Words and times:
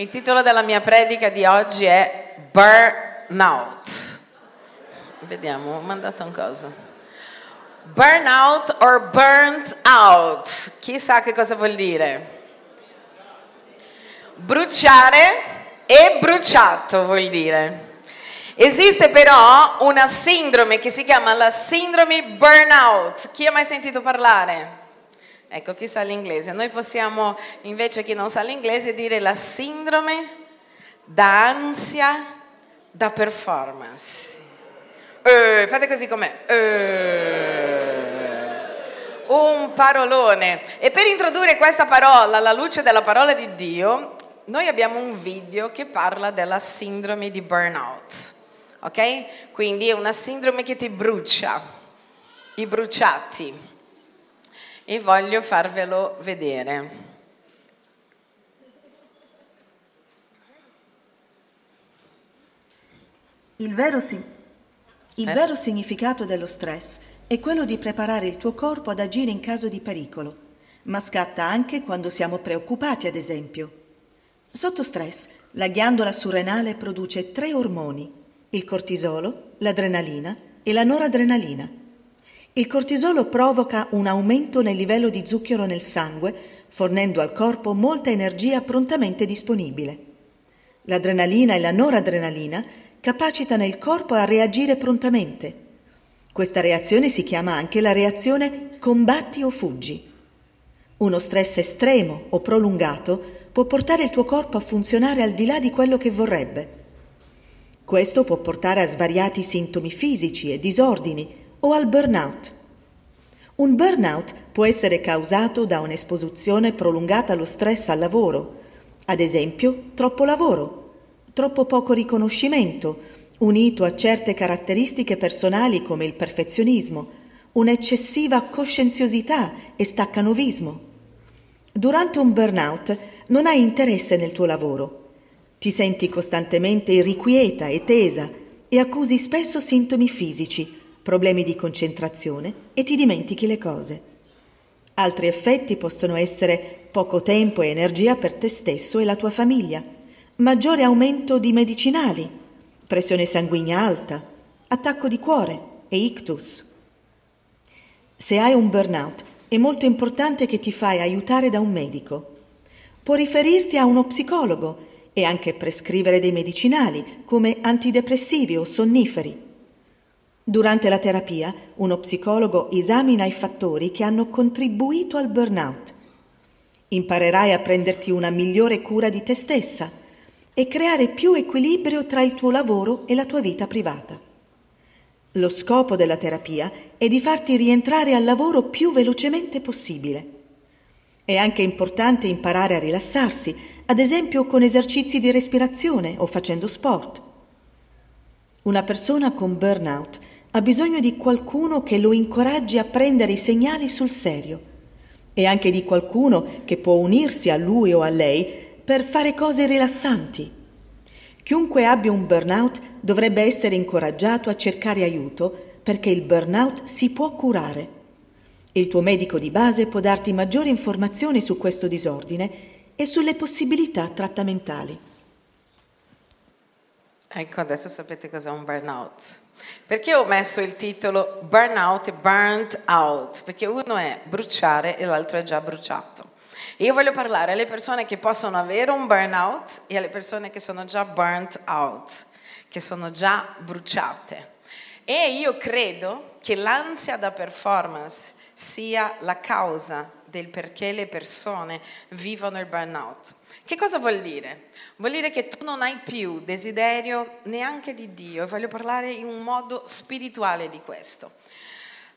Il 0.00 0.08
titolo 0.08 0.40
della 0.40 0.62
mia 0.62 0.80
predica 0.80 1.28
di 1.28 1.44
oggi 1.44 1.84
è 1.84 2.32
Burnout. 2.50 4.18
Vediamo, 5.18 5.76
ho 5.76 5.80
mandato 5.80 6.24
un 6.24 6.32
cosa. 6.32 6.72
Burnout 7.82 8.76
or 8.78 9.10
burnt 9.10 9.76
out. 9.86 10.48
Chissà 10.80 11.20
che 11.20 11.34
cosa 11.34 11.54
vuol 11.54 11.74
dire. 11.74 12.40
Bruciare 14.36 15.42
e 15.84 16.16
bruciato 16.18 17.04
vuol 17.04 17.28
dire. 17.28 17.98
Esiste 18.54 19.10
però 19.10 19.76
una 19.80 20.08
sindrome 20.08 20.78
che 20.78 20.88
si 20.88 21.04
chiama 21.04 21.34
la 21.34 21.50
sindrome 21.50 22.22
burnout. 22.38 23.32
Chi 23.32 23.44
ha 23.44 23.52
mai 23.52 23.66
sentito 23.66 24.00
parlare? 24.00 24.79
Ecco, 25.52 25.74
chi 25.74 25.88
sa 25.88 26.02
l'inglese? 26.02 26.52
Noi 26.52 26.68
possiamo, 26.68 27.36
invece 27.62 28.04
chi 28.04 28.14
non 28.14 28.30
sa 28.30 28.42
l'inglese, 28.42 28.94
dire 28.94 29.18
la 29.18 29.34
sindrome 29.34 30.28
da 31.04 31.48
ansia 31.48 32.24
da 32.90 33.10
performance. 33.10 34.38
Eh, 35.22 35.66
fate 35.68 35.88
così 35.88 36.06
com'è. 36.06 36.44
Eh, 36.46 36.54
un 39.26 39.72
parolone. 39.74 40.62
E 40.78 40.90
per 40.90 41.06
introdurre 41.06 41.56
questa 41.56 41.86
parola 41.86 42.36
alla 42.36 42.52
luce 42.52 42.82
della 42.82 43.02
parola 43.02 43.34
di 43.34 43.54
Dio, 43.56 44.16
noi 44.44 44.68
abbiamo 44.68 44.98
un 44.98 45.20
video 45.20 45.72
che 45.72 45.86
parla 45.86 46.30
della 46.30 46.58
sindrome 46.58 47.30
di 47.30 47.42
burnout 47.42 48.38
ok? 48.80 49.52
Quindi 49.52 49.88
è 49.88 49.92
una 49.92 50.12
sindrome 50.12 50.62
che 50.62 50.76
ti 50.76 50.88
brucia, 50.88 51.60
i 52.54 52.66
bruciati. 52.66 53.68
E 54.90 54.98
voglio 54.98 55.40
farvelo 55.40 56.16
vedere. 56.22 56.90
Il 63.58 63.72
vero, 63.72 64.00
si- 64.00 64.20
il 65.14 65.28
Eh? 65.28 65.32
vero 65.32 65.54
significato 65.54 66.24
dello 66.24 66.46
stress 66.46 66.98
è 67.28 67.38
quello 67.38 67.64
di 67.64 67.78
preparare 67.78 68.26
il 68.26 68.36
tuo 68.36 68.52
corpo 68.52 68.90
ad 68.90 68.98
agire 68.98 69.30
in 69.30 69.38
caso 69.38 69.68
di 69.68 69.78
pericolo, 69.78 70.36
ma 70.86 70.98
scatta 70.98 71.44
anche 71.44 71.82
quando 71.82 72.10
siamo 72.10 72.38
preoccupati, 72.38 73.06
ad 73.06 73.14
esempio. 73.14 73.70
Sotto 74.50 74.82
stress, 74.82 75.28
la 75.52 75.68
ghiandola 75.68 76.10
surrenale 76.10 76.74
produce 76.74 77.30
tre 77.30 77.54
ormoni, 77.54 78.12
il 78.50 78.64
cortisolo, 78.64 79.52
l'adrenalina 79.58 80.36
e 80.64 80.72
la 80.72 80.82
noradrenalina. 80.82 81.78
Il 82.54 82.66
cortisolo 82.66 83.26
provoca 83.26 83.86
un 83.90 84.08
aumento 84.08 84.60
nel 84.60 84.74
livello 84.74 85.08
di 85.08 85.22
zucchero 85.24 85.66
nel 85.66 85.80
sangue, 85.80 86.34
fornendo 86.66 87.20
al 87.20 87.32
corpo 87.32 87.74
molta 87.74 88.10
energia 88.10 88.60
prontamente 88.60 89.24
disponibile. 89.24 89.98
L'adrenalina 90.82 91.54
e 91.54 91.60
la 91.60 91.70
noradrenalina 91.70 92.64
capacitano 92.98 93.64
il 93.64 93.78
corpo 93.78 94.14
a 94.14 94.24
reagire 94.24 94.74
prontamente. 94.74 95.68
Questa 96.32 96.60
reazione 96.60 97.08
si 97.08 97.22
chiama 97.22 97.54
anche 97.54 97.80
la 97.80 97.92
reazione 97.92 98.78
combatti 98.80 99.44
o 99.44 99.50
fuggi. 99.50 100.02
Uno 100.96 101.18
stress 101.20 101.58
estremo 101.58 102.24
o 102.30 102.40
prolungato 102.40 103.22
può 103.52 103.64
portare 103.64 104.02
il 104.02 104.10
tuo 104.10 104.24
corpo 104.24 104.56
a 104.56 104.60
funzionare 104.60 105.22
al 105.22 105.34
di 105.34 105.46
là 105.46 105.60
di 105.60 105.70
quello 105.70 105.96
che 105.96 106.10
vorrebbe. 106.10 106.78
Questo 107.84 108.24
può 108.24 108.38
portare 108.38 108.82
a 108.82 108.86
svariati 108.86 109.42
sintomi 109.42 109.90
fisici 109.90 110.52
e 110.52 110.58
disordini 110.58 111.38
o 111.60 111.72
al 111.72 111.86
burnout. 111.86 112.52
Un 113.56 113.76
burnout 113.76 114.34
può 114.52 114.64
essere 114.64 115.00
causato 115.00 115.66
da 115.66 115.80
un'esposizione 115.80 116.72
prolungata 116.72 117.34
allo 117.34 117.44
stress 117.44 117.88
al 117.88 117.98
lavoro, 117.98 118.58
ad 119.06 119.20
esempio 119.20 119.90
troppo 119.94 120.24
lavoro, 120.24 120.94
troppo 121.32 121.66
poco 121.66 121.92
riconoscimento, 121.92 122.98
unito 123.38 123.84
a 123.84 123.94
certe 123.94 124.34
caratteristiche 124.34 125.16
personali 125.16 125.82
come 125.82 126.04
il 126.04 126.14
perfezionismo, 126.14 127.08
un'eccessiva 127.52 128.42
coscienziosità 128.42 129.52
e 129.76 129.84
staccanovismo. 129.84 130.80
Durante 131.72 132.18
un 132.18 132.32
burnout 132.32 132.98
non 133.28 133.46
hai 133.46 133.60
interesse 133.60 134.16
nel 134.16 134.32
tuo 134.32 134.46
lavoro, 134.46 135.10
ti 135.58 135.70
senti 135.70 136.08
costantemente 136.08 136.92
irrequieta 136.92 137.66
e 137.66 137.84
tesa 137.84 138.30
e 138.68 138.78
accusi 138.78 139.18
spesso 139.18 139.60
sintomi 139.60 140.08
fisici, 140.08 140.78
problemi 141.02 141.42
di 141.42 141.56
concentrazione 141.56 142.52
e 142.74 142.82
ti 142.82 142.96
dimentichi 142.96 143.46
le 143.46 143.58
cose. 143.58 144.02
Altri 144.94 145.26
effetti 145.26 145.76
possono 145.76 146.14
essere 146.16 146.88
poco 146.90 147.22
tempo 147.22 147.62
e 147.62 147.68
energia 147.68 148.16
per 148.16 148.34
te 148.34 148.48
stesso 148.48 148.98
e 148.98 149.04
la 149.04 149.16
tua 149.16 149.30
famiglia, 149.30 149.82
maggiore 150.36 150.82
aumento 150.82 151.38
di 151.38 151.52
medicinali, 151.52 152.28
pressione 152.86 153.24
sanguigna 153.24 153.80
alta, 153.80 154.22
attacco 154.68 155.08
di 155.08 155.18
cuore 155.18 155.60
e 155.88 155.96
ictus. 155.96 156.76
Se 158.16 158.38
hai 158.38 158.52
un 158.52 158.68
burnout 158.68 159.24
è 159.48 159.56
molto 159.56 159.84
importante 159.84 160.46
che 160.46 160.58
ti 160.58 160.70
fai 160.70 161.00
aiutare 161.00 161.50
da 161.50 161.60
un 161.60 161.72
medico. 161.72 162.36
Può 163.02 163.14
riferirti 163.14 163.76
a 163.78 163.84
uno 163.84 164.04
psicologo 164.04 164.86
e 165.12 165.24
anche 165.24 165.54
prescrivere 165.54 166.20
dei 166.20 166.30
medicinali 166.30 167.22
come 167.24 167.58
antidepressivi 167.60 168.56
o 168.56 168.64
sonniferi. 168.64 169.49
Durante 170.50 170.88
la 170.88 170.98
terapia, 170.98 171.54
uno 171.76 171.98
psicologo 171.98 172.72
esamina 172.72 173.24
i 173.24 173.30
fattori 173.30 173.92
che 173.92 174.02
hanno 174.02 174.30
contribuito 174.30 175.16
al 175.16 175.28
burnout. 175.28 175.94
Imparerai 176.88 177.52
a 177.52 177.60
prenderti 177.60 178.10
una 178.10 178.30
migliore 178.30 178.82
cura 178.82 179.10
di 179.10 179.22
te 179.22 179.32
stessa 179.32 179.88
e 180.52 180.66
creare 180.66 181.06
più 181.06 181.34
equilibrio 181.34 182.04
tra 182.04 182.22
il 182.22 182.34
tuo 182.34 182.50
lavoro 182.50 183.06
e 183.06 183.14
la 183.14 183.26
tua 183.26 183.38
vita 183.38 183.68
privata. 183.68 184.20
Lo 185.34 185.48
scopo 185.48 185.94
della 185.94 186.16
terapia 186.16 186.68
è 186.98 187.06
di 187.06 187.20
farti 187.20 187.56
rientrare 187.56 188.16
al 188.16 188.24
lavoro 188.24 188.64
più 188.64 188.90
velocemente 188.90 189.60
possibile. 189.60 190.26
È 191.24 191.36
anche 191.36 191.62
importante 191.62 192.26
imparare 192.26 192.74
a 192.74 192.80
rilassarsi, 192.80 193.54
ad 193.86 194.00
esempio 194.00 194.44
con 194.46 194.64
esercizi 194.64 195.20
di 195.20 195.30
respirazione 195.30 196.16
o 196.18 196.26
facendo 196.26 196.66
sport. 196.66 197.22
Una 198.64 198.82
persona 198.82 199.30
con 199.30 199.56
burnout 199.56 200.18
ha 200.52 200.62
bisogno 200.62 200.98
di 201.00 201.16
qualcuno 201.16 201.82
che 201.82 201.98
lo 201.98 202.12
incoraggi 202.12 202.78
a 202.78 202.84
prendere 202.84 203.32
i 203.32 203.36
segnali 203.36 203.88
sul 203.88 204.10
serio 204.10 204.68
e 205.32 205.46
anche 205.46 205.70
di 205.70 205.84
qualcuno 205.84 206.62
che 206.64 206.76
può 206.76 206.94
unirsi 206.94 207.50
a 207.50 207.56
lui 207.56 207.92
o 207.92 208.00
a 208.02 208.08
lei 208.08 208.46
per 208.82 209.02
fare 209.02 209.34
cose 209.34 209.66
rilassanti. 209.66 210.58
Chiunque 211.42 211.86
abbia 211.86 212.10
un 212.10 212.26
burnout 212.26 212.80
dovrebbe 213.00 213.42
essere 213.42 213.76
incoraggiato 213.76 214.50
a 214.50 214.56
cercare 214.56 215.04
aiuto 215.04 215.56
perché 215.82 216.10
il 216.10 216.22
burnout 216.22 216.84
si 216.84 217.10
può 217.10 217.32
curare. 217.32 217.98
Il 218.72 218.88
tuo 218.88 219.00
medico 219.00 219.38
di 219.38 219.50
base 219.50 219.86
può 219.86 220.00
darti 220.00 220.32
maggiori 220.32 220.68
informazioni 220.68 221.40
su 221.40 221.56
questo 221.58 221.88
disordine 221.88 222.50
e 222.96 223.06
sulle 223.06 223.34
possibilità 223.34 224.08
trattamentali. 224.08 224.98
Ecco, 227.32 227.60
adesso 227.60 227.88
sapete 227.88 228.28
cos'è 228.28 228.50
un 228.50 228.64
burnout. 228.64 229.40
Perché 229.86 230.14
ho 230.14 230.24
messo 230.24 230.60
il 230.60 230.76
titolo 230.76 231.40
Burnout 231.42 232.08
e 232.08 232.12
Burnt 232.12 232.80
Out? 232.86 233.42
Perché 233.42 233.66
uno 233.66 233.96
è 233.96 234.20
bruciare 234.24 234.96
e 234.96 235.04
l'altro 235.04 235.38
è 235.38 235.42
già 235.42 235.60
bruciato. 235.60 236.28
Io 236.78 236.94
voglio 236.94 237.12
parlare 237.12 237.52
alle 237.52 237.66
persone 237.66 238.06
che 238.06 238.16
possono 238.16 238.56
avere 238.56 238.90
un 238.90 239.06
burnout 239.06 239.82
e 239.86 239.96
alle 239.96 240.08
persone 240.08 240.50
che 240.50 240.60
sono 240.60 240.84
già 240.84 241.04
burnt 241.04 241.60
out, 241.66 242.10
che 242.68 242.80
sono 242.80 243.10
già 243.10 243.54
bruciate. 243.58 244.52
E 245.04 245.32
io 245.32 245.58
credo 245.58 246.36
che 246.40 246.54
l'ansia 246.54 247.16
da 247.16 247.32
performance 247.32 248.32
sia 248.54 249.14
la 249.20 249.40
causa 249.40 250.10
del 250.24 250.48
perché 250.48 250.92
le 250.92 251.06
persone 251.06 251.80
vivono 252.10 252.58
il 252.58 252.66
burnout. 252.66 253.34
Che 253.70 253.76
cosa 253.76 254.00
vuol 254.00 254.18
dire? 254.20 254.70
Vuol 254.96 255.12
dire 255.12 255.30
che 255.30 255.46
tu 255.46 255.64
non 255.64 255.80
hai 255.80 255.94
più 255.94 256.40
desiderio 256.40 257.38
neanche 257.44 257.94
di 257.94 258.14
Dio 258.14 258.42
e 258.42 258.46
voglio 258.48 258.66
parlare 258.66 259.12
in 259.12 259.28
un 259.28 259.44
modo 259.44 259.84
spirituale 259.86 260.68
di 260.68 260.80
questo. 260.80 261.30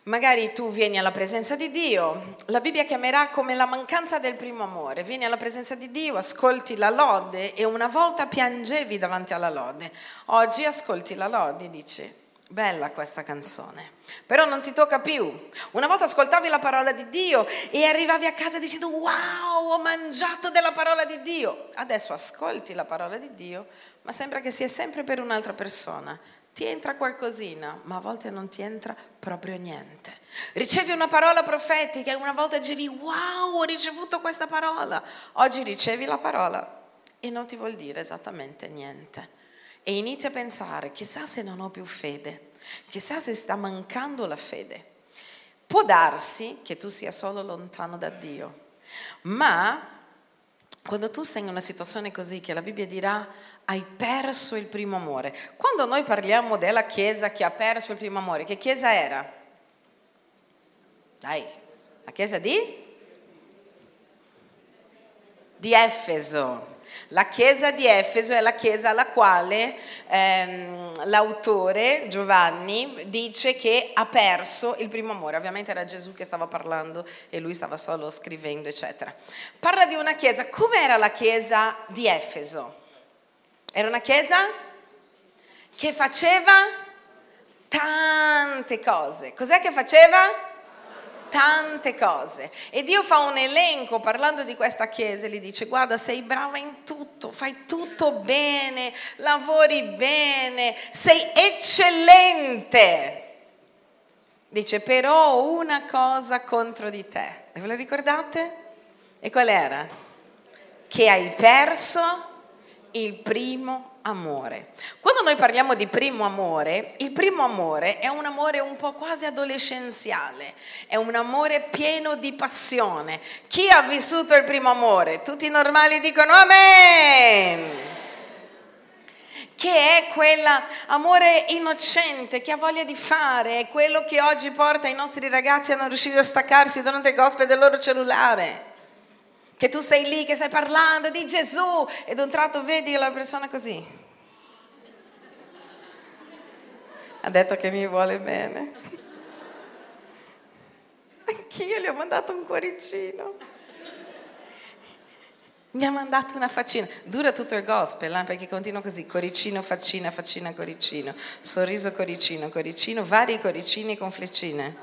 Magari 0.06 0.52
tu 0.52 0.72
vieni 0.72 0.98
alla 0.98 1.12
presenza 1.12 1.56
di 1.56 1.70
Dio, 1.70 2.38
la 2.48 2.60
Bibbia 2.60 2.86
chiamerà 2.86 3.28
come 3.28 3.54
la 3.54 3.68
mancanza 3.68 4.18
del 4.18 4.34
primo 4.34 4.64
amore, 4.64 5.04
vieni 5.04 5.26
alla 5.26 5.38
presenza 5.38 5.76
di 5.76 5.92
Dio, 5.92 6.18
ascolti 6.18 6.76
la 6.76 6.90
lode 6.90 7.54
e 7.54 7.66
una 7.66 7.88
volta 7.88 8.26
piangevi 8.26 8.98
davanti 8.98 9.34
alla 9.34 9.52
lode, 9.52 9.92
oggi 10.26 10.66
ascolti 10.66 11.14
la 11.14 11.28
lode 11.28 11.66
e 11.66 11.70
dici, 11.70 12.14
bella 12.54 12.92
questa 12.92 13.24
canzone, 13.24 13.94
però 14.28 14.46
non 14.46 14.62
ti 14.62 14.72
tocca 14.74 15.00
più. 15.00 15.50
Una 15.72 15.88
volta 15.88 16.06
ascoltavi 16.06 16.48
la 16.48 16.60
parola 16.60 16.92
di 16.94 17.10
Dio 17.10 17.46
e 17.72 17.84
arrivavi 17.86 18.28
a 18.28 18.34
casa 18.34 18.60
dicendo 18.60 18.90
wow, 18.90 19.72
ho 19.72 19.80
mangiato 19.80 20.52
della 20.52 20.72
parola 20.72 21.04
di 21.04 21.20
Dio. 21.24 21.72
Adesso 21.74 22.14
ascolti 22.14 22.76
la 22.76 22.86
parola 22.86 23.18
di 23.18 23.34
Dio, 23.34 23.66
ma 24.04 24.12
sembra 24.12 24.40
che 24.40 24.52
sia 24.52 24.68
sempre 24.68 25.04
per 25.04 25.20
un'altra 25.20 25.54
persona. 25.54 26.18
ti 26.54 26.66
entra 26.66 26.96
qualcosina, 26.96 27.80
ma 27.86 27.96
a 27.96 28.00
volte 28.00 28.30
non 28.30 28.48
ti 28.48 28.62
entra 28.62 28.96
proprio 29.20 29.58
niente. 29.58 30.16
Ricevi 30.54 30.92
una 30.92 31.08
parola 31.08 31.42
profetica 31.42 32.12
e 32.12 32.16
una 32.16 32.34
volta 32.34 32.60
dicevi 32.60 32.88
wow, 32.88 33.58
ho 33.58 33.64
ricevuto 33.64 34.22
questa 34.22 34.46
parola. 34.46 35.02
Oggi 35.34 35.64
ricevi 35.64 36.06
la 36.06 36.20
parola 36.20 36.82
e 37.20 37.32
non 37.32 37.48
ti 37.48 37.56
vuol 37.56 37.74
dire 37.74 38.02
esattamente 38.02 38.68
niente. 38.68 39.42
E 39.84 39.98
inizi 39.98 40.26
a 40.28 40.32
pensare, 40.32 40.92
chissà 40.92 41.26
se 41.26 41.42
non 41.42 41.60
ho 41.60 41.70
più 41.70 41.86
fede, 41.86 42.52
chissà 42.88 43.20
se 43.20 43.34
sta 43.34 43.56
mancando 43.56 44.26
la 44.26 44.38
fede. 44.38 44.92
Può 45.68 45.84
darsi 45.84 46.60
che 46.64 46.78
tu 46.78 46.88
sia 46.88 47.12
solo 47.12 47.42
lontano 47.42 47.98
da 47.98 48.10
Dio, 48.10 48.62
ma 49.24 49.92
quando 50.86 51.10
tu 51.10 51.24
sei 51.24 51.42
in 51.42 51.50
una 51.50 51.62
situazione 51.62 52.12
così 52.12 52.42
che 52.42 52.54
la 52.54 52.62
Bibbia 52.62 52.86
dirà 52.86 53.28
hai 53.66 53.82
perso 53.82 54.56
il 54.56 54.66
primo 54.66 54.98
amore. 54.98 55.34
Quando 55.58 55.86
noi 55.86 56.04
parliamo 56.04 56.58
della 56.58 56.86
Chiesa 56.86 57.32
che 57.32 57.44
ha 57.44 57.52
perso 57.52 57.92
il 57.92 57.98
primo 57.98 58.20
amore, 58.20 58.44
che 58.44 58.58
Chiesa 58.58 58.94
era? 58.94 59.32
Dai, 61.20 61.44
la 62.04 62.12
Chiesa 62.12 62.38
di? 62.38 62.86
Di 65.58 65.74
Efeso. 65.74 66.73
La 67.10 67.28
chiesa 67.28 67.72
di 67.72 67.86
Efeso 67.88 68.34
è 68.34 68.42
la 68.42 68.54
chiesa 68.54 68.90
alla 68.90 69.08
quale 69.08 69.76
ehm, 70.08 71.08
l'autore 71.10 72.08
Giovanni 72.08 73.04
dice 73.08 73.56
che 73.56 73.92
ha 73.94 74.06
perso 74.06 74.76
il 74.80 74.90
primo 74.90 75.12
amore. 75.12 75.38
Ovviamente 75.38 75.72
era 75.72 75.86
Gesù 75.86 76.14
che 76.14 76.24
stava 76.24 76.48
parlando 76.48 77.06
e 77.30 77.40
lui 77.40 77.54
stava 77.54 77.78
solo 77.78 78.10
scrivendo, 78.10 78.70
eccetera. 78.70 79.14
Parla 79.60 79.86
di 79.86 79.96
una 79.96 80.16
chiesa. 80.16 80.48
Com'era 80.50 80.98
la 80.98 81.12
chiesa 81.12 81.76
di 81.88 82.08
Efeso? 82.08 82.82
Era 83.72 83.88
una 83.88 84.02
chiesa 84.02 84.38
che 85.76 85.94
faceva 85.94 86.54
tante 87.68 88.80
cose. 88.80 89.34
Cos'è 89.34 89.60
che 89.62 89.72
faceva? 89.72 90.52
Tante 91.34 91.96
cose. 91.96 92.52
E 92.70 92.84
Dio 92.84 93.02
fa 93.02 93.18
un 93.22 93.36
elenco 93.36 94.00
parlando 94.00 94.44
di 94.44 94.56
questa 94.56 94.88
chiesa 94.88 95.26
e 95.26 95.30
gli 95.30 95.40
dice 95.40 95.66
guarda 95.66 95.98
sei 95.98 96.22
brava 96.22 96.60
in 96.60 96.84
tutto, 96.84 97.32
fai 97.32 97.66
tutto 97.66 98.12
bene, 98.20 98.94
lavori 99.16 99.82
bene, 99.96 100.76
sei 100.92 101.32
eccellente. 101.34 103.22
Dice 104.48 104.82
però 104.82 105.32
ho 105.32 105.58
una 105.58 105.88
cosa 105.88 106.42
contro 106.42 106.92
di 106.92 107.08
te. 107.08 107.46
E 107.52 107.60
ve 107.60 107.66
lo 107.66 107.74
ricordate? 107.74 108.62
E 109.20 109.32
qual 109.32 109.48
era? 109.48 109.90
Che 110.88 111.10
hai 111.10 111.30
perso 111.30 112.02
il 112.92 113.16
primo 113.16 113.93
amore. 114.04 114.68
Quando 115.00 115.22
noi 115.24 115.36
parliamo 115.36 115.76
di 115.76 115.88
primo 115.88 116.26
amore, 116.26 116.94
il 116.98 117.12
primo 117.12 117.44
amore 117.44 118.00
è 118.00 118.08
un 118.08 118.26
amore 118.26 118.60
un 118.60 118.76
po' 118.78 118.94
quasi 118.94 119.26
adolescenziale, 119.26 120.54
è 120.88 120.96
un 120.96 121.14
amore 121.16 121.68
pieno 121.70 122.16
di 122.16 122.34
passione. 122.34 123.20
Chi 123.48 123.70
ha 123.70 123.82
vissuto 123.82 124.36
il 124.36 124.44
primo 124.44 124.70
amore? 124.70 125.22
Tutti 125.22 125.46
i 125.46 125.50
normali 125.50 126.00
dicono 126.00 126.32
amen 126.34 127.92
che 129.56 129.70
è 129.70 130.08
quell'amore 130.12 131.46
innocente 131.50 132.42
che 132.42 132.52
ha 132.52 132.58
voglia 132.58 132.84
di 132.84 132.96
fare, 132.96 133.60
è 133.60 133.70
quello 133.70 134.04
che 134.04 134.22
oggi 134.22 134.52
porta 134.52 134.90
i 134.90 134.94
nostri 134.94 135.30
ragazzi 135.30 135.72
a 135.72 135.78
non 135.78 135.88
riuscire 135.88 136.20
a 136.20 136.24
staccarsi 136.24 136.82
durante 136.82 137.10
il 137.10 137.16
gospel 137.16 137.48
del 137.48 137.60
loro 137.60 137.80
cellulare. 137.80 138.73
Che 139.56 139.70
tu 139.70 139.80
sei 139.80 140.04
lì 140.04 140.26
che 140.26 140.36
stai 140.36 140.50
parlando 140.50 141.10
di 141.10 141.26
Gesù 141.26 141.88
e 142.06 142.16
da 142.16 142.24
un 142.24 142.30
tratto 142.30 142.64
vedi 142.64 142.94
la 142.96 143.12
persona 143.12 143.50
così. 143.50 144.02
Ha 147.22 147.30
detto 147.30 147.56
che 147.56 147.72
mi 147.72 147.88
vuole 147.88 148.20
bene. 148.20 148.74
Anch'io 151.26 151.80
gli 151.80 151.88
ho 151.88 151.94
mandato 151.94 152.34
un 152.34 152.46
cuoricino. 152.46 153.52
Mi 155.72 155.86
ha 155.86 155.92
mandato 155.92 156.36
una 156.36 156.48
faccina. 156.48 156.88
Dura 157.04 157.32
tutto 157.32 157.56
il 157.56 157.64
gospel, 157.64 158.14
eh, 158.14 158.24
perché 158.26 158.48
continua 158.48 158.82
così, 158.82 159.08
coricino, 159.08 159.62
faccina, 159.62 160.12
faccina, 160.12 160.54
coricino, 160.54 161.16
sorriso, 161.40 161.92
coricino, 161.94 162.50
coricino, 162.50 163.04
vari 163.04 163.40
coricini 163.40 163.98
con 163.98 164.12
fleccine. 164.12 164.76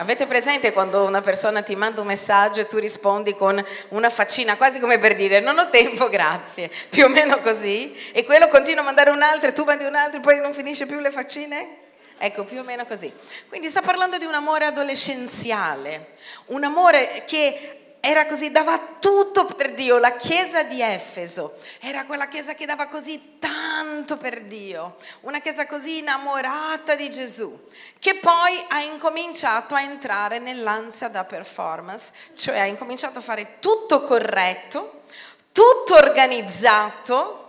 Avete 0.00 0.26
presente 0.26 0.72
quando 0.72 1.04
una 1.04 1.20
persona 1.20 1.60
ti 1.60 1.76
manda 1.76 2.00
un 2.00 2.06
messaggio 2.06 2.60
e 2.60 2.66
tu 2.66 2.78
rispondi 2.78 3.36
con 3.36 3.62
una 3.88 4.08
faccina, 4.08 4.56
quasi 4.56 4.80
come 4.80 4.98
per 4.98 5.14
dire 5.14 5.40
non 5.40 5.58
ho 5.58 5.68
tempo, 5.68 6.08
grazie, 6.08 6.70
più 6.88 7.04
o 7.04 7.08
meno 7.08 7.38
così, 7.40 7.94
e 8.12 8.24
quello 8.24 8.48
continua 8.48 8.80
a 8.80 8.84
mandare 8.86 9.10
un 9.10 9.20
altro 9.20 9.50
e 9.50 9.52
tu 9.52 9.62
mandi 9.64 9.84
un 9.84 9.94
altro 9.94 10.20
e 10.20 10.22
poi 10.22 10.40
non 10.40 10.54
finisce 10.54 10.86
più 10.86 10.98
le 11.00 11.10
faccine? 11.10 11.76
Ecco, 12.16 12.44
più 12.44 12.60
o 12.60 12.62
meno 12.62 12.86
così. 12.86 13.12
Quindi 13.46 13.68
sta 13.68 13.82
parlando 13.82 14.16
di 14.16 14.24
un 14.24 14.32
amore 14.32 14.64
adolescenziale, 14.64 16.12
un 16.46 16.64
amore 16.64 17.24
che 17.26 17.79
era 18.00 18.26
così, 18.26 18.50
dava 18.50 18.78
tutto 18.98 19.44
per 19.44 19.74
Dio. 19.74 19.98
La 19.98 20.16
chiesa 20.16 20.62
di 20.62 20.80
Efeso 20.80 21.56
era 21.80 22.04
quella 22.06 22.28
chiesa 22.28 22.54
che 22.54 22.66
dava 22.66 22.86
così 22.86 23.38
tanto 23.38 24.16
per 24.16 24.42
Dio, 24.42 24.96
una 25.20 25.40
chiesa 25.40 25.66
così 25.66 25.98
innamorata 25.98 26.94
di 26.94 27.10
Gesù, 27.10 27.68
che 27.98 28.16
poi 28.16 28.64
ha 28.68 28.80
incominciato 28.80 29.74
a 29.74 29.82
entrare 29.82 30.38
nell'ansia 30.38 31.08
da 31.08 31.24
performance, 31.24 32.12
cioè 32.34 32.60
ha 32.60 32.66
incominciato 32.66 33.18
a 33.18 33.22
fare 33.22 33.58
tutto 33.60 34.02
corretto, 34.02 35.02
tutto 35.52 35.94
organizzato, 35.94 37.39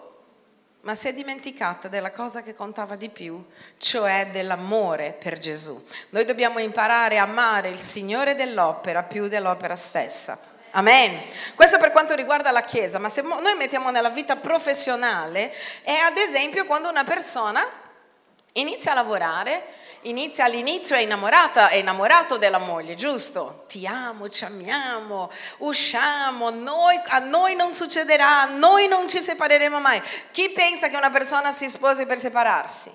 ma 0.82 0.96
si 0.96 1.08
è 1.08 1.14
dimenticata 1.14 1.88
della 1.88 2.12
cosa 2.12 2.42
che 2.42 2.56
contava 2.56 2.96
di 2.96 3.10
più, 3.10 3.44
cioè 3.78 4.30
dell'amore 4.32 5.14
per 5.14 5.38
Gesù. 5.38 5.84
Noi 6.10 6.26
dobbiamo 6.26 6.60
imparare 6.60 7.20
a 7.20 7.24
amare 7.24 7.70
il 7.70 7.78
Signore 7.78 8.36
dell'opera 8.36 9.04
più 9.04 9.28
dell'opera 9.28 9.76
stessa. 9.76 10.40
Amen. 10.72 11.22
Questo 11.54 11.78
per 11.78 11.92
quanto 11.92 12.16
riguarda 12.16 12.50
la 12.52 12.62
Chiesa, 12.62 12.98
ma 12.98 13.10
se 13.10 13.22
noi 13.22 13.56
mettiamo 13.58 13.92
nella 13.92 14.10
vita 14.10 14.38
professionale, 14.38 15.54
è 15.82 15.94
ad 15.94 16.18
esempio 16.18 16.66
quando 16.66 16.90
una 16.90 17.04
persona 17.04 17.62
inizia 18.54 18.92
a 18.92 18.96
lavorare 18.96 19.64
inizia 20.04 20.46
all'inizio 20.46 20.96
è 20.96 21.00
innamorata, 21.00 21.70
è 21.70 21.76
innamorato 21.76 22.38
della 22.38 22.58
moglie, 22.58 22.96
giusto? 22.96 23.64
Ti 23.68 23.86
amo, 23.86 24.30
ci 24.30 24.44
amiamo, 24.44 25.30
usciamo, 25.60 26.50
noi, 26.50 27.00
a 27.08 27.20
noi 27.20 27.56
non 27.56 27.74
succederà, 27.74 28.46
noi 28.46 28.88
non 28.88 29.08
ci 29.08 29.20
separeremo 29.20 29.80
mai. 29.80 30.02
Chi 30.32 30.50
pensa 30.52 30.88
che 30.90 30.98
una 30.98 31.12
persona 31.12 31.52
si 31.52 31.70
sposi 31.70 32.06
per 32.06 32.20
separarsi? 32.20 32.92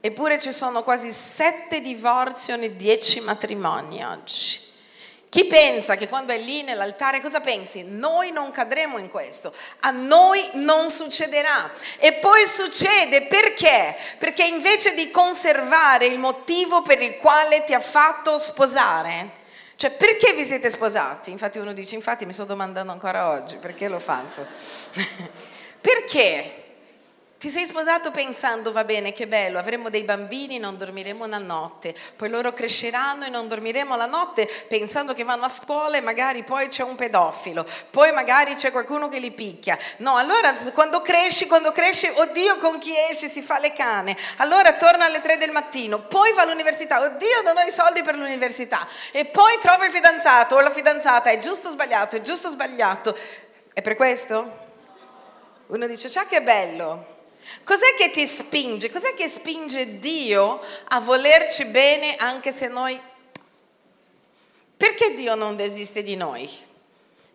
Eppure 0.00 0.38
ci 0.38 0.52
sono 0.52 0.82
quasi 0.82 1.10
sette 1.10 1.80
divorzi 1.80 2.52
ogni 2.52 2.76
dieci 2.76 3.20
matrimoni 3.20 4.04
oggi. 4.04 4.63
Chi 5.34 5.46
pensa 5.46 5.96
che 5.96 6.08
quando 6.08 6.32
è 6.32 6.38
lì 6.38 6.62
nell'altare 6.62 7.20
cosa 7.20 7.40
pensi? 7.40 7.82
Noi 7.82 8.30
non 8.30 8.52
cadremo 8.52 8.98
in 8.98 9.08
questo, 9.08 9.52
a 9.80 9.90
noi 9.90 10.48
non 10.52 10.88
succederà. 10.90 11.72
E 11.98 12.12
poi 12.12 12.46
succede 12.46 13.22
perché? 13.22 13.96
Perché 14.18 14.44
invece 14.44 14.94
di 14.94 15.10
conservare 15.10 16.06
il 16.06 16.20
motivo 16.20 16.82
per 16.82 17.02
il 17.02 17.16
quale 17.16 17.64
ti 17.64 17.74
ha 17.74 17.80
fatto 17.80 18.38
sposare, 18.38 19.30
cioè 19.74 19.90
perché 19.90 20.34
vi 20.34 20.44
siete 20.44 20.70
sposati? 20.70 21.32
Infatti 21.32 21.58
uno 21.58 21.72
dice, 21.72 21.96
infatti 21.96 22.24
mi 22.26 22.32
sto 22.32 22.44
domandando 22.44 22.92
ancora 22.92 23.30
oggi, 23.30 23.56
perché 23.56 23.88
l'ho 23.88 23.98
fatto? 23.98 24.46
perché? 25.82 26.63
Ti 27.44 27.50
sei 27.50 27.66
sposato 27.66 28.10
pensando, 28.10 28.72
va 28.72 28.84
bene, 28.84 29.12
che 29.12 29.26
bello, 29.26 29.58
avremo 29.58 29.90
dei 29.90 30.02
bambini, 30.02 30.56
non 30.56 30.78
dormiremo 30.78 31.26
la 31.26 31.36
notte, 31.36 31.94
poi 32.16 32.30
loro 32.30 32.54
cresceranno 32.54 33.26
e 33.26 33.28
non 33.28 33.48
dormiremo 33.48 33.96
la 33.96 34.06
notte 34.06 34.48
pensando 34.66 35.12
che 35.12 35.24
vanno 35.24 35.44
a 35.44 35.50
scuola 35.50 35.98
e 35.98 36.00
magari 36.00 36.42
poi 36.42 36.68
c'è 36.68 36.82
un 36.82 36.96
pedofilo, 36.96 37.66
poi 37.90 38.12
magari 38.12 38.54
c'è 38.54 38.70
qualcuno 38.70 39.10
che 39.10 39.18
li 39.18 39.30
picchia. 39.30 39.76
No, 39.98 40.16
allora 40.16 40.54
quando 40.72 41.02
cresci, 41.02 41.46
quando 41.46 41.70
cresci, 41.70 42.10
oddio 42.14 42.56
con 42.56 42.78
chi 42.78 42.94
esci, 43.10 43.28
si 43.28 43.42
fa 43.42 43.58
le 43.58 43.74
cane, 43.74 44.16
allora 44.38 44.72
torna 44.72 45.04
alle 45.04 45.20
tre 45.20 45.36
del 45.36 45.50
mattino, 45.50 46.00
poi 46.00 46.32
va 46.32 46.44
all'università, 46.44 47.02
oddio 47.02 47.42
non 47.44 47.58
ho 47.58 47.68
i 47.68 47.70
soldi 47.70 48.02
per 48.02 48.16
l'università 48.16 48.88
e 49.12 49.26
poi 49.26 49.58
trova 49.60 49.84
il 49.84 49.92
fidanzato 49.92 50.54
o 50.54 50.60
la 50.60 50.70
fidanzata, 50.70 51.28
è 51.28 51.36
giusto 51.36 51.68
o 51.68 51.70
sbagliato, 51.70 52.16
è 52.16 52.22
giusto 52.22 52.46
o 52.46 52.50
sbagliato. 52.50 53.14
È 53.74 53.82
per 53.82 53.96
questo? 53.96 54.62
Uno 55.66 55.86
dice, 55.86 56.08
ciao 56.08 56.24
che 56.26 56.40
bello, 56.40 57.12
Cos'è 57.64 57.94
che 57.96 58.10
ti 58.10 58.26
spinge? 58.26 58.90
Cos'è 58.90 59.14
che 59.14 59.26
spinge 59.28 59.98
Dio 59.98 60.60
a 60.88 61.00
volerci 61.00 61.64
bene 61.64 62.14
anche 62.16 62.52
se 62.52 62.68
noi... 62.68 63.00
Perché 64.76 65.14
Dio 65.14 65.34
non 65.34 65.56
desiste 65.56 66.02
di 66.02 66.14
noi? 66.14 66.48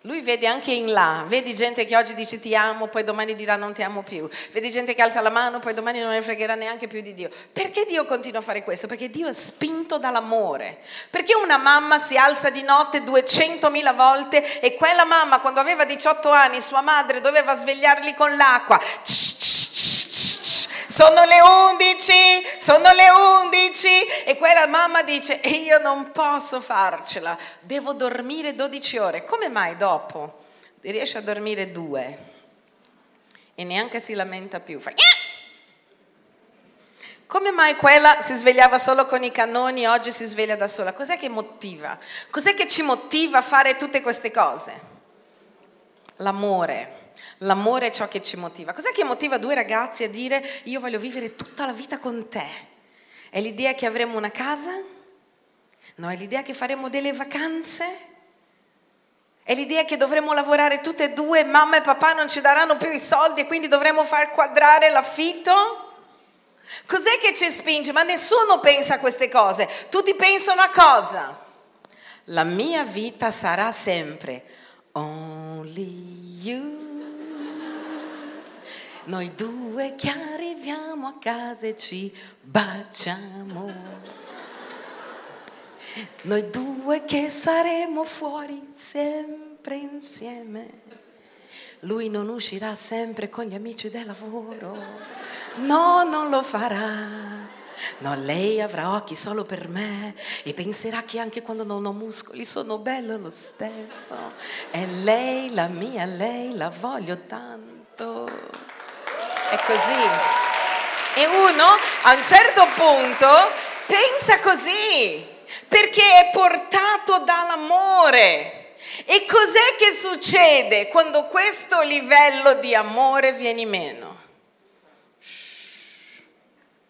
Lui 0.03 0.21
vede 0.21 0.47
anche 0.47 0.71
in 0.71 0.93
là, 0.93 1.25
vedi 1.27 1.53
gente 1.53 1.83
che 1.83 1.97
oggi 1.97 2.15
dice 2.15 2.39
ti 2.39 2.55
amo, 2.55 2.87
poi 2.87 3.03
domani 3.03 3.35
dirà 3.35 3.57
non 3.57 3.73
ti 3.73 3.83
amo 3.83 4.01
più, 4.01 4.29
vedi 4.53 4.71
gente 4.71 4.95
che 4.95 5.01
alza 5.01 5.19
la 5.19 5.29
mano, 5.29 5.59
poi 5.59 5.73
domani 5.73 5.99
non 5.99 6.11
ne 6.11 6.21
fregherà 6.21 6.55
neanche 6.55 6.87
più 6.87 7.01
di 7.01 7.13
Dio. 7.13 7.29
Perché 7.51 7.83
Dio 7.85 8.05
continua 8.05 8.39
a 8.39 8.41
fare 8.41 8.63
questo? 8.63 8.87
Perché 8.87 9.09
Dio 9.09 9.27
è 9.27 9.33
spinto 9.33 9.97
dall'amore. 9.97 10.79
Perché 11.09 11.35
una 11.35 11.57
mamma 11.57 11.99
si 11.99 12.15
alza 12.15 12.49
di 12.49 12.61
notte 12.61 12.99
200.000 12.99 13.93
volte 13.93 14.61
e 14.61 14.75
quella 14.75 15.03
mamma 15.03 15.39
quando 15.39 15.59
aveva 15.59 15.83
18 15.83 16.29
anni, 16.29 16.61
sua 16.61 16.79
madre 16.79 17.19
doveva 17.19 17.53
svegliarli 17.53 18.13
con 18.13 18.33
l'acqua. 18.37 18.77
Ch- 18.77 19.98
sono 20.99 21.23
le 21.23 21.39
11, 21.39 22.13
sono 22.59 22.91
le 22.91 23.09
11 23.09 24.25
e 24.25 24.35
quella 24.35 24.67
mamma 24.67 25.01
dice 25.01 25.35
io 25.45 25.77
non 25.77 26.11
posso 26.11 26.59
farcela, 26.59 27.37
devo 27.61 27.93
dormire 27.93 28.53
12 28.53 28.97
ore. 28.97 29.23
Come 29.23 29.47
mai 29.47 29.77
dopo 29.77 30.43
riesce 30.81 31.17
a 31.17 31.21
dormire 31.21 31.71
due 31.71 32.17
e 33.55 33.63
neanche 33.63 34.01
si 34.01 34.13
lamenta 34.13 34.59
più? 34.59 34.81
Fa, 34.81 34.91
come 37.27 37.51
mai 37.51 37.77
quella 37.77 38.21
si 38.21 38.35
svegliava 38.35 38.77
solo 38.77 39.05
con 39.05 39.23
i 39.23 39.31
cannoni 39.31 39.83
e 39.83 39.87
oggi 39.87 40.11
si 40.11 40.25
sveglia 40.25 40.57
da 40.57 40.67
sola? 40.67 40.91
Cos'è 40.91 41.17
che 41.17 41.29
motiva? 41.29 41.97
Cos'è 42.29 42.53
che 42.53 42.67
ci 42.67 42.81
motiva 42.81 43.37
a 43.37 43.41
fare 43.41 43.77
tutte 43.77 44.01
queste 44.01 44.31
cose? 44.31 44.77
L'amore. 46.17 47.08
L'amore 47.39 47.87
è 47.87 47.91
ciò 47.91 48.07
che 48.07 48.21
ci 48.21 48.35
motiva. 48.35 48.73
Cos'è 48.73 48.91
che 48.91 49.03
motiva 49.03 49.37
due 49.37 49.55
ragazzi 49.55 50.03
a 50.03 50.09
dire 50.09 50.43
io 50.63 50.79
voglio 50.79 50.99
vivere 50.99 51.35
tutta 51.35 51.65
la 51.65 51.71
vita 51.71 51.99
con 51.99 52.27
te? 52.27 52.47
È 53.29 53.39
l'idea 53.39 53.73
che 53.73 53.85
avremo 53.85 54.17
una 54.17 54.31
casa? 54.31 54.71
No, 55.95 56.09
è 56.09 56.15
l'idea 56.15 56.41
che 56.41 56.53
faremo 56.53 56.89
delle 56.89 57.13
vacanze? 57.13 58.07
È 59.43 59.55
l'idea 59.55 59.83
che 59.83 59.97
dovremo 59.97 60.33
lavorare 60.33 60.81
tutte 60.81 61.05
e 61.05 61.13
due, 61.13 61.43
mamma 61.43 61.77
e 61.77 61.81
papà 61.81 62.13
non 62.13 62.27
ci 62.27 62.41
daranno 62.41 62.77
più 62.77 62.91
i 62.91 62.99
soldi 62.99 63.41
e 63.41 63.47
quindi 63.47 63.67
dovremo 63.67 64.03
far 64.03 64.31
quadrare 64.31 64.89
l'affitto? 64.89 65.87
Cos'è 66.85 67.17
che 67.19 67.33
ci 67.35 67.49
spinge? 67.49 67.91
Ma 67.91 68.03
nessuno 68.03 68.59
pensa 68.59 68.95
a 68.95 68.99
queste 68.99 69.27
cose. 69.29 69.67
Tutti 69.89 70.13
pensano 70.13 70.61
a 70.61 70.69
cosa? 70.69 71.45
La 72.25 72.43
mia 72.43 72.83
vita 72.83 73.31
sarà 73.31 73.71
sempre 73.71 74.43
only 74.91 76.41
you. 76.43 76.78
Noi 79.09 79.33
due 79.33 79.95
che 79.95 80.11
arriviamo 80.11 81.07
a 81.07 81.17
casa 81.17 81.65
e 81.65 81.75
ci 81.75 82.15
baciamo. 82.41 83.73
Noi 86.21 86.49
due 86.51 87.03
che 87.05 87.31
saremo 87.31 88.03
fuori 88.03 88.67
sempre 88.71 89.77
insieme. 89.77 90.81
Lui 91.81 92.07
non 92.09 92.29
uscirà 92.29 92.75
sempre 92.75 93.29
con 93.29 93.45
gli 93.45 93.55
amici 93.55 93.89
del 93.89 94.05
lavoro. 94.05 94.77
No, 95.55 96.03
non 96.03 96.29
lo 96.29 96.43
farà. 96.43 97.47
No, 97.99 98.15
lei 98.15 98.61
avrà 98.61 98.93
occhi 98.93 99.15
solo 99.15 99.43
per 99.43 99.69
me 99.69 100.13
e 100.43 100.53
penserà 100.53 101.01
che 101.01 101.17
anche 101.17 101.41
quando 101.41 101.63
non 101.63 101.83
ho 101.83 101.93
muscoli 101.93 102.45
sono 102.45 102.77
bello 102.77 103.17
lo 103.17 103.31
stesso. 103.31 104.33
E 104.69 104.85
lei, 104.85 105.51
la 105.51 105.67
mia, 105.67 106.05
lei, 106.05 106.55
la 106.55 106.69
voglio 106.69 107.17
tanto. 107.25 108.68
È 109.49 109.59
così. 109.65 110.37
E 111.15 111.25
uno 111.25 111.65
a 112.03 112.13
un 112.13 112.23
certo 112.23 112.67
punto 112.75 113.27
pensa 113.87 114.39
così 114.39 115.25
perché 115.67 116.01
è 116.01 116.29
portato 116.31 117.19
dall'amore. 117.25 118.75
E 119.05 119.25
cos'è 119.25 119.75
che 119.77 119.93
succede 119.93 120.87
quando 120.87 121.25
questo 121.25 121.81
livello 121.81 122.53
di 122.55 122.75
amore 122.75 123.33
viene 123.33 123.65
meno? 123.65 124.17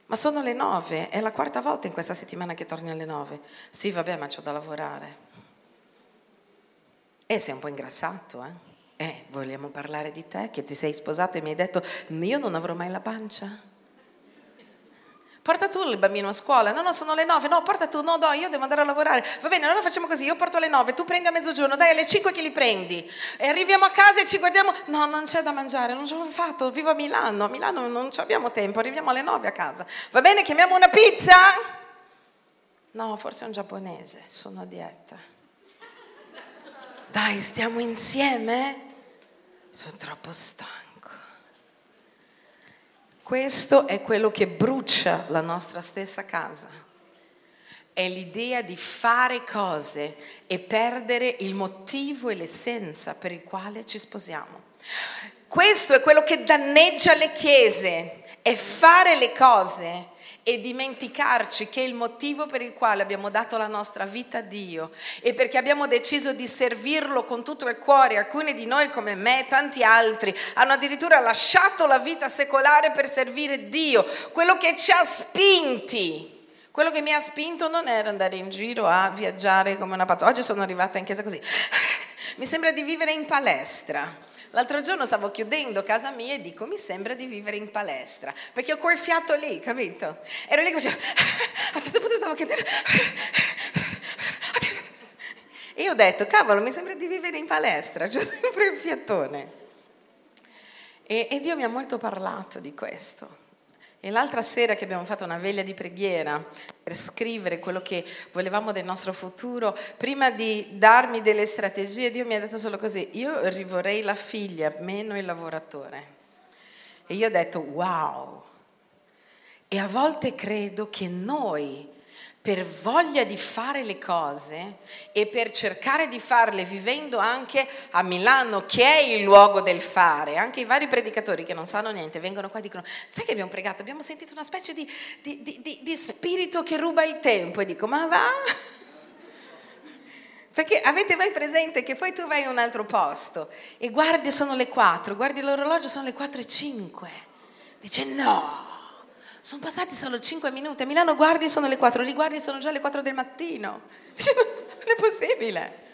Ma 0.05 0.15
sono 0.15 0.41
le 0.41 0.53
nove, 0.53 1.07
è 1.09 1.21
la 1.21 1.31
quarta 1.31 1.61
volta 1.61 1.87
in 1.87 1.93
questa 1.93 2.13
settimana 2.13 2.55
che 2.55 2.65
torni 2.65 2.89
alle 2.89 3.05
nove. 3.05 3.39
Sì, 3.69 3.91
vabbè, 3.91 4.17
ma 4.17 4.27
c'ho 4.27 4.41
da 4.41 4.51
lavorare. 4.51 5.17
E 7.25 7.39
sei 7.39 7.53
un 7.53 7.59
po' 7.59 7.67
ingrassato, 7.67 8.43
eh? 8.43 8.68
Eh, 9.01 9.23
vogliamo 9.29 9.69
parlare 9.69 10.11
di 10.11 10.27
te, 10.27 10.49
che 10.51 10.65
ti 10.65 10.75
sei 10.75 10.91
sposato 10.91 11.37
e 11.37 11.41
mi 11.41 11.51
hai 11.51 11.55
detto, 11.55 11.81
io 12.07 12.37
non 12.37 12.53
avrò 12.53 12.73
mai 12.73 12.89
la 12.89 12.99
pancia. 12.99 13.47
Porta 15.41 15.69
tu 15.69 15.89
il 15.89 15.95
bambino 15.95 16.27
a 16.27 16.33
scuola. 16.33 16.73
No, 16.73 16.81
no, 16.81 16.91
sono 16.91 17.13
le 17.13 17.23
nove. 17.23 17.47
No, 17.47 17.63
porta 17.63 17.87
tu. 17.87 18.01
No, 18.01 18.17
no, 18.17 18.33
io 18.33 18.49
devo 18.49 18.63
andare 18.63 18.81
a 18.81 18.83
lavorare. 18.83 19.25
Va 19.39 19.47
bene, 19.47 19.67
allora 19.67 19.81
facciamo 19.81 20.05
così. 20.05 20.25
Io 20.25 20.35
porto 20.35 20.57
alle 20.57 20.67
nove, 20.67 20.93
tu 20.95 21.05
prendi 21.05 21.29
a 21.29 21.31
mezzogiorno. 21.31 21.77
Dai, 21.77 21.91
alle 21.91 22.05
cinque 22.05 22.33
che 22.33 22.41
li 22.41 22.51
prendi. 22.51 23.09
E 23.37 23.47
arriviamo 23.47 23.85
a 23.85 23.89
casa 23.89 24.19
e 24.19 24.25
ci 24.25 24.37
guardiamo. 24.37 24.73
No, 24.87 25.05
non 25.05 25.23
c'è 25.23 25.43
da 25.43 25.53
mangiare, 25.53 25.93
non 25.93 26.05
ce 26.05 26.15
l'ho 26.15 26.25
fatto. 26.25 26.69
Vivo 26.69 26.89
a 26.89 26.93
Milano. 26.93 27.45
A 27.45 27.47
Milano 27.47 27.87
non 27.87 28.09
abbiamo 28.17 28.51
tempo. 28.51 28.79
Arriviamo 28.79 29.11
alle 29.11 29.21
nove 29.21 29.47
a 29.47 29.53
casa. 29.53 29.85
Va 30.11 30.19
bene, 30.19 30.43
chiamiamo 30.43 30.75
una 30.75 30.89
pizza? 30.89 31.37
No, 32.91 33.15
forse 33.15 33.43
è 33.43 33.45
un 33.47 33.53
giapponese. 33.53 34.21
Sono 34.27 34.59
a 34.59 34.65
dieta. 34.65 35.17
Dai, 37.09 37.39
stiamo 37.39 37.79
insieme? 37.79 38.87
Sono 39.71 39.95
troppo 39.97 40.31
stanco. 40.31 41.09
Questo 43.21 43.85
è 43.87 44.01
quello 44.01 44.31
che 44.31 44.47
brucia 44.47 45.25
la 45.27 45.41
nostra 45.41 45.79
stessa 45.79 46.25
casa. 46.25 46.67
È 47.93 48.07
l'idea 48.07 48.63
di 48.63 48.75
fare 48.75 49.43
cose 49.43 50.15
e 50.47 50.57
perdere 50.57 51.35
il 51.41 51.53
motivo 51.53 52.29
e 52.29 52.35
l'essenza 52.35 53.13
per 53.13 53.31
il 53.31 53.43
quale 53.43 53.85
ci 53.85 53.99
sposiamo. 53.99 54.63
Questo 55.47 55.93
è 55.93 56.01
quello 56.01 56.23
che 56.23 56.43
danneggia 56.43 57.13
le 57.13 57.31
chiese, 57.31 58.23
è 58.41 58.55
fare 58.55 59.17
le 59.17 59.31
cose 59.33 60.07
e 60.49 60.59
dimenticarci 60.59 61.69
che 61.69 61.81
il 61.81 61.93
motivo 61.93 62.47
per 62.47 62.63
il 62.63 62.73
quale 62.73 63.03
abbiamo 63.03 63.29
dato 63.29 63.55
la 63.55 63.67
nostra 63.67 64.05
vita 64.05 64.39
a 64.39 64.41
Dio 64.41 64.89
e 65.21 65.35
perché 65.35 65.59
abbiamo 65.59 65.85
deciso 65.85 66.33
di 66.33 66.47
servirlo 66.47 67.23
con 67.23 67.43
tutto 67.43 67.67
il 67.67 67.77
cuore, 67.77 68.17
alcuni 68.17 68.55
di 68.55 68.65
noi 68.65 68.89
come 68.89 69.13
me, 69.13 69.45
tanti 69.47 69.83
altri, 69.83 70.35
hanno 70.55 70.73
addirittura 70.73 71.19
lasciato 71.19 71.85
la 71.85 71.99
vita 71.99 72.29
secolare 72.29 72.89
per 72.89 73.07
servire 73.07 73.69
Dio, 73.69 74.03
quello 74.31 74.57
che 74.57 74.75
ci 74.75 74.91
ha 74.91 75.03
spinti. 75.03 76.37
Quello 76.71 76.89
che 76.89 77.01
mi 77.01 77.13
ha 77.13 77.19
spinto 77.19 77.69
non 77.69 77.87
era 77.87 78.09
andare 78.09 78.35
in 78.35 78.49
giro 78.49 78.87
a 78.87 79.09
viaggiare 79.09 79.77
come 79.77 79.93
una 79.93 80.05
pazza. 80.05 80.25
Oggi 80.25 80.41
sono 80.41 80.63
arrivata 80.63 80.97
in 80.97 81.03
chiesa 81.03 81.21
così. 81.21 81.39
Mi 82.37 82.45
sembra 82.45 82.71
di 82.71 82.81
vivere 82.81 83.11
in 83.11 83.25
palestra. 83.25 84.27
L'altro 84.51 84.81
giorno 84.81 85.05
stavo 85.05 85.29
chiudendo 85.31 85.83
casa 85.83 86.11
mia 86.11 86.33
e 86.33 86.41
dico 86.41 86.65
mi 86.65 86.77
sembra 86.77 87.13
di 87.13 87.25
vivere 87.27 87.57
in 87.57 87.69
palestra, 87.69 88.33
perché 88.53 88.73
ho 88.73 88.77
quel 88.77 88.97
fiato 88.97 89.35
lì, 89.35 89.59
capito? 89.59 90.19
Ero 90.47 90.61
lì 90.63 90.71
così, 90.71 90.87
a 90.89 90.91
un 91.75 91.81
certo 91.81 91.99
punto 91.99 92.15
stavo 92.15 92.33
chiudendo. 92.33 92.63
E 95.79 95.89
ho 95.89 95.93
detto, 95.93 96.27
cavolo, 96.27 96.59
mi 96.59 96.73
sembra 96.73 96.93
di 96.93 97.07
vivere 97.07 97.37
in 97.37 97.45
palestra, 97.45 98.05
c'è 98.05 98.19
sempre 98.19 98.65
il 98.65 98.77
fiatone. 98.77 99.51
E, 101.03 101.29
e 101.31 101.39
Dio 101.39 101.55
mi 101.55 101.63
ha 101.63 101.69
molto 101.69 101.97
parlato 101.97 102.59
di 102.59 102.73
questo. 102.73 103.48
E 104.01 104.11
l'altra 104.11 104.41
sera 104.41 104.75
che 104.75 104.85
abbiamo 104.85 105.03
fatto 105.03 105.25
una 105.25 105.37
veglia 105.37 105.61
di 105.61 105.73
preghiera 105.73 106.41
per 106.81 106.95
scrivere 106.95 107.59
quello 107.59 107.81
che 107.81 108.05
volevamo 108.31 108.71
del 108.71 108.85
nostro 108.85 109.11
futuro, 109.11 109.77
prima 109.97 110.31
di 110.31 110.67
darmi 110.71 111.21
delle 111.21 111.45
strategie, 111.45 112.09
Dio 112.09 112.25
mi 112.25 112.35
ha 112.35 112.39
detto 112.39 112.57
solo 112.57 112.77
così, 112.77 113.09
io 113.13 113.47
rivorrei 113.49 114.01
la 114.01 114.15
figlia, 114.15 114.73
meno 114.79 115.17
il 115.17 115.25
lavoratore. 115.25 116.17
E 117.07 117.15
io 117.15 117.27
ho 117.27 117.31
detto, 117.31 117.59
wow. 117.59 118.43
E 119.67 119.77
a 119.77 119.87
volte 119.87 120.33
credo 120.33 120.89
che 120.89 121.07
noi 121.09 121.97
per 122.41 122.65
voglia 122.65 123.25
di 123.25 123.35
fare 123.35 123.83
le 123.83 123.97
cose 123.97 124.77
e 125.11 125.27
per 125.27 125.51
cercare 125.51 126.07
di 126.07 126.19
farle 126.19 126.63
vivendo 126.63 127.17
anche 127.17 127.67
a 127.91 128.01
Milano, 128.01 128.65
che 128.65 128.83
è 128.83 128.99
il 128.99 129.23
luogo 129.23 129.61
del 129.61 129.81
fare. 129.81 130.37
Anche 130.37 130.61
i 130.61 130.65
vari 130.65 130.87
predicatori 130.87 131.43
che 131.43 131.53
non 131.53 131.65
sanno 131.65 131.91
niente 131.91 132.19
vengono 132.19 132.49
qua 132.49 132.59
e 132.59 132.61
dicono: 132.63 132.83
Sai 133.07 133.25
che 133.25 133.31
abbiamo 133.31 133.49
pregato? 133.49 133.81
Abbiamo 133.81 134.01
sentito 134.01 134.31
una 134.33 134.43
specie 134.43 134.73
di, 134.73 134.89
di, 135.21 135.41
di, 135.41 135.79
di 135.81 135.95
spirito 135.97 136.63
che 136.63 136.77
ruba 136.77 137.03
il 137.03 137.19
tempo. 137.19 137.59
E 137.59 137.65
dico: 137.65 137.87
Ma 137.87 138.07
va? 138.07 138.27
Perché 140.53 140.79
avete 140.79 141.15
mai 141.15 141.31
presente 141.31 141.83
che 141.83 141.95
poi 141.95 142.13
tu 142.13 142.25
vai 142.25 142.43
in 142.43 142.47
un 142.47 142.57
altro 142.57 142.85
posto 142.85 143.49
e 143.77 143.89
guardi 143.91 144.31
sono 144.31 144.55
le 144.55 144.67
4, 144.67 145.15
guardi 145.15 145.41
l'orologio 145.41 145.87
sono 145.87 146.05
le 146.05 146.13
4 146.13 146.41
e 146.41 146.45
5. 146.45 147.09
Dice 147.79 148.05
no, 148.05 148.68
sono 149.41 149.61
passati 149.61 149.95
solo 149.95 150.19
5 150.19 150.51
minuti, 150.51 150.83
a 150.83 150.85
Milano 150.85 151.15
guardi 151.15 151.49
sono 151.49 151.67
le 151.67 151.77
4, 151.77 152.03
riguardi 152.03 152.39
sono 152.39 152.59
già 152.59 152.71
le 152.71 152.79
4 152.79 153.01
del 153.01 153.13
mattino. 153.13 153.81
Non 154.79 154.95
è 154.95 155.01
possibile. 155.01 155.87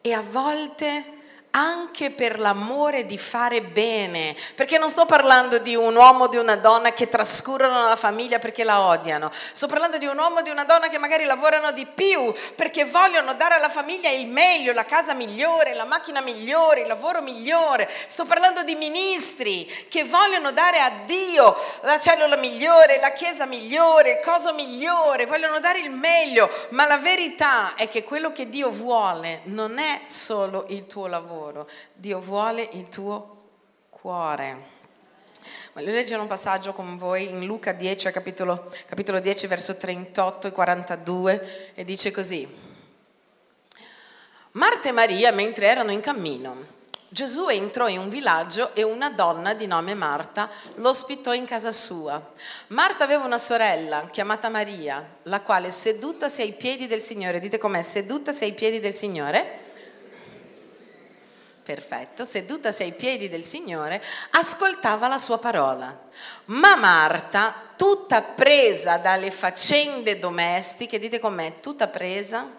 E 0.00 0.12
a 0.12 0.20
volte 0.20 1.17
anche 1.50 2.10
per 2.10 2.38
l'amore 2.38 3.06
di 3.06 3.18
fare 3.18 3.62
bene, 3.62 4.36
perché 4.54 4.78
non 4.78 4.90
sto 4.90 5.06
parlando 5.06 5.58
di 5.58 5.74
un 5.74 5.94
uomo 5.94 6.24
o 6.24 6.28
di 6.28 6.36
una 6.36 6.56
donna 6.56 6.92
che 6.92 7.08
trascurano 7.08 7.88
la 7.88 7.96
famiglia 7.96 8.38
perché 8.38 8.64
la 8.64 8.82
odiano, 8.82 9.30
sto 9.32 9.66
parlando 9.66 9.98
di 9.98 10.06
un 10.06 10.18
uomo 10.18 10.36
o 10.38 10.42
di 10.42 10.50
una 10.50 10.64
donna 10.64 10.88
che 10.88 10.98
magari 10.98 11.24
lavorano 11.24 11.72
di 11.72 11.86
più 11.86 12.34
perché 12.54 12.84
vogliono 12.84 13.34
dare 13.34 13.54
alla 13.54 13.68
famiglia 13.68 14.10
il 14.10 14.26
meglio, 14.26 14.72
la 14.72 14.84
casa 14.84 15.14
migliore, 15.14 15.74
la 15.74 15.84
macchina 15.84 16.20
migliore, 16.20 16.82
il 16.82 16.86
lavoro 16.86 17.22
migliore, 17.22 17.88
sto 18.06 18.24
parlando 18.24 18.62
di 18.62 18.74
ministri 18.74 19.66
che 19.88 20.04
vogliono 20.04 20.52
dare 20.52 20.78
a 20.78 20.92
Dio 21.04 21.56
la 21.82 21.98
cellula 21.98 22.36
migliore, 22.36 23.00
la 23.00 23.12
chiesa 23.12 23.46
migliore, 23.46 24.12
il 24.12 24.20
coso 24.24 24.52
migliore, 24.54 25.26
vogliono 25.26 25.58
dare 25.60 25.80
il 25.80 25.90
meglio, 25.90 26.50
ma 26.70 26.86
la 26.86 26.98
verità 26.98 27.74
è 27.74 27.88
che 27.88 28.04
quello 28.04 28.32
che 28.32 28.48
Dio 28.48 28.70
vuole 28.70 29.40
non 29.44 29.78
è 29.78 30.00
solo 30.06 30.64
il 30.68 30.86
tuo 30.86 31.06
lavoro 31.06 31.37
lavoro, 31.38 31.68
Dio 31.92 32.18
vuole 32.18 32.68
il 32.72 32.88
tuo 32.88 33.36
cuore. 33.90 34.76
Voglio 35.72 35.92
leggere 35.92 36.20
un 36.20 36.26
passaggio 36.26 36.72
con 36.72 36.98
voi 36.98 37.28
in 37.28 37.46
Luca 37.46 37.72
10, 37.72 38.10
capitolo, 38.10 38.70
capitolo 38.86 39.20
10, 39.20 39.46
verso 39.46 39.76
38 39.76 40.48
e 40.48 40.52
42, 40.52 41.72
e 41.74 41.84
dice 41.84 42.10
così. 42.10 42.66
Marta 44.52 44.88
e 44.88 44.92
Maria, 44.92 45.30
mentre 45.30 45.66
erano 45.66 45.92
in 45.92 46.00
cammino, 46.00 46.76
Gesù 47.10 47.48
entrò 47.48 47.88
in 47.88 47.98
un 47.98 48.08
villaggio 48.08 48.74
e 48.74 48.82
una 48.82 49.08
donna 49.08 49.54
di 49.54 49.66
nome 49.66 49.94
Marta 49.94 50.50
lo 50.76 50.90
ospitò 50.90 51.32
in 51.32 51.46
casa 51.46 51.72
sua. 51.72 52.20
Marta 52.68 53.04
aveva 53.04 53.24
una 53.24 53.38
sorella 53.38 54.08
chiamata 54.10 54.50
Maria, 54.50 55.16
la 55.22 55.40
quale 55.40 55.70
sedutasi 55.70 56.42
ai 56.42 56.52
piedi 56.52 56.86
del 56.86 57.00
Signore, 57.00 57.38
dite 57.38 57.56
com'è, 57.56 57.80
sedutasi 57.80 58.44
ai 58.44 58.52
piedi 58.52 58.80
del 58.80 58.92
Signore, 58.92 59.67
perfetto, 61.68 62.24
sedutasi 62.24 62.82
ai 62.82 62.92
piedi 62.92 63.28
del 63.28 63.44
Signore, 63.44 64.02
ascoltava 64.30 65.06
la 65.06 65.18
sua 65.18 65.36
parola. 65.36 66.08
Ma 66.46 66.76
Marta, 66.76 67.72
tutta 67.76 68.22
presa 68.22 68.96
dalle 68.96 69.30
faccende 69.30 70.18
domestiche, 70.18 70.98
dite 70.98 71.18
com'è, 71.20 71.60
tutta 71.60 71.88
presa 71.88 72.50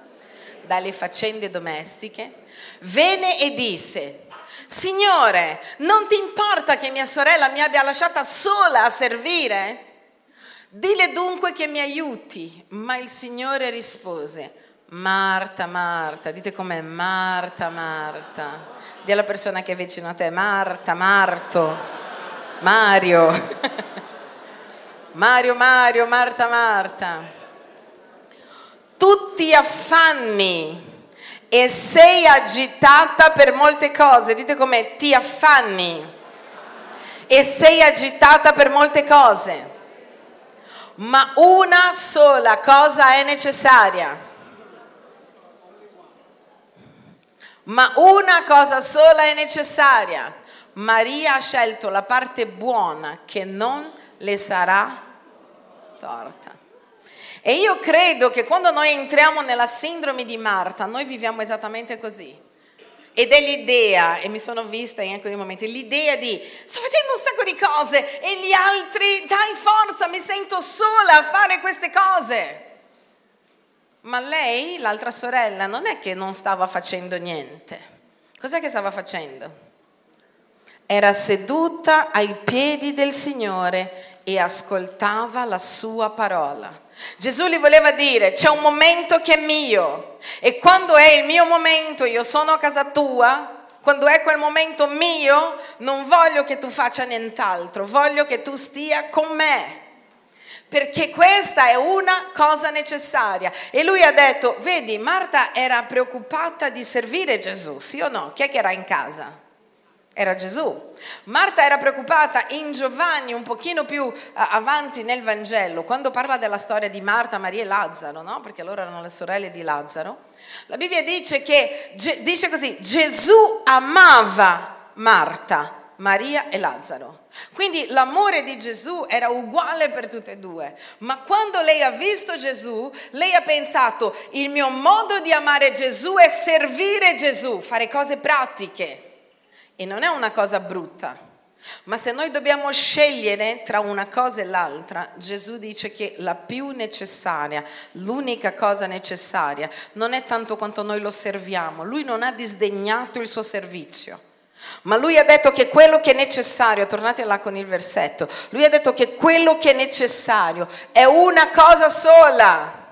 dalle 0.62 0.92
faccende 0.92 1.50
domestiche, 1.50 2.44
venne 2.82 3.40
e 3.40 3.56
disse, 3.56 4.28
Signore, 4.68 5.60
non 5.78 6.06
ti 6.08 6.16
importa 6.16 6.78
che 6.78 6.92
mia 6.92 7.08
sorella 7.08 7.50
mi 7.50 7.62
abbia 7.62 7.82
lasciata 7.82 8.24
sola 8.24 8.84
a 8.84 8.92
servire? 8.92 9.86
Dile 10.70 11.12
dunque 11.14 11.52
che 11.54 11.66
mi 11.66 11.80
aiuti. 11.80 12.64
Ma 12.70 12.96
il 12.98 13.10
Signore 13.10 13.72
rispose, 13.72 14.69
Marta, 14.92 15.68
Marta, 15.68 16.32
dite 16.32 16.52
com'è, 16.52 16.82
Marta, 16.82 17.70
Marta. 17.70 18.78
Dì 19.04 19.12
alla 19.12 19.24
persona 19.24 19.62
che 19.62 19.74
è 19.74 19.76
vicino 19.76 20.10
a 20.10 20.16
te, 20.16 20.32
Marta, 20.32 20.96
Marto, 20.96 21.78
Mario. 22.62 23.30
Mario, 25.14 25.54
Mario, 25.54 26.08
Marta, 26.08 26.48
Marta. 26.48 27.22
Tutti 28.98 29.54
affanni 29.54 31.08
e 31.48 31.68
sei 31.68 32.26
agitata 32.26 33.30
per 33.30 33.54
molte 33.54 33.92
cose. 33.92 34.34
Dite 34.34 34.56
come 34.56 34.96
ti 34.96 35.14
affanni 35.14 36.04
e 37.28 37.44
sei 37.44 37.84
agitata 37.84 38.54
per 38.54 38.72
molte 38.72 39.04
cose. 39.04 39.70
Ma 40.96 41.32
una 41.36 41.94
sola 41.94 42.58
cosa 42.58 43.14
è 43.14 43.24
necessaria. 43.24 44.29
Ma 47.70 47.94
una 47.98 48.44
cosa 48.44 48.82
sola 48.82 49.24
è 49.24 49.34
necessaria. 49.36 50.36
Maria 50.74 51.36
ha 51.36 51.40
scelto 51.40 51.90
la 51.90 52.02
parte 52.02 52.48
buona 52.48 53.20
che 53.26 53.46
non 53.46 53.90
le 54.18 54.38
sarà 54.38 55.04
torta. 56.00 56.58
E 57.42 57.54
io 57.54 57.78
credo 57.78 58.32
che 58.32 58.44
quando 58.44 58.72
noi 58.72 58.90
entriamo 58.90 59.42
nella 59.42 59.68
sindrome 59.68 60.26
di 60.26 60.38
Marta, 60.38 60.86
noi 60.86 61.06
viviamo 61.06 61.42
esattamente 61.42 62.00
così. 62.00 62.48
Ed 63.14 63.32
è 63.32 63.40
l'idea, 63.40 64.18
e 64.18 64.30
mi 64.30 64.40
sono 64.40 64.64
vista 64.64 65.02
in 65.02 65.14
alcuni 65.14 65.36
momenti, 65.36 65.72
l'idea 65.72 66.16
di 66.16 66.42
sto 66.66 66.80
facendo 66.80 67.14
un 67.14 67.20
sacco 67.20 67.44
di 67.44 67.56
cose 67.56 68.20
e 68.20 68.40
gli 68.40 68.52
altri, 68.52 69.26
dai 69.28 69.56
forza, 69.56 70.08
mi 70.08 70.20
sento 70.20 70.60
sola 70.60 71.20
a 71.20 71.24
fare 71.24 71.60
queste 71.60 71.92
cose. 71.92 72.69
Ma 74.02 74.20
lei, 74.20 74.80
l'altra 74.80 75.12
sorella, 75.12 75.68
non 75.68 75.86
è 75.86 76.00
che 76.00 76.14
non 76.14 76.34
stava 76.34 76.68
facendo 76.68 77.18
niente. 77.18 77.98
Cos'è 78.40 78.62
che 78.62 78.70
stava 78.70 78.92
facendo? 78.92 79.68
Era 80.86 81.14
seduta 81.14 82.12
ai 82.12 82.34
piedi 82.44 82.94
del 82.94 83.12
Signore 83.12 84.22
e 84.24 84.40
ascoltava 84.40 85.44
la 85.44 85.58
sua 85.58 86.12
parola. 86.12 86.88
Gesù 87.18 87.46
gli 87.48 87.60
voleva 87.60 87.92
dire, 87.92 88.32
c'è 88.32 88.50
un 88.50 88.60
momento 88.60 89.22
che 89.22 89.36
è 89.36 89.46
mio 89.46 90.18
e 90.40 90.58
quando 90.60 90.96
è 90.96 91.12
il 91.12 91.26
mio 91.26 91.46
momento, 91.46 92.06
io 92.06 92.24
sono 92.24 92.52
a 92.52 92.58
casa 92.58 92.86
tua, 92.86 93.68
quando 93.82 94.08
è 94.08 94.22
quel 94.22 94.38
momento 94.38 94.88
mio, 94.88 95.58
non 95.78 96.08
voglio 96.08 96.44
che 96.44 96.58
tu 96.58 96.70
faccia 96.70 97.04
nient'altro, 97.04 97.86
voglio 97.86 98.26
che 98.26 98.42
tu 98.42 98.56
stia 98.56 99.10
con 99.10 99.36
me. 99.36 99.79
Perché 100.70 101.10
questa 101.10 101.70
è 101.70 101.76
una 101.76 102.30
cosa 102.34 102.70
necessaria. 102.70 103.52
E 103.72 103.84
lui 103.84 104.04
ha 104.04 104.12
detto, 104.12 104.56
vedi, 104.60 104.98
Marta 104.98 105.54
era 105.54 105.82
preoccupata 105.84 106.70
di 106.70 106.84
servire 106.84 107.40
Gesù, 107.40 107.80
sì 107.80 108.02
o 108.02 108.08
no? 108.08 108.32
Chi 108.34 108.44
è 108.44 108.50
che 108.50 108.60
era 108.60 108.72
in 108.72 108.86
casa? 108.86 109.48
era 110.20 110.36
Gesù. 110.36 110.94
Marta 111.26 111.64
era 111.64 111.78
preoccupata 111.78 112.44
in 112.50 112.74
Giovanni, 112.74 113.32
un 113.32 113.44
pochino 113.44 113.86
più 113.86 114.04
uh, 114.04 114.14
avanti 114.34 115.04
nel 115.04 115.24
Vangelo, 115.24 115.86
quando 115.86 116.12
parla 116.12 116.38
della 116.38 116.58
storia 116.58 116.90
di 116.90 117.00
Marta, 117.00 117.38
Maria 117.38 117.62
e 117.62 117.66
Lazzaro, 117.66 118.22
no? 118.22 118.42
perché 118.42 118.64
loro 118.64 118.82
erano 118.82 119.02
le 119.02 119.08
sorelle 119.08 119.50
di 119.50 119.62
Lazzaro. 119.62 120.28
La 120.66 120.76
Bibbia 120.76 121.04
dice 121.04 121.42
che, 121.42 121.94
dice 122.20 122.50
così, 122.50 122.76
Gesù 122.82 123.62
amava 123.64 124.90
Marta, 124.96 125.79
Maria 126.00 126.50
e 126.50 126.58
Lazzaro. 126.58 127.28
Quindi 127.54 127.88
l'amore 127.90 128.44
di 128.44 128.58
Gesù 128.58 129.06
era 129.08 129.30
uguale 129.30 129.90
per 129.90 130.10
tutte 130.10 130.32
e 130.32 130.38
due, 130.38 130.76
ma 131.00 131.20
quando 131.20 131.62
lei 131.62 131.82
ha 131.82 131.92
visto 131.92 132.36
Gesù, 132.36 132.92
lei 133.12 133.34
ha 133.34 133.42
pensato, 133.42 134.16
il 134.32 134.50
mio 134.50 134.70
modo 134.70 135.20
di 135.20 135.32
amare 135.32 135.72
Gesù 135.72 136.16
è 136.16 136.30
servire 136.30 137.16
Gesù, 137.16 137.62
fare 137.62 137.88
cose 137.88 138.18
pratiche. 138.18 139.04
E 139.76 139.86
non 139.86 140.04
è 140.04 140.08
una 140.08 140.32
cosa 140.32 140.60
brutta, 140.60 141.18
ma 141.84 141.98
se 141.98 142.12
noi 142.12 142.32
dobbiamo 142.32 142.72
scegliere 142.72 143.64
tra 143.64 143.80
una 143.80 144.08
cosa 144.08 144.42
e 144.42 144.46
l'altra, 144.46 145.12
Gesù 145.16 145.58
dice 145.58 145.92
che 145.92 146.16
la 146.18 146.36
più 146.36 146.70
necessaria, 146.72 147.64
l'unica 147.94 148.54
cosa 148.54 148.88
necessaria, 148.88 149.70
non 149.94 150.14
è 150.14 150.24
tanto 150.26 150.58
quanto 150.58 150.82
noi 150.84 151.00
lo 151.00 151.12
serviamo. 151.12 151.84
Lui 151.84 152.04
non 152.04 152.24
ha 152.24 152.32
disdegnato 152.32 153.20
il 153.20 153.28
suo 153.28 153.44
servizio. 153.44 154.28
Ma 154.84 154.98
lui 154.98 155.18
ha 155.18 155.24
detto 155.24 155.52
che 155.52 155.68
quello 155.68 156.00
che 156.00 156.12
è 156.12 156.16
necessario, 156.16 156.88
tornate 156.88 157.24
là 157.24 157.40
con 157.40 157.56
il 157.56 157.66
versetto, 157.66 158.28
lui 158.50 158.64
ha 158.64 158.70
detto 158.70 158.94
che 158.94 159.16
quello 159.16 159.58
che 159.58 159.72
è 159.72 159.74
necessario 159.74 160.68
è 160.92 161.04
una 161.04 161.50
cosa 161.50 161.90
sola. 161.90 162.88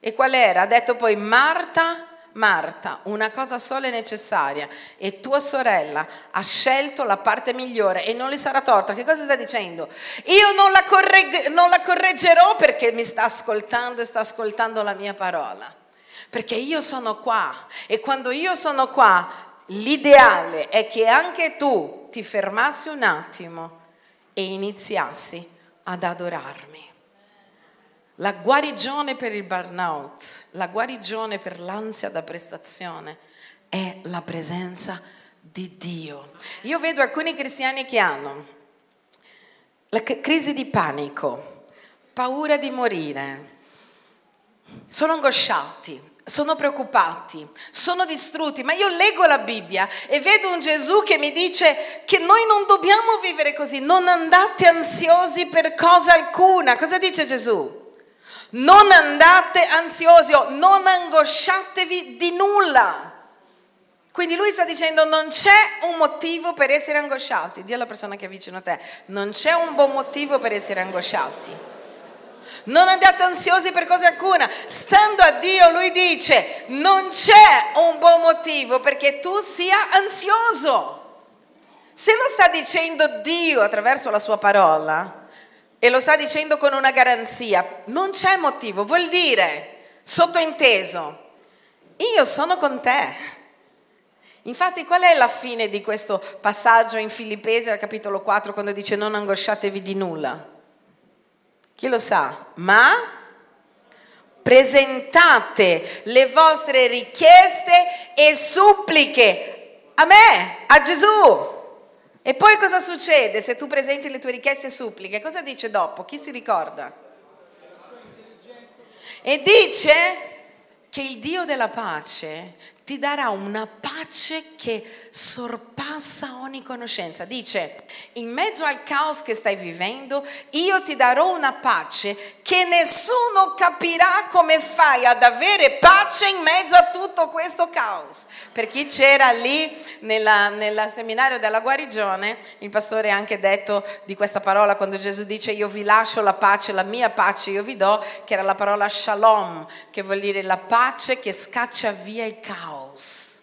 E 0.00 0.14
qual 0.14 0.34
era? 0.34 0.62
Ha 0.62 0.66
detto 0.66 0.96
poi 0.96 1.16
Marta, 1.16 2.12
Marta, 2.32 3.00
una 3.04 3.30
cosa 3.30 3.58
sola 3.58 3.88
è 3.88 3.90
necessaria 3.90 4.68
e 4.96 5.20
tua 5.20 5.38
sorella 5.38 6.06
ha 6.30 6.42
scelto 6.42 7.04
la 7.04 7.18
parte 7.18 7.52
migliore 7.52 8.04
e 8.04 8.12
non 8.14 8.30
le 8.30 8.38
sarà 8.38 8.62
torta. 8.62 8.94
Che 8.94 9.04
cosa 9.04 9.24
sta 9.24 9.36
dicendo? 9.36 9.88
Io 10.24 10.52
non 10.52 10.72
la, 10.72 10.84
correg- 10.84 11.48
non 11.48 11.68
la 11.68 11.80
correggerò 11.80 12.56
perché 12.56 12.92
mi 12.92 13.04
sta 13.04 13.24
ascoltando 13.24 14.00
e 14.00 14.04
sta 14.04 14.20
ascoltando 14.20 14.82
la 14.82 14.94
mia 14.94 15.14
parola. 15.14 15.72
Perché 16.30 16.54
io 16.54 16.80
sono 16.80 17.18
qua 17.18 17.66
e 17.86 18.00
quando 18.00 18.30
io 18.30 18.54
sono 18.54 18.88
qua, 18.88 19.51
l'ideale 19.66 20.68
è 20.68 20.86
che 20.88 21.06
anche 21.06 21.56
tu 21.56 22.08
ti 22.10 22.22
fermassi 22.22 22.88
un 22.88 23.02
attimo 23.02 23.78
e 24.34 24.44
iniziassi 24.44 25.48
ad 25.84 26.02
adorarmi. 26.02 26.90
La 28.16 28.32
guarigione 28.32 29.16
per 29.16 29.32
il 29.32 29.44
burnout, 29.44 30.46
la 30.50 30.68
guarigione 30.68 31.38
per 31.38 31.60
l'ansia 31.60 32.10
da 32.10 32.22
prestazione 32.22 33.18
è 33.68 33.98
la 34.02 34.22
presenza 34.22 35.00
di 35.40 35.76
Dio. 35.76 36.32
Io 36.62 36.78
vedo 36.78 37.00
alcuni 37.00 37.34
cristiani 37.34 37.84
che 37.84 37.98
hanno 37.98 38.46
la 39.88 40.02
crisi 40.02 40.52
di 40.54 40.66
panico, 40.66 41.66
paura 42.12 42.56
di 42.56 42.70
morire, 42.70 43.50
sono 44.86 45.14
angosciati, 45.14 46.11
sono 46.24 46.54
preoccupati, 46.54 47.46
sono 47.70 48.04
distrutti, 48.04 48.62
ma 48.62 48.72
io 48.72 48.88
leggo 48.88 49.24
la 49.24 49.38
Bibbia 49.38 49.88
e 50.06 50.20
vedo 50.20 50.50
un 50.50 50.60
Gesù 50.60 51.02
che 51.02 51.18
mi 51.18 51.32
dice 51.32 52.02
che 52.04 52.18
noi 52.18 52.44
non 52.46 52.64
dobbiamo 52.66 53.18
vivere 53.20 53.52
così, 53.52 53.80
non 53.80 54.06
andate 54.06 54.66
ansiosi 54.66 55.46
per 55.46 55.74
cosa 55.74 56.12
alcuna. 56.12 56.76
Cosa 56.76 56.98
dice 56.98 57.24
Gesù? 57.24 57.80
Non 58.50 58.90
andate 58.92 59.64
ansiosi 59.64 60.32
o 60.32 60.50
non 60.50 60.86
angosciatevi 60.86 62.16
di 62.16 62.30
nulla. 62.32 63.10
Quindi 64.12 64.36
lui 64.36 64.52
sta 64.52 64.64
dicendo 64.64 65.04
non 65.06 65.28
c'è 65.28 65.86
un 65.88 65.96
motivo 65.96 66.52
per 66.52 66.70
essere 66.70 66.98
angosciati. 66.98 67.64
Dì 67.64 67.72
alla 67.72 67.86
persona 67.86 68.14
che 68.16 68.26
è 68.26 68.28
vicino 68.28 68.58
a 68.58 68.60
te, 68.60 68.78
non 69.06 69.30
c'è 69.30 69.52
un 69.54 69.74
buon 69.74 69.92
motivo 69.92 70.38
per 70.38 70.52
essere 70.52 70.80
angosciati. 70.80 71.71
Non 72.64 72.88
andate 72.88 73.22
ansiosi 73.22 73.72
per 73.72 73.86
cosa 73.86 74.08
alcuna. 74.08 74.48
Stando 74.66 75.22
a 75.22 75.32
Dio, 75.32 75.70
lui 75.70 75.90
dice, 75.92 76.64
non 76.68 77.08
c'è 77.08 77.72
un 77.76 77.98
buon 77.98 78.20
motivo 78.20 78.80
perché 78.80 79.20
tu 79.20 79.38
sia 79.40 79.76
ansioso. 79.92 81.00
Se 81.92 82.14
lo 82.16 82.28
sta 82.28 82.48
dicendo 82.48 83.06
Dio 83.22 83.60
attraverso 83.60 84.10
la 84.10 84.18
sua 84.18 84.38
parola, 84.38 85.20
e 85.78 85.90
lo 85.90 86.00
sta 86.00 86.16
dicendo 86.16 86.56
con 86.56 86.74
una 86.74 86.92
garanzia, 86.92 87.82
non 87.86 88.10
c'è 88.10 88.36
motivo, 88.36 88.84
vuol 88.84 89.08
dire, 89.08 89.78
sottointeso, 90.02 91.30
io 91.96 92.24
sono 92.24 92.56
con 92.56 92.80
te, 92.80 93.40
Infatti 94.46 94.84
qual 94.84 95.02
è 95.02 95.14
la 95.14 95.28
fine 95.28 95.68
di 95.68 95.80
questo 95.82 96.20
passaggio 96.40 96.96
in 96.96 97.10
Filippesi 97.10 97.70
al 97.70 97.78
capitolo 97.78 98.22
4 98.22 98.52
quando 98.52 98.72
dice 98.72 98.96
non 98.96 99.14
angosciatevi 99.14 99.82
di 99.82 99.94
nulla? 99.94 100.51
Chi 101.74 101.88
lo 101.88 101.98
sa? 101.98 102.46
Ma 102.54 103.20
presentate 104.42 106.02
le 106.04 106.26
vostre 106.26 106.88
richieste 106.88 108.12
e 108.14 108.34
suppliche 108.34 109.62
a 109.94 110.04
me, 110.04 110.64
a 110.66 110.80
Gesù. 110.80 111.60
E 112.22 112.34
poi 112.34 112.56
cosa 112.56 112.80
succede 112.80 113.40
se 113.40 113.56
tu 113.56 113.66
presenti 113.66 114.08
le 114.08 114.18
tue 114.18 114.30
richieste 114.30 114.68
e 114.68 114.70
suppliche? 114.70 115.20
Cosa 115.20 115.42
dice 115.42 115.70
dopo? 115.70 116.04
Chi 116.04 116.18
si 116.18 116.30
ricorda? 116.30 116.92
E 119.22 119.42
dice 119.42 119.92
che 120.88 121.02
il 121.02 121.18
Dio 121.18 121.44
della 121.44 121.68
pace 121.68 122.54
ti 122.84 122.98
darà 122.98 123.30
una 123.30 123.66
pace 123.66 124.56
che 124.56 125.01
sorpassa 125.14 126.38
ogni 126.40 126.62
conoscenza. 126.62 127.26
Dice, 127.26 127.84
in 128.14 128.32
mezzo 128.32 128.64
al 128.64 128.82
caos 128.82 129.20
che 129.20 129.34
stai 129.34 129.56
vivendo, 129.56 130.26
io 130.50 130.80
ti 130.80 130.96
darò 130.96 131.36
una 131.36 131.52
pace 131.52 132.16
che 132.40 132.64
nessuno 132.64 133.52
capirà 133.54 134.28
come 134.30 134.58
fai 134.58 135.04
ad 135.04 135.22
avere 135.22 135.72
pace 135.72 136.28
in 136.28 136.40
mezzo 136.40 136.74
a 136.76 136.88
tutto 136.90 137.28
questo 137.28 137.68
caos. 137.68 138.24
Per 138.52 138.66
chi 138.68 138.86
c'era 138.86 139.32
lì 139.32 139.70
nel 139.98 140.90
seminario 140.90 141.38
della 141.38 141.60
guarigione, 141.60 142.38
il 142.60 142.70
pastore 142.70 143.10
ha 143.10 143.16
anche 143.16 143.38
detto 143.38 143.84
di 144.04 144.16
questa 144.16 144.40
parola 144.40 144.76
quando 144.76 144.96
Gesù 144.96 145.24
dice 145.24 145.52
io 145.52 145.68
vi 145.68 145.82
lascio 145.82 146.22
la 146.22 146.32
pace, 146.32 146.72
la 146.72 146.84
mia 146.84 147.10
pace 147.10 147.50
io 147.50 147.62
vi 147.62 147.76
do, 147.76 148.02
che 148.24 148.32
era 148.32 148.42
la 148.42 148.54
parola 148.54 148.88
shalom, 148.88 149.66
che 149.90 150.00
vuol 150.00 150.20
dire 150.20 150.40
la 150.40 150.56
pace 150.56 151.18
che 151.18 151.34
scaccia 151.34 151.90
via 151.90 152.24
il 152.24 152.40
caos. 152.40 153.41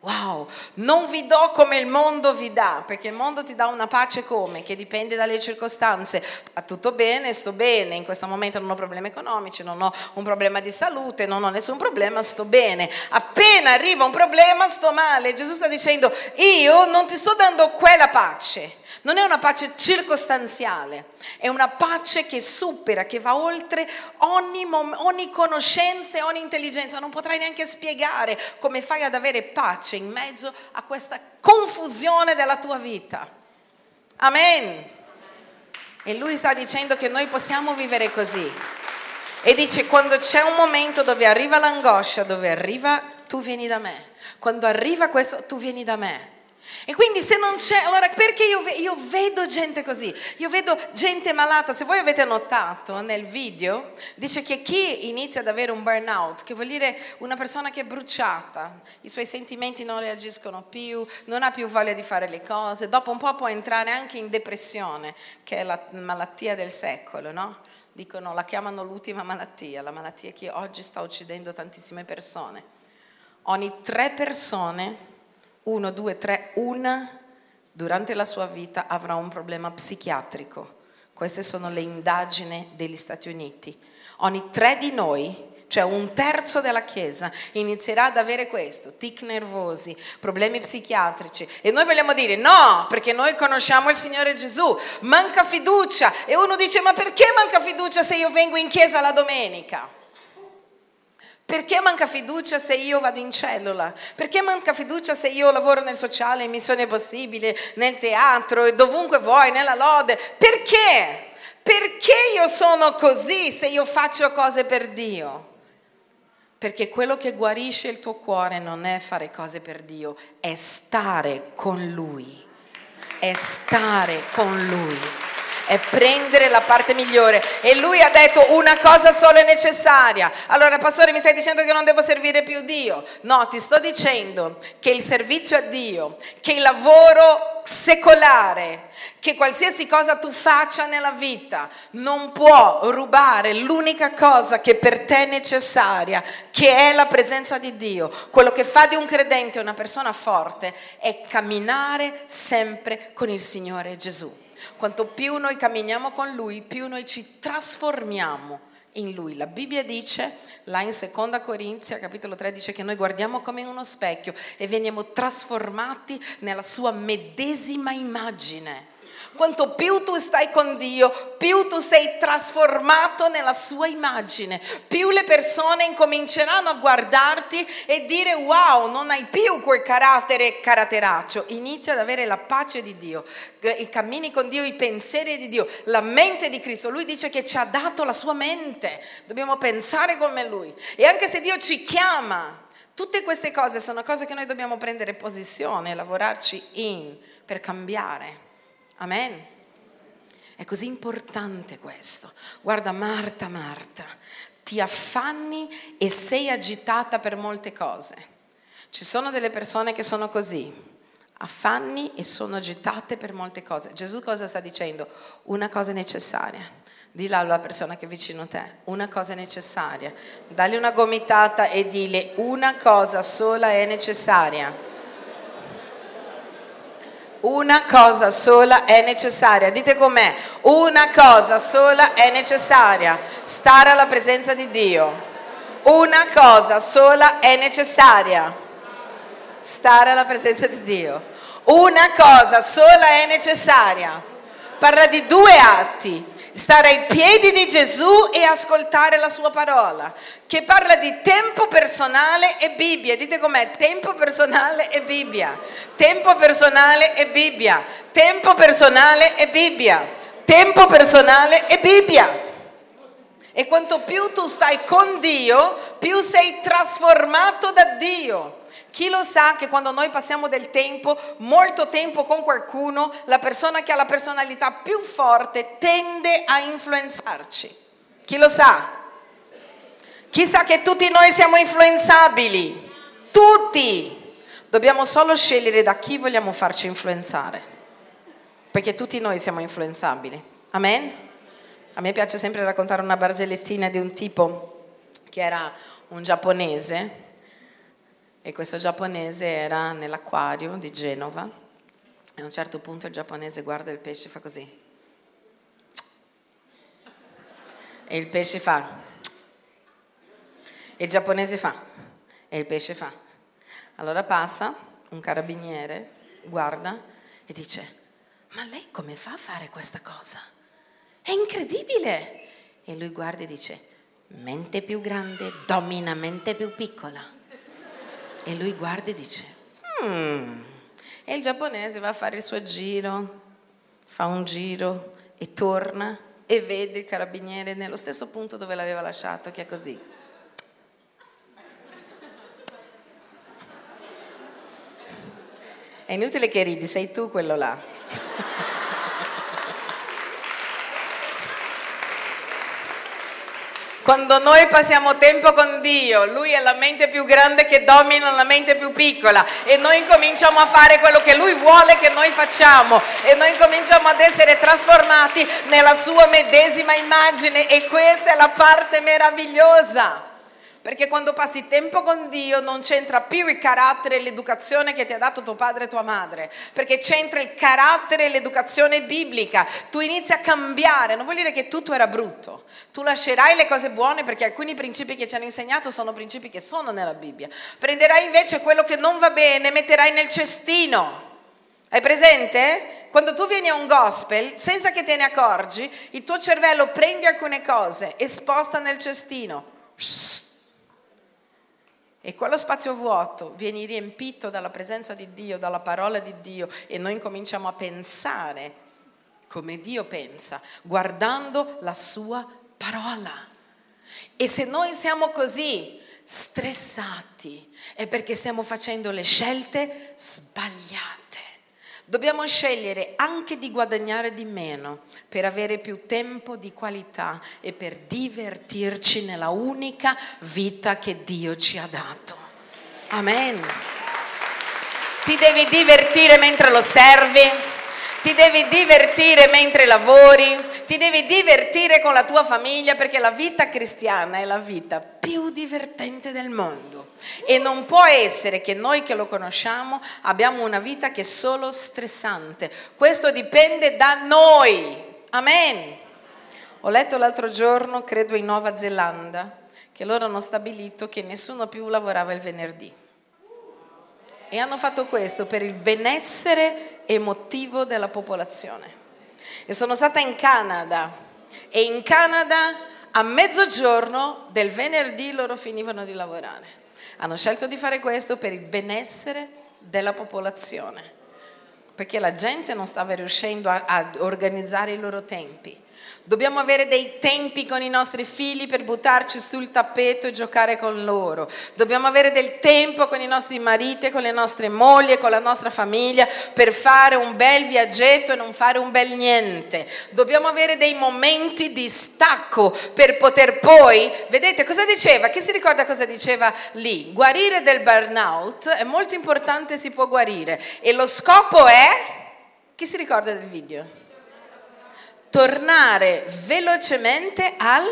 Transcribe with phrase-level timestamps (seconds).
[0.00, 3.88] Wow, non vi do come il mondo vi dà, perché il mondo ti dà una
[3.88, 4.62] pace come?
[4.62, 6.24] Che dipende dalle circostanze.
[6.54, 10.22] Va tutto bene, sto bene, in questo momento non ho problemi economici, non ho un
[10.22, 12.88] problema di salute, non ho nessun problema, sto bene.
[13.08, 15.32] Appena arriva un problema, sto male.
[15.32, 21.06] Gesù sta dicendo, io non ti sto dando quella pace non è una pace circostanziale,
[21.38, 26.98] è una pace che supera, che va oltre ogni, mom- ogni conoscenza e ogni intelligenza.
[26.98, 32.56] Non potrai neanche spiegare come fai ad avere pace in mezzo a questa confusione della
[32.56, 33.28] tua vita.
[34.16, 34.96] Amen.
[36.02, 38.50] E lui sta dicendo che noi possiamo vivere così.
[39.42, 44.12] E dice, quando c'è un momento dove arriva l'angoscia, dove arriva, tu vieni da me.
[44.38, 46.36] Quando arriva questo, tu vieni da me.
[46.84, 50.14] E quindi se non c'è, allora perché io, io, vedo gente così?
[50.38, 51.72] Io vedo gente malata.
[51.72, 56.54] Se voi avete notato nel video, dice che chi inizia ad avere un burnout, che
[56.54, 61.50] vuol dire una persona che è bruciata, i suoi sentimenti non reagiscono più, non ha
[61.50, 65.58] più voglia di fare le cose, dopo un po' può entrare anche in depressione, che
[65.58, 67.58] è la malattia del secolo, no?
[67.92, 72.76] Dicono, la chiamano l'ultima malattia, la malattia che oggi sta uccidendo tantissime persone.
[73.42, 75.08] Ogni tre persone
[75.68, 77.18] uno, due, tre, una
[77.70, 80.76] durante la sua vita avrà un problema psichiatrico.
[81.12, 83.76] Queste sono le indagini degli Stati Uniti.
[84.18, 89.96] Ogni tre di noi, cioè un terzo della Chiesa, inizierà ad avere questo, tic nervosi,
[90.20, 91.46] problemi psichiatrici.
[91.60, 96.12] E noi vogliamo dire no, perché noi conosciamo il Signore Gesù, manca fiducia.
[96.24, 99.97] E uno dice ma perché manca fiducia se io vengo in chiesa la domenica?
[101.48, 103.90] Perché manca fiducia se io vado in cellula?
[104.14, 109.18] Perché manca fiducia se io lavoro nel sociale, in missione possibile, nel teatro e dovunque
[109.18, 110.18] vuoi, nella lode?
[110.36, 111.30] Perché?
[111.62, 115.54] Perché io sono così se io faccio cose per Dio?
[116.58, 121.52] Perché quello che guarisce il tuo cuore non è fare cose per Dio, è stare
[121.54, 122.44] con Lui.
[123.20, 125.27] È stare con Lui
[125.68, 127.44] è prendere la parte migliore.
[127.60, 130.32] E lui ha detto una cosa sola è necessaria.
[130.46, 133.04] Allora, pastore, mi stai dicendo che non devo servire più Dio?
[133.22, 138.88] No, ti sto dicendo che il servizio a Dio, che il lavoro secolare,
[139.20, 145.24] che qualsiasi cosa tu faccia nella vita non può rubare l'unica cosa che per te
[145.24, 148.10] è necessaria, che è la presenza di Dio.
[148.30, 153.96] Quello che fa di un credente una persona forte è camminare sempre con il Signore
[153.96, 154.46] Gesù.
[154.76, 158.60] Quanto più noi camminiamo con Lui, più noi ci trasformiamo
[158.92, 159.36] in Lui.
[159.36, 163.66] La Bibbia dice, là in Seconda Corinzia, capitolo 3, dice che noi guardiamo come in
[163.66, 168.96] uno specchio e veniamo trasformati nella sua medesima immagine.
[169.38, 175.22] Quanto più tu stai con Dio, più tu sei trasformato nella sua immagine, più le
[175.22, 182.00] persone incominceranno a guardarti e dire wow, non hai più quel carattere caratteraccio, inizia ad
[182.00, 183.24] avere la pace di Dio,
[183.60, 186.90] i cammini con Dio, i pensieri di Dio, la mente di Cristo.
[186.90, 190.74] Lui dice che ci ha dato la sua mente, dobbiamo pensare come Lui.
[190.96, 195.14] E anche se Dio ci chiama, tutte queste cose sono cose che noi dobbiamo prendere
[195.14, 198.47] posizione lavorarci in per cambiare.
[198.98, 199.46] Amen.
[200.56, 202.30] È così importante questo.
[202.62, 204.04] Guarda Marta, Marta,
[204.64, 208.16] ti affanni e sei agitata per molte cose.
[208.90, 210.72] Ci sono delle persone che sono così,
[211.38, 213.92] affanni e sono agitate per molte cose.
[213.92, 215.06] Gesù cosa sta dicendo?
[215.44, 216.76] Una cosa è necessaria.
[217.12, 220.12] Dilla alla persona che è vicino a te, una cosa è necessaria.
[220.48, 224.87] Dagli una gomitata e dile una cosa sola è necessaria.
[227.40, 229.70] Una cosa sola è necessaria.
[229.70, 230.34] Dite com'è.
[230.62, 233.16] Una cosa sola è necessaria.
[233.44, 235.26] Stare alla presenza di Dio.
[235.82, 238.52] Una cosa sola è necessaria.
[239.60, 241.22] Stare alla presenza di Dio.
[241.64, 244.20] Una cosa sola è necessaria.
[244.78, 246.36] Parla di due atti.
[246.58, 250.12] Stare ai piedi di Gesù e ascoltare la sua parola,
[250.44, 253.16] che parla di tempo personale e Bibbia.
[253.16, 253.70] Dite com'è?
[253.78, 255.56] Tempo personale e Bibbia.
[255.94, 257.80] Tempo personale e Bibbia.
[258.10, 260.04] Tempo personale e Bibbia.
[260.44, 262.28] Tempo personale e Bibbia.
[263.52, 268.57] E quanto più tu stai con Dio, più sei trasformato da Dio.
[268.98, 273.80] Chi lo sa che quando noi passiamo del tempo, molto tempo con qualcuno, la persona
[273.84, 277.76] che ha la personalità più forte tende a influenzarci?
[278.24, 278.90] Chi lo sa?
[280.28, 282.90] Chi sa che tutti noi siamo influenzabili?
[283.30, 284.34] Tutti!
[284.68, 287.62] Dobbiamo solo scegliere da chi vogliamo farci influenzare,
[288.72, 290.42] perché tutti noi siamo influenzabili.
[290.70, 291.12] Amen?
[291.92, 294.86] A me piace sempre raccontare una barzellettina di un tipo
[295.30, 295.72] che era
[296.08, 297.26] un giapponese
[298.48, 301.46] e questo giapponese era nell'acquario di Genova
[302.34, 304.80] e a un certo punto il giapponese guarda il pesce e fa così.
[308.06, 308.88] E il pesce fa.
[310.96, 311.84] E il giapponese fa.
[312.48, 313.12] E il pesce fa.
[313.96, 314.74] Allora passa
[315.10, 316.12] un carabiniere,
[316.44, 316.98] guarda
[317.44, 317.96] e dice,
[318.52, 320.40] ma lei come fa a fare questa cosa?
[321.20, 322.46] È incredibile!
[322.82, 323.78] E lui guarda e dice,
[324.28, 327.36] mente più grande domina mente più piccola.
[328.48, 329.44] E lui guarda e dice,
[330.02, 330.62] hmm.
[331.24, 333.42] E il giapponese va a fare il suo giro,
[334.06, 339.50] fa un giro e torna e vede il carabiniere nello stesso punto dove l'aveva lasciato,
[339.50, 340.00] che è così.
[346.06, 347.78] È inutile che ridi, sei tu quello là.
[354.08, 358.44] Quando noi passiamo tempo con Dio, Lui è la mente più grande che domina la
[358.44, 359.44] mente più piccola.
[359.64, 363.02] E noi cominciamo a fare quello che Lui vuole che noi facciamo.
[363.24, 367.68] E noi cominciamo ad essere trasformati nella sua medesima immagine.
[367.68, 370.27] E questa è la parte meravigliosa.
[370.88, 375.12] Perché quando passi tempo con Dio non c'entra più il carattere e l'educazione che ti
[375.12, 379.66] ha dato tuo padre e tua madre, perché c'entra il carattere e l'educazione biblica.
[379.90, 382.64] Tu inizi a cambiare, non vuol dire che tutto era brutto.
[382.90, 386.60] Tu lascerai le cose buone perché alcuni principi che ci hanno insegnato sono principi che
[386.60, 387.50] sono nella Bibbia.
[387.78, 391.22] Prenderai invece quello che non va bene e metterai nel cestino.
[391.90, 393.08] Hai presente?
[393.10, 397.26] Quando tu vieni a un gospel, senza che te ne accorgi, il tuo cervello prende
[397.26, 399.76] alcune cose e sposta nel cestino.
[399.94, 400.47] Shh
[402.20, 406.98] e quello spazio vuoto viene riempito dalla presenza di Dio, dalla parola di Dio e
[406.98, 408.86] noi incominciamo a pensare
[409.46, 413.32] come Dio pensa, guardando la sua parola.
[414.36, 421.27] E se noi siamo così stressati è perché stiamo facendo le scelte sbagliate.
[422.10, 427.98] Dobbiamo scegliere anche di guadagnare di meno per avere più tempo di qualità e per
[427.98, 432.34] divertirci nella unica vita che Dio ci ha dato.
[433.08, 433.60] Amen.
[435.22, 437.42] Ti devi divertire mentre lo servi,
[438.22, 443.68] ti devi divertire mentre lavori, ti devi divertire con la tua famiglia perché la vita
[443.68, 446.97] cristiana è la vita più divertente del mondo.
[447.44, 451.70] E non può essere che noi che lo conosciamo abbiamo una vita che è solo
[451.70, 452.70] stressante.
[452.94, 455.04] Questo dipende da noi.
[455.30, 455.96] Amen.
[456.82, 461.88] Ho letto l'altro giorno, credo in Nuova Zelanda, che loro hanno stabilito che nessuno più
[461.88, 462.92] lavorava il venerdì.
[464.48, 468.94] E hanno fatto questo per il benessere emotivo della popolazione.
[469.66, 471.12] E sono stata in Canada
[471.68, 472.56] e in Canada
[473.10, 476.77] a mezzogiorno del venerdì loro finivano di lavorare.
[477.18, 481.02] Hanno scelto di fare questo per il benessere della popolazione,
[481.94, 485.86] perché la gente non stava riuscendo a, a organizzare i loro tempi.
[486.28, 491.02] Dobbiamo avere dei tempi con i nostri figli per buttarci sul tappeto e giocare con
[491.02, 491.50] loro.
[491.72, 495.70] Dobbiamo avere del tempo con i nostri mariti, con le nostre mogli, con la nostra
[495.70, 499.88] famiglia per fare un bel viaggetto e non fare un bel niente.
[500.10, 505.28] Dobbiamo avere dei momenti di stacco per poter poi, vedete cosa diceva?
[505.28, 507.10] Chi si ricorda cosa diceva lì?
[507.10, 510.60] Guarire del burnout è molto importante, si può guarire.
[510.80, 511.88] E lo scopo è,
[512.74, 513.97] chi si ricorda del video?
[515.30, 517.84] Tornare velocemente al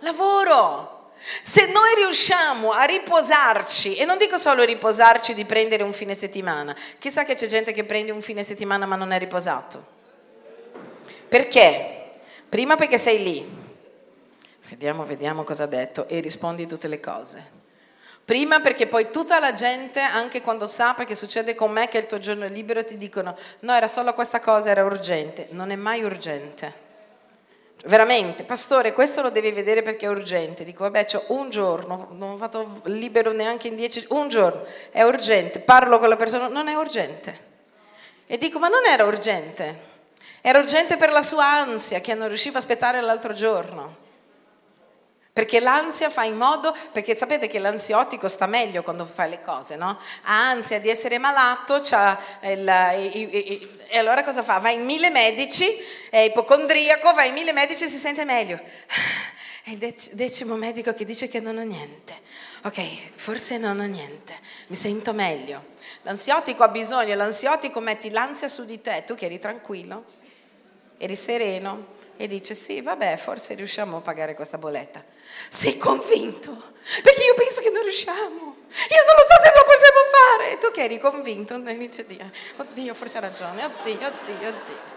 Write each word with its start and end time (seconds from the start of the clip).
lavoro. 0.00 1.12
Se 1.18 1.66
noi 1.66 1.94
riusciamo 1.96 2.70
a 2.70 2.84
riposarci, 2.84 3.96
e 3.96 4.04
non 4.04 4.18
dico 4.18 4.38
solo 4.38 4.62
riposarci 4.62 5.34
di 5.34 5.44
prendere 5.44 5.82
un 5.82 5.92
fine 5.92 6.14
settimana, 6.14 6.76
chissà 6.98 7.24
che 7.24 7.34
c'è 7.34 7.46
gente 7.46 7.72
che 7.72 7.84
prende 7.84 8.12
un 8.12 8.22
fine 8.22 8.44
settimana 8.44 8.86
ma 8.86 8.94
non 8.94 9.10
è 9.10 9.18
riposato. 9.18 9.84
Perché? 11.28 12.20
Prima 12.48 12.76
perché 12.76 12.98
sei 12.98 13.22
lì, 13.22 13.46
vediamo, 14.68 15.04
vediamo 15.04 15.42
cosa 15.42 15.64
ha 15.64 15.66
detto, 15.66 16.06
e 16.08 16.20
rispondi 16.20 16.66
tutte 16.66 16.88
le 16.88 17.00
cose. 17.00 17.57
Prima 18.28 18.60
perché 18.60 18.86
poi 18.86 19.10
tutta 19.10 19.38
la 19.38 19.54
gente, 19.54 20.00
anche 20.00 20.42
quando 20.42 20.66
sa, 20.66 20.92
perché 20.92 21.14
succede 21.14 21.54
con 21.54 21.70
me 21.70 21.88
che 21.88 21.96
il 21.96 22.06
tuo 22.06 22.18
giorno 22.18 22.44
è 22.44 22.50
libero, 22.50 22.84
ti 22.84 22.98
dicono 22.98 23.34
no, 23.60 23.72
era 23.72 23.88
solo 23.88 24.12
questa 24.12 24.38
cosa, 24.38 24.68
era 24.68 24.84
urgente. 24.84 25.48
Non 25.52 25.70
è 25.70 25.76
mai 25.76 26.02
urgente. 26.02 26.70
Veramente, 27.86 28.44
pastore, 28.44 28.92
questo 28.92 29.22
lo 29.22 29.30
devi 29.30 29.50
vedere 29.50 29.80
perché 29.80 30.04
è 30.04 30.10
urgente. 30.10 30.62
Dico, 30.64 30.82
vabbè, 30.82 31.06
c'ho 31.06 31.24
un 31.28 31.48
giorno, 31.48 32.08
non 32.18 32.32
ho 32.32 32.36
fatto 32.36 32.82
libero 32.84 33.32
neanche 33.32 33.68
in 33.68 33.76
dieci, 33.76 34.04
un 34.10 34.28
giorno, 34.28 34.62
è 34.90 35.00
urgente. 35.04 35.60
Parlo 35.60 35.98
con 35.98 36.10
la 36.10 36.16
persona, 36.16 36.48
non 36.48 36.68
è 36.68 36.74
urgente. 36.74 37.46
E 38.26 38.36
dico, 38.36 38.58
ma 38.58 38.68
non 38.68 38.84
era 38.84 39.04
urgente. 39.04 39.86
Era 40.42 40.58
urgente 40.58 40.98
per 40.98 41.12
la 41.12 41.22
sua 41.22 41.46
ansia 41.46 42.02
che 42.02 42.12
non 42.12 42.28
riusciva 42.28 42.56
a 42.56 42.58
aspettare 42.58 43.00
l'altro 43.00 43.32
giorno. 43.32 44.06
Perché 45.38 45.60
l'ansia 45.60 46.10
fa 46.10 46.24
in 46.24 46.34
modo, 46.34 46.76
perché 46.90 47.16
sapete 47.16 47.46
che 47.46 47.60
l'ansiotico 47.60 48.26
sta 48.26 48.46
meglio 48.46 48.82
quando 48.82 49.04
fa 49.04 49.26
le 49.26 49.40
cose, 49.40 49.76
no? 49.76 49.96
Ha 50.22 50.48
ansia 50.48 50.80
di 50.80 50.88
essere 50.88 51.18
malato, 51.18 51.76
il, 51.76 52.68
e 53.86 53.98
allora 53.98 54.24
cosa 54.24 54.42
fa? 54.42 54.58
Va 54.58 54.70
in 54.70 54.84
mille 54.84 55.10
medici, 55.10 55.64
è 56.10 56.18
ipocondriaco, 56.18 57.12
va 57.14 57.22
in 57.22 57.34
mille 57.34 57.52
medici 57.52 57.84
e 57.84 57.86
si 57.86 57.98
sente 57.98 58.24
meglio. 58.24 58.58
È 59.62 59.70
il 59.70 59.94
decimo 60.12 60.56
medico 60.56 60.92
che 60.92 61.04
dice 61.04 61.28
che 61.28 61.38
non 61.38 61.56
ho 61.56 61.62
niente. 61.62 62.18
Ok, 62.64 62.82
forse 63.14 63.58
non 63.58 63.78
ho 63.78 63.86
niente, 63.86 64.36
mi 64.68 64.74
sento 64.74 65.12
meglio. 65.12 65.62
L'ansiotico 66.02 66.64
ha 66.64 66.68
bisogno, 66.68 67.14
l'ansiotico 67.14 67.78
metti 67.78 68.10
l'ansia 68.10 68.48
su 68.48 68.64
di 68.64 68.80
te, 68.80 69.04
tu 69.06 69.14
che 69.14 69.26
eri 69.26 69.38
tranquillo, 69.38 70.04
eri 70.96 71.14
sereno, 71.14 71.94
e 72.16 72.26
dice 72.26 72.54
sì, 72.54 72.80
vabbè, 72.80 73.16
forse 73.18 73.54
riusciamo 73.54 73.98
a 73.98 74.00
pagare 74.00 74.34
questa 74.34 74.58
bolletta. 74.58 75.17
Sei 75.48 75.76
convinto? 75.76 76.72
Perché 77.02 77.22
io 77.22 77.34
penso 77.34 77.60
che 77.60 77.70
non 77.70 77.82
riusciamo. 77.82 78.56
Io 78.68 79.04
non 79.06 79.14
lo 79.16 79.24
so 79.26 79.42
se 79.42 79.52
lo 79.54 79.64
possiamo 79.64 80.00
fare. 80.10 80.52
E 80.52 80.58
tu 80.58 80.70
che 80.70 80.84
eri 80.84 80.98
convinto, 80.98 81.54
inizi 81.54 82.00
a 82.00 82.04
dire, 82.04 82.32
oddio, 82.56 82.94
forse 82.94 83.18
ha 83.18 83.20
ragione, 83.20 83.64
oddio, 83.64 84.06
oddio, 84.06 84.48
oddio. 84.48 84.96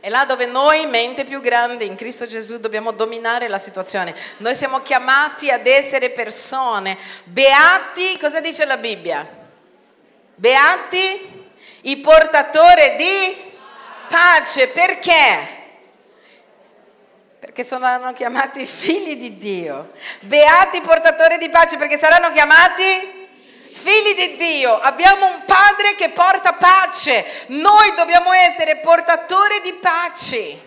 È 0.00 0.08
là 0.08 0.24
dove 0.24 0.46
noi, 0.46 0.86
mente 0.86 1.24
più 1.24 1.40
grande 1.40 1.84
in 1.84 1.96
Cristo 1.96 2.26
Gesù, 2.26 2.58
dobbiamo 2.58 2.92
dominare 2.92 3.48
la 3.48 3.58
situazione. 3.58 4.14
Noi 4.36 4.54
siamo 4.54 4.80
chiamati 4.82 5.50
ad 5.50 5.66
essere 5.66 6.10
persone. 6.10 6.96
Beati, 7.24 8.16
cosa 8.18 8.40
dice 8.40 8.64
la 8.66 8.76
Bibbia? 8.76 9.26
Beati 10.34 11.44
i 11.82 11.96
portatori 11.98 12.94
di 12.96 13.52
pace. 14.08 14.68
Perché? 14.68 15.55
Perché 17.46 17.62
saranno 17.62 18.12
chiamati 18.12 18.66
figli 18.66 19.14
di 19.16 19.38
Dio. 19.38 19.92
Beati 20.22 20.80
portatori 20.80 21.38
di 21.38 21.48
pace 21.48 21.76
perché 21.76 21.96
saranno 21.96 22.32
chiamati 22.32 23.28
figli 23.70 24.16
di 24.16 24.36
Dio. 24.36 24.76
Abbiamo 24.80 25.28
un 25.28 25.44
Padre 25.44 25.94
che 25.94 26.08
porta 26.08 26.54
pace. 26.54 27.24
Noi 27.48 27.94
dobbiamo 27.94 28.32
essere 28.32 28.78
portatori 28.78 29.60
di 29.60 29.74
pace. 29.74 30.58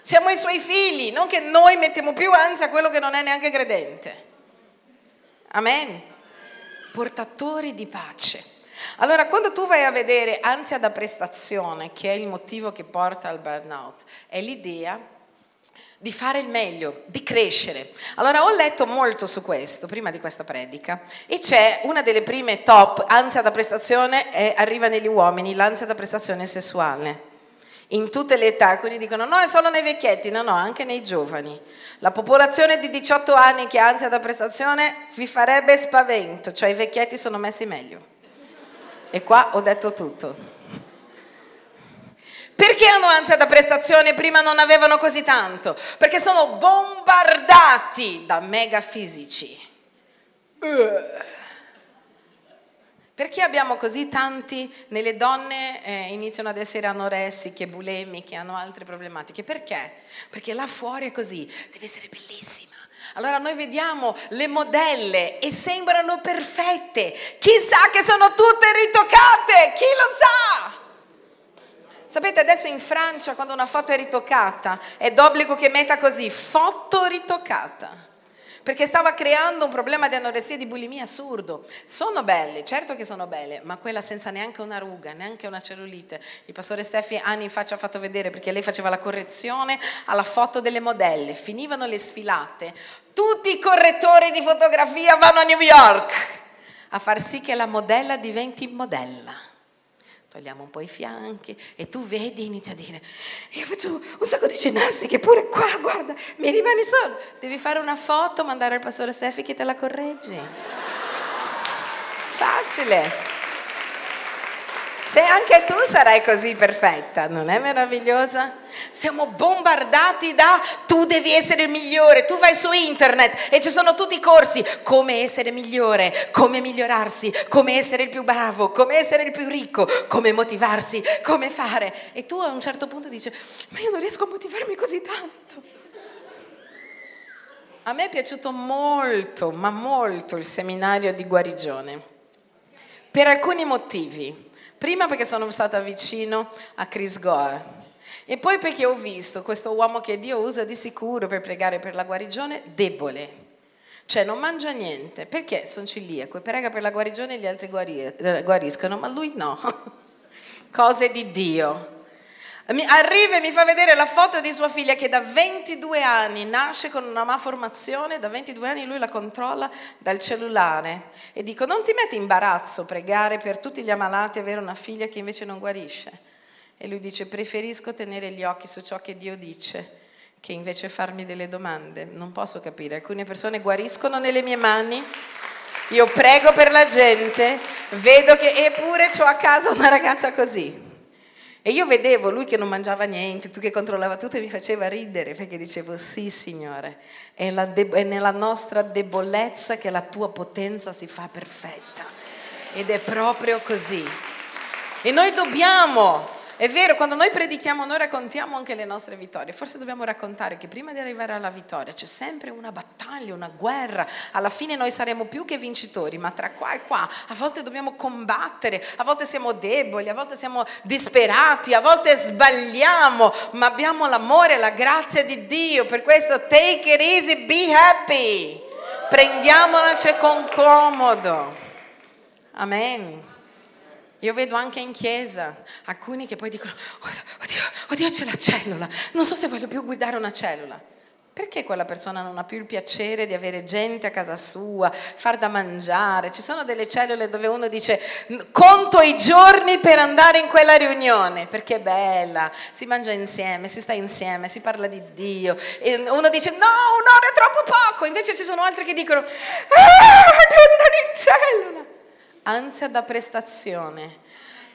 Siamo 0.00 0.30
i 0.30 0.38
suoi 0.38 0.58
figli, 0.58 1.12
non 1.12 1.26
che 1.26 1.40
noi 1.40 1.76
mettiamo 1.76 2.14
più 2.14 2.32
ansia 2.32 2.66
a 2.66 2.70
quello 2.70 2.88
che 2.88 2.98
non 2.98 3.12
è 3.12 3.22
neanche 3.22 3.50
credente. 3.50 4.24
Amen. 5.48 6.00
Portatori 6.94 7.74
di 7.74 7.86
pace. 7.86 8.42
Allora, 8.96 9.26
quando 9.26 9.52
tu 9.52 9.66
vai 9.66 9.84
a 9.84 9.90
vedere 9.90 10.40
ansia 10.40 10.78
da 10.78 10.90
prestazione, 10.90 11.92
che 11.92 12.08
è 12.08 12.14
il 12.14 12.26
motivo 12.26 12.72
che 12.72 12.84
porta 12.84 13.28
al 13.28 13.38
burnout, 13.38 14.04
è 14.26 14.40
l'idea 14.40 15.09
di 16.02 16.12
fare 16.12 16.38
il 16.38 16.48
meglio, 16.48 17.02
di 17.04 17.22
crescere. 17.22 17.90
Allora 18.14 18.42
ho 18.42 18.54
letto 18.54 18.86
molto 18.86 19.26
su 19.26 19.42
questo 19.42 19.86
prima 19.86 20.10
di 20.10 20.18
questa 20.18 20.44
predica 20.44 21.02
e 21.26 21.38
c'è 21.38 21.80
una 21.82 22.00
delle 22.00 22.22
prime 22.22 22.62
top, 22.62 23.04
ansia 23.06 23.42
da 23.42 23.50
prestazione, 23.50 24.30
è, 24.30 24.54
arriva 24.56 24.88
negli 24.88 25.06
uomini, 25.06 25.54
l'ansia 25.54 25.84
da 25.84 25.94
prestazione 25.94 26.46
sessuale. 26.46 27.28
In 27.88 28.08
tutte 28.08 28.38
le 28.38 28.46
età, 28.46 28.78
quindi 28.78 28.96
dicono 28.96 29.26
no, 29.26 29.36
è 29.40 29.46
solo 29.46 29.68
nei 29.68 29.82
vecchietti, 29.82 30.30
no, 30.30 30.40
no, 30.40 30.52
anche 30.52 30.84
nei 30.84 31.02
giovani. 31.02 31.60
La 31.98 32.12
popolazione 32.12 32.78
di 32.78 32.88
18 32.88 33.34
anni 33.34 33.66
che 33.66 33.78
ha 33.78 33.88
ansia 33.88 34.08
da 34.08 34.20
prestazione 34.20 35.08
vi 35.16 35.26
farebbe 35.26 35.76
spavento, 35.76 36.50
cioè 36.52 36.70
i 36.70 36.74
vecchietti 36.74 37.18
sono 37.18 37.36
messi 37.36 37.66
meglio. 37.66 38.00
E 39.10 39.22
qua 39.22 39.50
ho 39.52 39.60
detto 39.60 39.92
tutto. 39.92 40.49
Perché 42.60 42.86
hanno 42.86 43.06
ansia 43.06 43.38
da 43.38 43.46
prestazione? 43.46 44.12
Prima 44.12 44.42
non 44.42 44.58
avevano 44.58 44.98
così 44.98 45.22
tanto. 45.22 45.74
Perché 45.96 46.20
sono 46.20 46.56
bombardati 46.58 48.26
da 48.26 48.40
mega 48.40 48.82
fisici. 48.82 49.58
Perché 53.14 53.40
abbiamo 53.40 53.76
così 53.76 54.10
tanti 54.10 54.70
nelle 54.88 55.16
donne 55.16 55.82
eh, 55.82 56.08
iniziano 56.10 56.50
ad 56.50 56.58
essere 56.58 56.86
anoressiche, 56.86 57.66
bulemiche, 57.66 58.36
hanno 58.36 58.54
altre 58.54 58.84
problematiche? 58.84 59.42
Perché? 59.42 60.02
Perché 60.28 60.52
là 60.52 60.66
fuori 60.66 61.06
è 61.06 61.12
così, 61.12 61.50
deve 61.72 61.86
essere 61.86 62.08
bellissima. 62.08 62.74
Allora 63.14 63.38
noi 63.38 63.54
vediamo 63.54 64.14
le 64.30 64.48
modelle 64.48 65.38
e 65.38 65.50
sembrano 65.50 66.20
perfette. 66.20 67.10
Chissà 67.38 67.88
che 67.90 68.04
sono 68.04 68.34
tutte 68.34 68.70
ritoccate, 68.84 69.72
chi 69.76 69.84
lo 69.96 70.14
sa? 70.18 70.79
Sapete, 72.10 72.40
adesso 72.40 72.66
in 72.66 72.80
Francia 72.80 73.36
quando 73.36 73.52
una 73.52 73.66
foto 73.66 73.92
è 73.92 73.96
ritoccata 73.96 74.80
è 74.96 75.12
d'obbligo 75.12 75.54
che 75.54 75.68
metta 75.68 75.96
così, 75.96 76.28
foto 76.28 77.04
ritoccata. 77.04 78.08
Perché 78.64 78.84
stava 78.84 79.14
creando 79.14 79.66
un 79.66 79.70
problema 79.70 80.08
di 80.08 80.16
anoressia 80.16 80.56
e 80.56 80.58
di 80.58 80.66
bulimia 80.66 81.04
assurdo. 81.04 81.64
Sono 81.84 82.24
belle, 82.24 82.64
certo 82.64 82.96
che 82.96 83.04
sono 83.04 83.28
belle, 83.28 83.60
ma 83.62 83.76
quella 83.76 84.02
senza 84.02 84.30
neanche 84.30 84.60
una 84.60 84.78
ruga, 84.78 85.12
neanche 85.12 85.46
una 85.46 85.60
cellulite. 85.60 86.20
Il 86.46 86.52
pastore 86.52 86.82
Steffi 86.82 87.18
anni 87.22 87.48
fa 87.48 87.64
ci 87.64 87.74
ha 87.74 87.76
fatto 87.76 88.00
vedere 88.00 88.30
perché 88.30 88.50
lei 88.50 88.62
faceva 88.62 88.88
la 88.88 88.98
correzione 88.98 89.78
alla 90.06 90.24
foto 90.24 90.60
delle 90.60 90.80
modelle. 90.80 91.34
Finivano 91.34 91.86
le 91.86 91.98
sfilate, 91.98 92.74
tutti 93.14 93.54
i 93.54 93.60
correttori 93.60 94.32
di 94.32 94.42
fotografia 94.42 95.14
vanno 95.14 95.38
a 95.38 95.44
New 95.44 95.60
York 95.60 96.12
a 96.88 96.98
far 96.98 97.20
sì 97.20 97.40
che 97.40 97.54
la 97.54 97.66
modella 97.66 98.16
diventi 98.16 98.66
modella 98.66 99.48
togliamo 100.30 100.62
un 100.62 100.70
po' 100.70 100.80
i 100.80 100.86
fianchi 100.86 101.60
e 101.74 101.88
tu 101.88 102.06
vedi 102.06 102.42
e 102.42 102.44
inizi 102.44 102.70
a 102.70 102.74
dire 102.74 103.02
io 103.50 103.64
faccio 103.64 103.88
un 103.88 104.26
sacco 104.26 104.46
di 104.46 104.54
ginnastiche 104.54 105.18
pure 105.18 105.48
qua 105.48 105.66
guarda 105.80 106.14
mi 106.36 106.50
rimani 106.50 106.82
solo. 106.84 107.18
Devi 107.40 107.58
fare 107.58 107.80
una 107.80 107.96
foto 107.96 108.44
mandare 108.44 108.76
al 108.76 108.80
pastore 108.80 109.12
Steffi 109.12 109.42
che 109.42 109.54
te 109.54 109.64
la 109.64 109.74
correggi 109.74 110.38
facile 112.30 113.39
se 115.10 115.20
anche 115.20 115.64
tu 115.66 115.74
sarai 115.88 116.22
così 116.22 116.54
perfetta, 116.54 117.26
non 117.26 117.48
è 117.48 117.58
meravigliosa? 117.58 118.58
Siamo 118.92 119.26
bombardati 119.26 120.36
da 120.36 120.60
tu 120.86 121.04
devi 121.04 121.34
essere 121.34 121.64
il 121.64 121.68
migliore, 121.68 122.26
tu 122.26 122.38
vai 122.38 122.54
su 122.54 122.70
internet 122.70 123.48
e 123.50 123.60
ci 123.60 123.70
sono 123.70 123.96
tutti 123.96 124.14
i 124.14 124.20
corsi, 124.20 124.64
come 124.84 125.22
essere 125.22 125.50
migliore, 125.50 126.28
come 126.30 126.60
migliorarsi, 126.60 127.34
come 127.48 127.76
essere 127.76 128.04
il 128.04 128.08
più 128.08 128.22
bravo, 128.22 128.70
come 128.70 128.94
essere 128.98 129.24
il 129.24 129.32
più 129.32 129.48
ricco, 129.48 129.88
come 130.06 130.30
motivarsi, 130.30 131.02
come 131.24 131.50
fare. 131.50 131.92
E 132.12 132.24
tu 132.24 132.38
a 132.38 132.46
un 132.46 132.60
certo 132.60 132.86
punto 132.86 133.08
dici, 133.08 133.32
ma 133.70 133.80
io 133.80 133.90
non 133.90 133.98
riesco 133.98 134.22
a 134.22 134.28
motivarmi 134.28 134.76
così 134.76 135.02
tanto. 135.02 135.68
A 137.82 137.92
me 137.92 138.04
è 138.04 138.10
piaciuto 138.10 138.52
molto, 138.52 139.50
ma 139.50 139.70
molto 139.70 140.36
il 140.36 140.44
seminario 140.44 141.12
di 141.12 141.24
guarigione, 141.24 142.00
per 143.10 143.26
alcuni 143.26 143.64
motivi. 143.64 144.48
Prima 144.80 145.06
perché 145.06 145.26
sono 145.26 145.50
stata 145.50 145.80
vicino 145.80 146.48
a 146.76 146.86
Chris 146.86 147.18
Gore 147.18 147.62
e 148.24 148.38
poi 148.38 148.58
perché 148.58 148.86
ho 148.86 148.94
visto 148.94 149.42
questo 149.42 149.74
uomo 149.74 150.00
che 150.00 150.18
Dio 150.18 150.38
usa 150.40 150.64
di 150.64 150.74
sicuro 150.74 151.26
per 151.26 151.42
pregare 151.42 151.78
per 151.78 151.94
la 151.94 152.04
guarigione 152.04 152.62
debole. 152.74 153.48
Cioè 154.06 154.24
non 154.24 154.38
mangia 154.38 154.70
niente, 154.70 155.26
perché 155.26 155.66
sono 155.66 155.84
ciliaco 155.84 156.38
e 156.38 156.40
prega 156.40 156.70
per 156.70 156.80
la 156.80 156.90
guarigione 156.92 157.34
e 157.34 157.38
gli 157.40 157.46
altri 157.46 157.68
guariscono, 157.68 158.96
ma 158.96 159.08
lui 159.08 159.34
no. 159.36 159.58
Cose 160.72 161.10
di 161.10 161.30
Dio. 161.30 161.99
Arriva 162.72 163.36
e 163.36 163.40
mi 163.40 163.50
fa 163.50 163.64
vedere 163.64 163.96
la 163.96 164.06
foto 164.06 164.40
di 164.40 164.52
sua 164.52 164.68
figlia 164.68 164.94
che 164.94 165.08
da 165.08 165.20
22 165.20 166.04
anni 166.04 166.44
nasce 166.44 166.88
con 166.88 167.02
una 167.02 167.24
malformazione, 167.24 168.20
da 168.20 168.28
22 168.28 168.68
anni 168.68 168.84
lui 168.86 168.98
la 168.98 169.08
controlla 169.08 169.68
dal 169.98 170.20
cellulare. 170.20 171.10
E 171.32 171.42
dico, 171.42 171.66
non 171.66 171.82
ti 171.82 171.92
metti 171.92 172.14
imbarazzo 172.14 172.84
pregare 172.84 173.38
per 173.38 173.58
tutti 173.58 173.82
gli 173.82 173.90
ammalati 173.90 174.38
e 174.38 174.42
avere 174.42 174.60
una 174.60 174.76
figlia 174.76 175.08
che 175.08 175.18
invece 175.18 175.44
non 175.44 175.58
guarisce? 175.58 176.12
E 176.78 176.86
lui 176.86 177.00
dice, 177.00 177.26
preferisco 177.26 177.92
tenere 177.92 178.30
gli 178.30 178.44
occhi 178.44 178.68
su 178.68 178.80
ciò 178.82 179.00
che 179.00 179.16
Dio 179.16 179.36
dice 179.36 179.98
che 180.38 180.52
invece 180.52 180.88
farmi 180.88 181.26
delle 181.26 181.48
domande. 181.48 182.04
Non 182.04 182.30
posso 182.30 182.60
capire, 182.60 182.94
alcune 182.94 183.24
persone 183.24 183.58
guariscono 183.58 184.20
nelle 184.20 184.42
mie 184.42 184.56
mani. 184.56 185.04
Io 185.88 186.06
prego 186.06 186.52
per 186.52 186.70
la 186.70 186.86
gente, 186.86 187.58
vedo 187.90 188.36
che 188.36 188.54
eppure 188.64 189.10
ho 189.18 189.24
a 189.24 189.34
casa 189.34 189.70
una 189.70 189.88
ragazza 189.88 190.32
così. 190.32 190.89
E 191.62 191.72
io 191.72 191.86
vedevo 191.86 192.30
lui 192.30 192.46
che 192.46 192.56
non 192.56 192.68
mangiava 192.68 193.04
niente, 193.04 193.50
tu 193.50 193.60
che 193.60 193.70
controllava 193.70 194.16
tutto 194.16 194.38
e 194.38 194.40
mi 194.40 194.48
faceva 194.48 194.88
ridere 194.88 195.34
perché 195.34 195.58
dicevo 195.58 195.96
sì 195.98 196.30
Signore, 196.30 196.98
è, 197.34 197.52
de- 197.52 197.88
è 197.90 198.02
nella 198.02 198.30
nostra 198.30 198.80
debolezza 198.80 199.76
che 199.76 199.90
la 199.90 200.00
tua 200.00 200.30
potenza 200.30 200.92
si 200.92 201.06
fa 201.06 201.28
perfetta. 201.30 202.06
Ed 202.72 202.88
è 202.88 202.98
proprio 202.98 203.60
così. 203.60 204.02
E 205.02 205.10
noi 205.10 205.32
dobbiamo 205.32 206.38
è 206.60 206.68
vero, 206.68 206.94
quando 206.94 207.14
noi 207.14 207.30
predichiamo, 207.30 207.86
noi 207.86 207.96
raccontiamo 207.96 208.54
anche 208.54 208.74
le 208.74 208.84
nostre 208.84 209.16
vittorie. 209.16 209.50
Forse 209.50 209.78
dobbiamo 209.78 210.04
raccontare 210.04 210.58
che 210.58 210.68
prima 210.68 210.92
di 210.92 210.98
arrivare 210.98 211.32
alla 211.32 211.48
vittoria 211.48 211.90
c'è 211.90 212.04
sempre 212.04 212.50
una 212.50 212.70
battaglia, 212.70 213.32
una 213.32 213.48
guerra. 213.48 214.06
Alla 214.32 214.50
fine 214.50 214.76
noi 214.76 214.90
saremo 214.90 215.24
più 215.24 215.46
che 215.46 215.56
vincitori, 215.56 216.18
ma 216.18 216.32
tra 216.32 216.50
qua 216.50 216.74
e 216.74 216.82
qua 216.82 217.08
a 217.28 217.34
volte 217.34 217.62
dobbiamo 217.62 217.94
combattere, 217.94 218.84
a 218.96 219.04
volte 219.04 219.24
siamo 219.24 219.52
deboli, 219.52 220.10
a 220.10 220.14
volte 220.14 220.36
siamo 220.36 220.62
disperati, 220.82 221.72
a 221.72 221.80
volte 221.80 222.14
sbagliamo, 222.14 223.32
ma 223.52 223.64
abbiamo 223.64 224.06
l'amore 224.06 224.56
e 224.56 224.58
la 224.58 224.68
grazia 224.68 225.24
di 225.24 225.46
Dio. 225.46 225.86
Per 225.86 226.02
questo 226.02 226.46
take 226.46 226.92
it 226.92 227.00
easy, 227.00 227.46
be 227.46 227.72
happy. 227.72 228.62
Prendiamola 229.08 229.94
con 230.18 230.46
comodo. 230.54 231.56
Amen. 232.52 233.29
Io 234.20 234.34
vedo 234.34 234.54
anche 234.54 234.80
in 234.80 234.92
chiesa 234.92 235.62
alcuni 235.86 236.26
che 236.26 236.36
poi 236.36 236.50
dicono, 236.50 236.72
oddio, 237.02 237.62
oddio 237.88 238.10
c'è 238.10 238.24
la 238.24 238.36
cellula, 238.36 238.88
non 239.12 239.24
so 239.24 239.34
se 239.34 239.48
voglio 239.48 239.66
più 239.66 239.84
guidare 239.84 240.16
una 240.16 240.30
cellula. 240.30 240.88
Perché 241.32 241.64
quella 241.64 241.84
persona 241.86 242.20
non 242.20 242.36
ha 242.36 242.44
più 242.44 242.58
il 242.58 242.66
piacere 242.66 243.24
di 243.24 243.32
avere 243.32 243.64
gente 243.64 244.06
a 244.06 244.10
casa 244.10 244.36
sua, 244.36 244.90
far 244.90 245.38
da 245.38 245.48
mangiare? 245.48 246.30
Ci 246.32 246.42
sono 246.42 246.64
delle 246.64 246.86
cellule 246.86 247.30
dove 247.30 247.46
uno 247.46 247.68
dice 247.68 247.98
conto 248.50 249.00
i 249.00 249.16
giorni 249.16 249.78
per 249.78 250.00
andare 250.00 250.40
in 250.40 250.48
quella 250.48 250.74
riunione, 250.74 251.46
perché 251.46 251.76
è 251.76 251.80
bella, 251.80 252.50
si 252.72 252.84
mangia 252.84 253.12
insieme, 253.12 253.68
si 253.68 253.80
sta 253.80 253.94
insieme, 253.94 254.48
si 254.48 254.60
parla 254.60 254.86
di 254.86 255.02
Dio. 255.14 255.56
E 255.78 255.94
uno 256.10 256.28
dice 256.28 256.50
no, 256.50 256.56
un'ora 256.56 257.28
è 257.30 257.34
troppo 257.34 257.62
poco, 257.64 258.04
invece 258.04 258.34
ci 258.34 258.42
sono 258.42 258.62
altri 258.62 258.84
che 258.84 258.92
dicono 258.92 259.20
ah, 259.20 259.24
devo 259.24 260.62
andare 260.72 260.96
in 261.06 261.24
cellula 261.24 261.89
ansia 262.42 262.88
da 262.88 263.02
prestazione. 263.02 264.18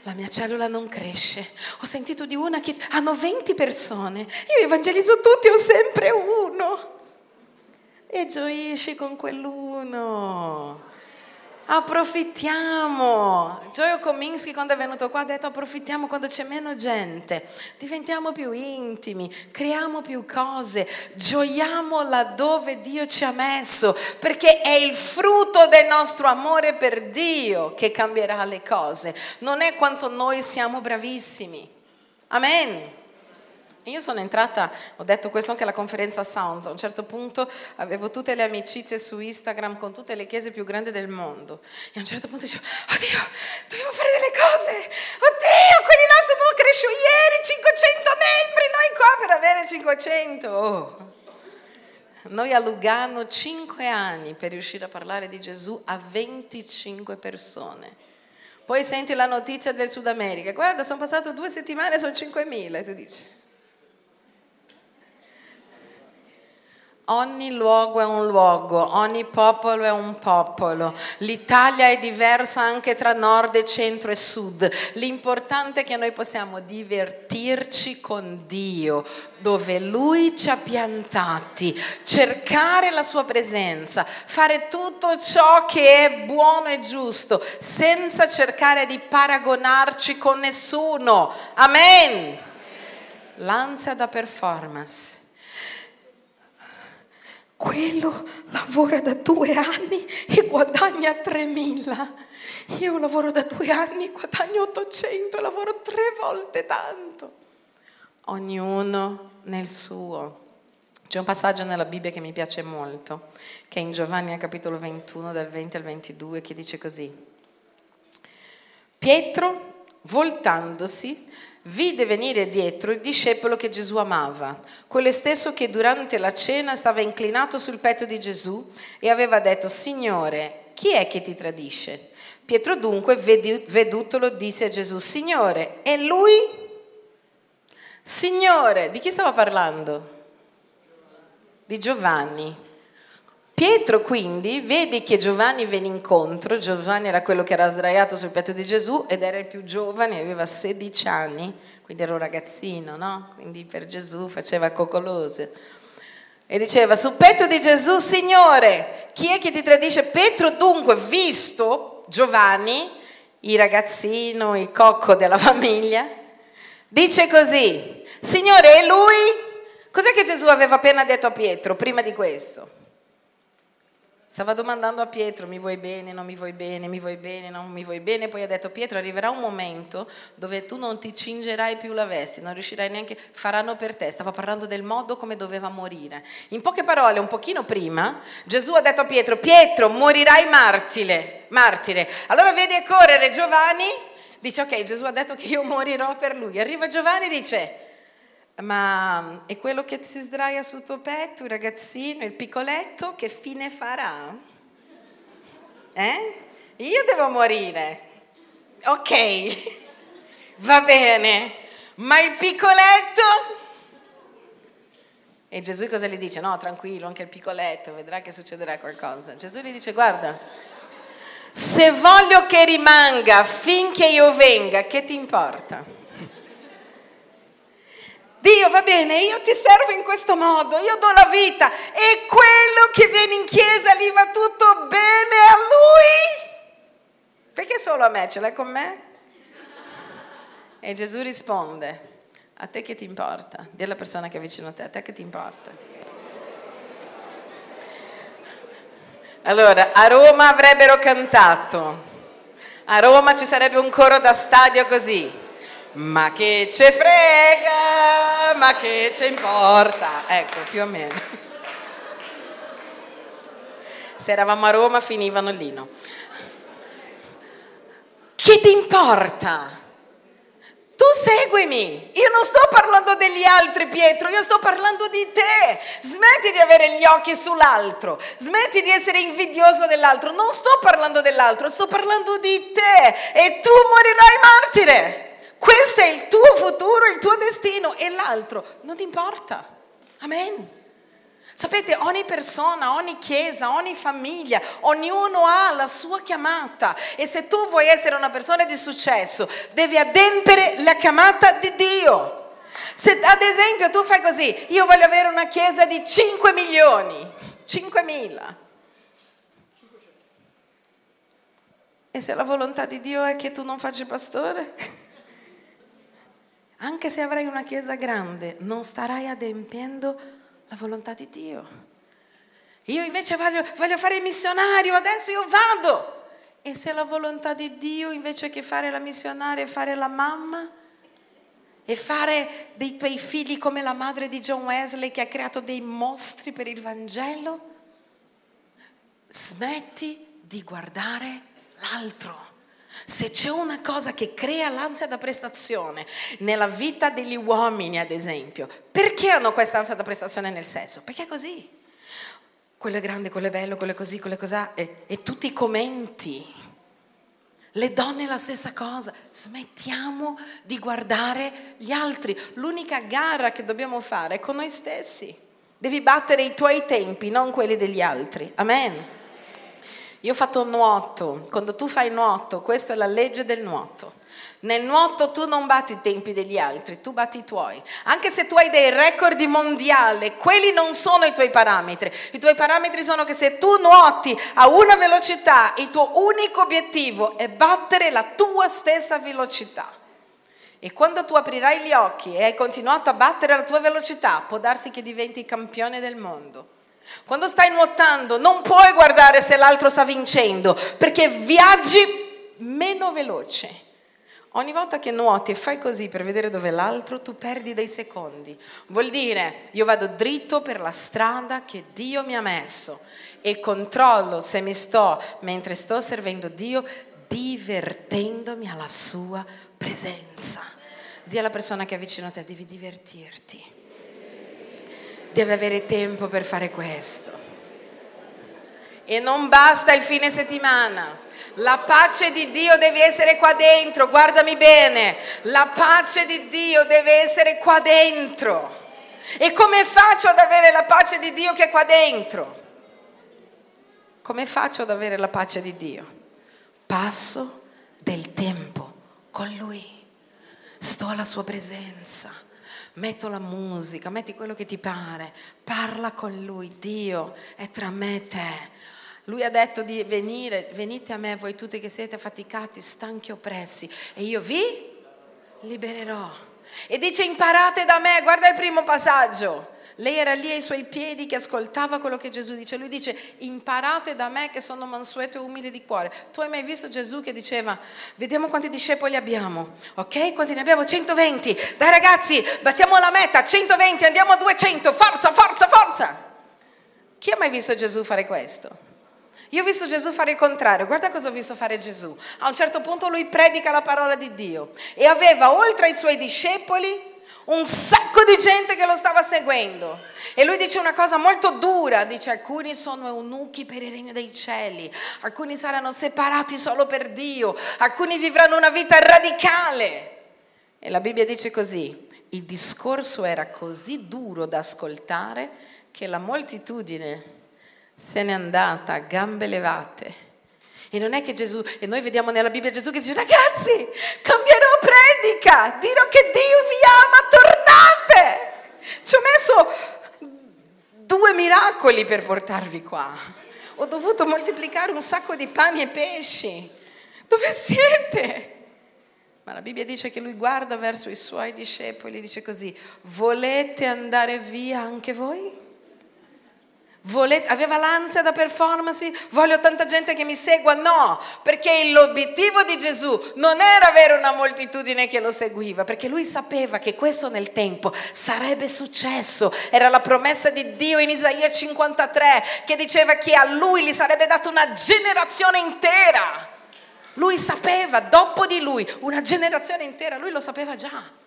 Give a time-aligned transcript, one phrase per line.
[0.04, 1.50] La mia cellula non cresce.
[1.82, 4.20] Ho sentito di una che hanno 20 persone.
[4.20, 6.94] Io evangelizzo tutti, ho sempre uno.
[8.06, 10.85] E gioisci con quell'uno.
[11.68, 13.62] Approfittiamo.
[13.74, 17.48] Gioio Kominski quando è venuto qua ha detto approfittiamo quando c'è meno gente,
[17.80, 24.94] diventiamo più intimi, creiamo più cose, gioiamo laddove Dio ci ha messo, perché è il
[24.94, 30.82] frutto del nostro amore per Dio che cambierà le cose, non è quanto noi siamo
[30.82, 31.68] bravissimi.
[32.28, 33.04] Amen.
[33.86, 38.10] Io sono entrata, ho detto questo anche alla conferenza Sounds, a un certo punto avevo
[38.10, 41.62] tutte le amicizie su Instagram con tutte le chiese più grandi del mondo
[41.94, 43.20] e a un certo punto dicevo, oddio,
[43.70, 49.30] dobbiamo fare delle cose, oddio, quelli là sono cresciuti ieri, 500 membri, noi qua per
[49.38, 50.50] avere 500.
[50.50, 51.14] Oh.
[52.30, 57.96] Noi a Lugano 5 anni per riuscire a parlare di Gesù a 25 persone.
[58.66, 62.84] Poi senti la notizia del Sud America, guarda, sono passate due settimane, sono 5.000 e
[62.84, 63.44] tu dici...
[67.10, 70.92] Ogni luogo è un luogo, ogni popolo è un popolo.
[71.18, 74.68] L'Italia è diversa anche tra nord e centro e sud.
[74.94, 79.06] L'importante è che noi possiamo divertirci con Dio,
[79.38, 86.70] dove Lui ci ha piantati, cercare la sua presenza, fare tutto ciò che è buono
[86.70, 91.32] e giusto, senza cercare di paragonarci con nessuno.
[91.54, 92.36] Amen.
[93.36, 95.25] L'ansia da performance
[97.58, 102.08] quello lavora da due anni e guadagna 3.000.
[102.80, 107.44] Io lavoro da due anni e guadagno 800, lavoro tre volte tanto.
[108.26, 110.44] Ognuno nel suo.
[111.08, 113.28] C'è un passaggio nella Bibbia che mi piace molto,
[113.68, 117.16] che è in Giovanni capitolo 21, dal 20 al 22, che dice così.
[118.98, 121.30] Pietro, voltandosi,
[121.68, 127.02] vide venire dietro il discepolo che Gesù amava, quello stesso che durante la cena stava
[127.02, 132.10] inclinato sul petto di Gesù e aveva detto, Signore, chi è che ti tradisce?
[132.46, 136.34] Pietro dunque, vedutolo, disse a Gesù, Signore, è lui?
[138.04, 140.14] Signore, di chi stava parlando?
[141.66, 142.65] Di Giovanni.
[143.56, 148.52] Pietro quindi vede che Giovanni viene incontro, Giovanni era quello che era sdraiato sul petto
[148.52, 153.30] di Gesù ed era il più giovane, aveva 16 anni, quindi era un ragazzino, no?
[153.36, 155.54] Quindi per Gesù faceva coccolose.
[156.48, 160.04] E diceva, sul petto di Gesù, Signore, chi è che ti tradisce?
[160.04, 162.90] Pietro dunque, visto Giovanni,
[163.40, 166.06] il ragazzino, il cocco della famiglia,
[166.90, 169.44] dice così, Signore, è lui?
[169.92, 172.84] Cos'è che Gesù aveva appena detto a Pietro prima di questo?
[174.36, 177.72] Stava domandando a Pietro, mi vuoi bene, non mi vuoi bene, mi vuoi bene, non
[177.72, 178.28] mi vuoi bene.
[178.28, 182.42] Poi ha detto, Pietro, arriverà un momento dove tu non ti cingerai più la veste,
[182.42, 184.12] non riuscirai neanche, faranno per te.
[184.12, 186.22] Stava parlando del modo come doveva morire.
[186.50, 191.46] In poche parole, un pochino prima, Gesù ha detto a Pietro, Pietro, morirai martire.
[191.48, 192.06] martire.
[192.28, 193.86] Allora vedi correre Giovanni,
[194.42, 196.60] dice, ok, Gesù ha detto che io morirò per lui.
[196.60, 197.85] Arriva Giovanni e dice,
[198.62, 203.70] ma è quello che si sdraia sul tuo petto, il ragazzino, il piccoletto, che fine
[203.70, 204.36] farà?
[205.94, 206.36] Eh?
[206.78, 208.02] Io devo morire.
[208.86, 209.84] Ok,
[210.58, 211.54] va bene,
[211.96, 213.24] ma il piccoletto?
[215.50, 216.40] E Gesù cosa gli dice?
[216.40, 219.36] No, tranquillo, anche il piccoletto, vedrà che succederà qualcosa.
[219.36, 220.38] Gesù gli dice, guarda,
[221.54, 225.95] se voglio che rimanga finché io venga, che ti importa?
[228.46, 232.92] Dio va bene, io ti servo in questo modo, io do la vita e quello
[232.94, 236.54] che viene in chiesa gli va tutto bene a lui.
[237.54, 239.02] Perché solo a me ce l'hai con me?
[240.80, 242.10] E Gesù risponde,
[242.58, 243.66] a te che ti importa?
[243.72, 245.72] Dì alla persona che è vicino a te, a te che ti importa?
[249.42, 252.04] Allora, a Roma avrebbero cantato,
[252.86, 255.45] a Roma ci sarebbe un coro da stadio così.
[255.96, 260.24] Ma che ce frega, ma che ce importa.
[260.28, 261.14] Ecco, più o meno.
[264.18, 265.88] Se eravamo a Roma finivano lì, no?
[268.36, 269.84] Che ti importa?
[270.98, 275.80] Tu seguimi, io non sto parlando degli altri Pietro, io sto parlando di te.
[276.02, 281.70] Smetti di avere gli occhi sull'altro, smetti di essere invidioso dell'altro, non sto parlando dell'altro,
[281.70, 285.35] sto parlando di te e tu morirai martire.
[285.58, 289.66] Questo è il tuo futuro, il tuo destino e l'altro non ti importa.
[290.20, 290.84] Amen.
[291.58, 297.70] Sapete, ogni persona, ogni chiesa, ogni famiglia, ognuno ha la sua chiamata e se tu
[297.70, 302.58] vuoi essere una persona di successo, devi adempiere la chiamata di Dio.
[302.94, 307.32] Se ad esempio tu fai così, io voglio avere una chiesa di 5 milioni,
[307.64, 308.58] 5 mila.
[312.12, 314.74] E se la volontà di Dio è che tu non faccia pastore?
[316.78, 320.20] Anche se avrai una chiesa grande, non starai adempiendo
[320.68, 321.84] la volontà di Dio.
[322.86, 326.24] Io invece voglio, voglio fare il missionario, adesso io vado.
[326.62, 330.68] E se la volontà di Dio invece che fare la missionaria è fare la mamma
[331.86, 335.82] e fare dei tuoi figli come la madre di John Wesley che ha creato dei
[335.82, 337.74] mostri per il Vangelo,
[339.28, 341.42] smetti di guardare
[341.92, 342.54] l'altro.
[343.06, 346.06] Se c'è una cosa che crea l'ansia da prestazione
[346.40, 351.02] nella vita degli uomini, ad esempio, perché hanno questa ansia da prestazione nel sesso?
[351.04, 351.70] Perché è così.
[352.78, 355.48] Quello è grande, quello è bello, quello è così, quello è così, e, e tutti
[355.48, 356.64] i commenti.
[357.72, 362.40] Le donne la stessa cosa, smettiamo di guardare gli altri.
[362.54, 365.36] L'unica gara che dobbiamo fare è con noi stessi.
[365.78, 368.50] Devi battere i tuoi tempi, non quelli degli altri.
[368.56, 369.14] Amen.
[370.26, 374.14] Io ho fatto nuoto, quando tu fai nuoto, questa è la legge del nuoto.
[374.62, 377.80] Nel nuoto tu non batti i tempi degli altri, tu batti i tuoi.
[378.06, 382.12] Anche se tu hai dei record mondiali, quelli non sono i tuoi parametri.
[382.32, 387.38] I tuoi parametri sono che se tu nuoti a una velocità, il tuo unico obiettivo
[387.38, 389.92] è battere la tua stessa velocità.
[390.80, 394.58] E quando tu aprirai gli occhi e hai continuato a battere la tua velocità, può
[394.58, 396.74] darsi che diventi campione del mondo.
[397.26, 403.84] Quando stai nuotando non puoi guardare se l'altro sta vincendo, perché viaggi meno veloce.
[404.52, 408.58] Ogni volta che nuoti e fai così per vedere dove l'altro, tu perdi dei secondi.
[408.88, 413.02] Vuol dire, io vado dritto per la strada che Dio mi ha messo
[413.42, 416.86] e controllo se mi sto, mentre sto servendo Dio,
[417.28, 419.46] divertendomi alla sua
[419.76, 420.62] presenza.
[421.24, 423.75] Dì alla persona che è vicino a te, devi divertirti
[425.36, 427.44] deve avere tempo per fare questo.
[429.04, 431.24] E non basta il fine settimana.
[431.56, 437.22] La pace di Dio deve essere qua dentro, guardami bene, la pace di Dio deve
[437.22, 438.84] essere qua dentro.
[439.38, 442.64] E come faccio ad avere la pace di Dio che è qua dentro?
[444.22, 446.14] Come faccio ad avere la pace di Dio?
[446.86, 447.64] Passo
[448.00, 448.94] del tempo
[449.32, 449.84] con Lui,
[450.78, 452.45] sto alla sua presenza
[452.96, 455.34] metto la musica, metti quello che ti pare,
[455.64, 458.74] parla con lui, Dio è tra me e te.
[459.26, 463.90] Lui ha detto di venire, venite a me voi tutti che siete faticati, stanchi, oppressi,
[464.14, 464.62] e io vi
[465.62, 466.30] libererò.
[466.88, 469.74] E dice imparate da me, guarda il primo passaggio.
[470.00, 472.76] Lei era lì ai suoi piedi che ascoltava quello che Gesù dice.
[472.76, 476.12] Lui dice, imparate da me che sono mansueto e umile di cuore.
[476.34, 477.78] Tu hai mai visto Gesù che diceva,
[478.16, 480.34] vediamo quanti discepoli abbiamo, ok?
[480.34, 480.84] Quanti ne abbiamo?
[480.84, 481.76] 120.
[481.78, 486.34] Dai ragazzi, battiamo la meta, 120, andiamo a 200, forza, forza, forza.
[487.18, 488.84] Chi ha mai visto Gesù fare questo?
[489.50, 492.16] Io ho visto Gesù fare il contrario, guarda cosa ho visto fare Gesù.
[492.40, 496.18] A un certo punto lui predica la parola di Dio e aveva oltre ai suoi
[496.18, 497.15] discepoli
[497.46, 500.00] un sacco di gente che lo stava seguendo.
[500.34, 504.34] E lui dice una cosa molto dura, dice alcuni sono eunuchi per il regno dei
[504.34, 510.12] cieli, alcuni saranno separati solo per Dio, alcuni vivranno una vita radicale.
[510.80, 515.50] E la Bibbia dice così, il discorso era così duro da ascoltare
[515.92, 517.34] che la moltitudine
[517.96, 520.25] se n'è andata a gambe levate.
[520.96, 523.86] E non è che Gesù, e noi vediamo nella Bibbia Gesù che dice ragazzi,
[524.22, 528.54] cambierò predica, dirò che Dio vi ama, tornate.
[529.36, 529.68] perso
[530.92, 533.14] due miracoli per portarvi qua.
[533.76, 536.72] Ho dovuto moltiplicare un sacco di pani e pesci.
[537.28, 538.54] Dove siete?
[539.44, 543.84] Ma la Bibbia dice che lui guarda verso i suoi discepoli e dice così, volete
[543.86, 545.65] andare via anche voi?
[547.08, 549.14] Volete, aveva l'ansia da performance?
[549.30, 550.74] Voglio tanta gente che mi segua?
[550.74, 556.26] No, perché l'obiettivo di Gesù non era avere una moltitudine che lo seguiva, perché lui
[556.26, 559.54] sapeva che questo nel tempo sarebbe successo.
[559.70, 564.26] Era la promessa di Dio in Isaia 53 che diceva che a lui gli sarebbe
[564.26, 566.54] data una generazione intera.
[567.14, 571.24] Lui sapeva, dopo di lui, una generazione intera, lui lo sapeva già.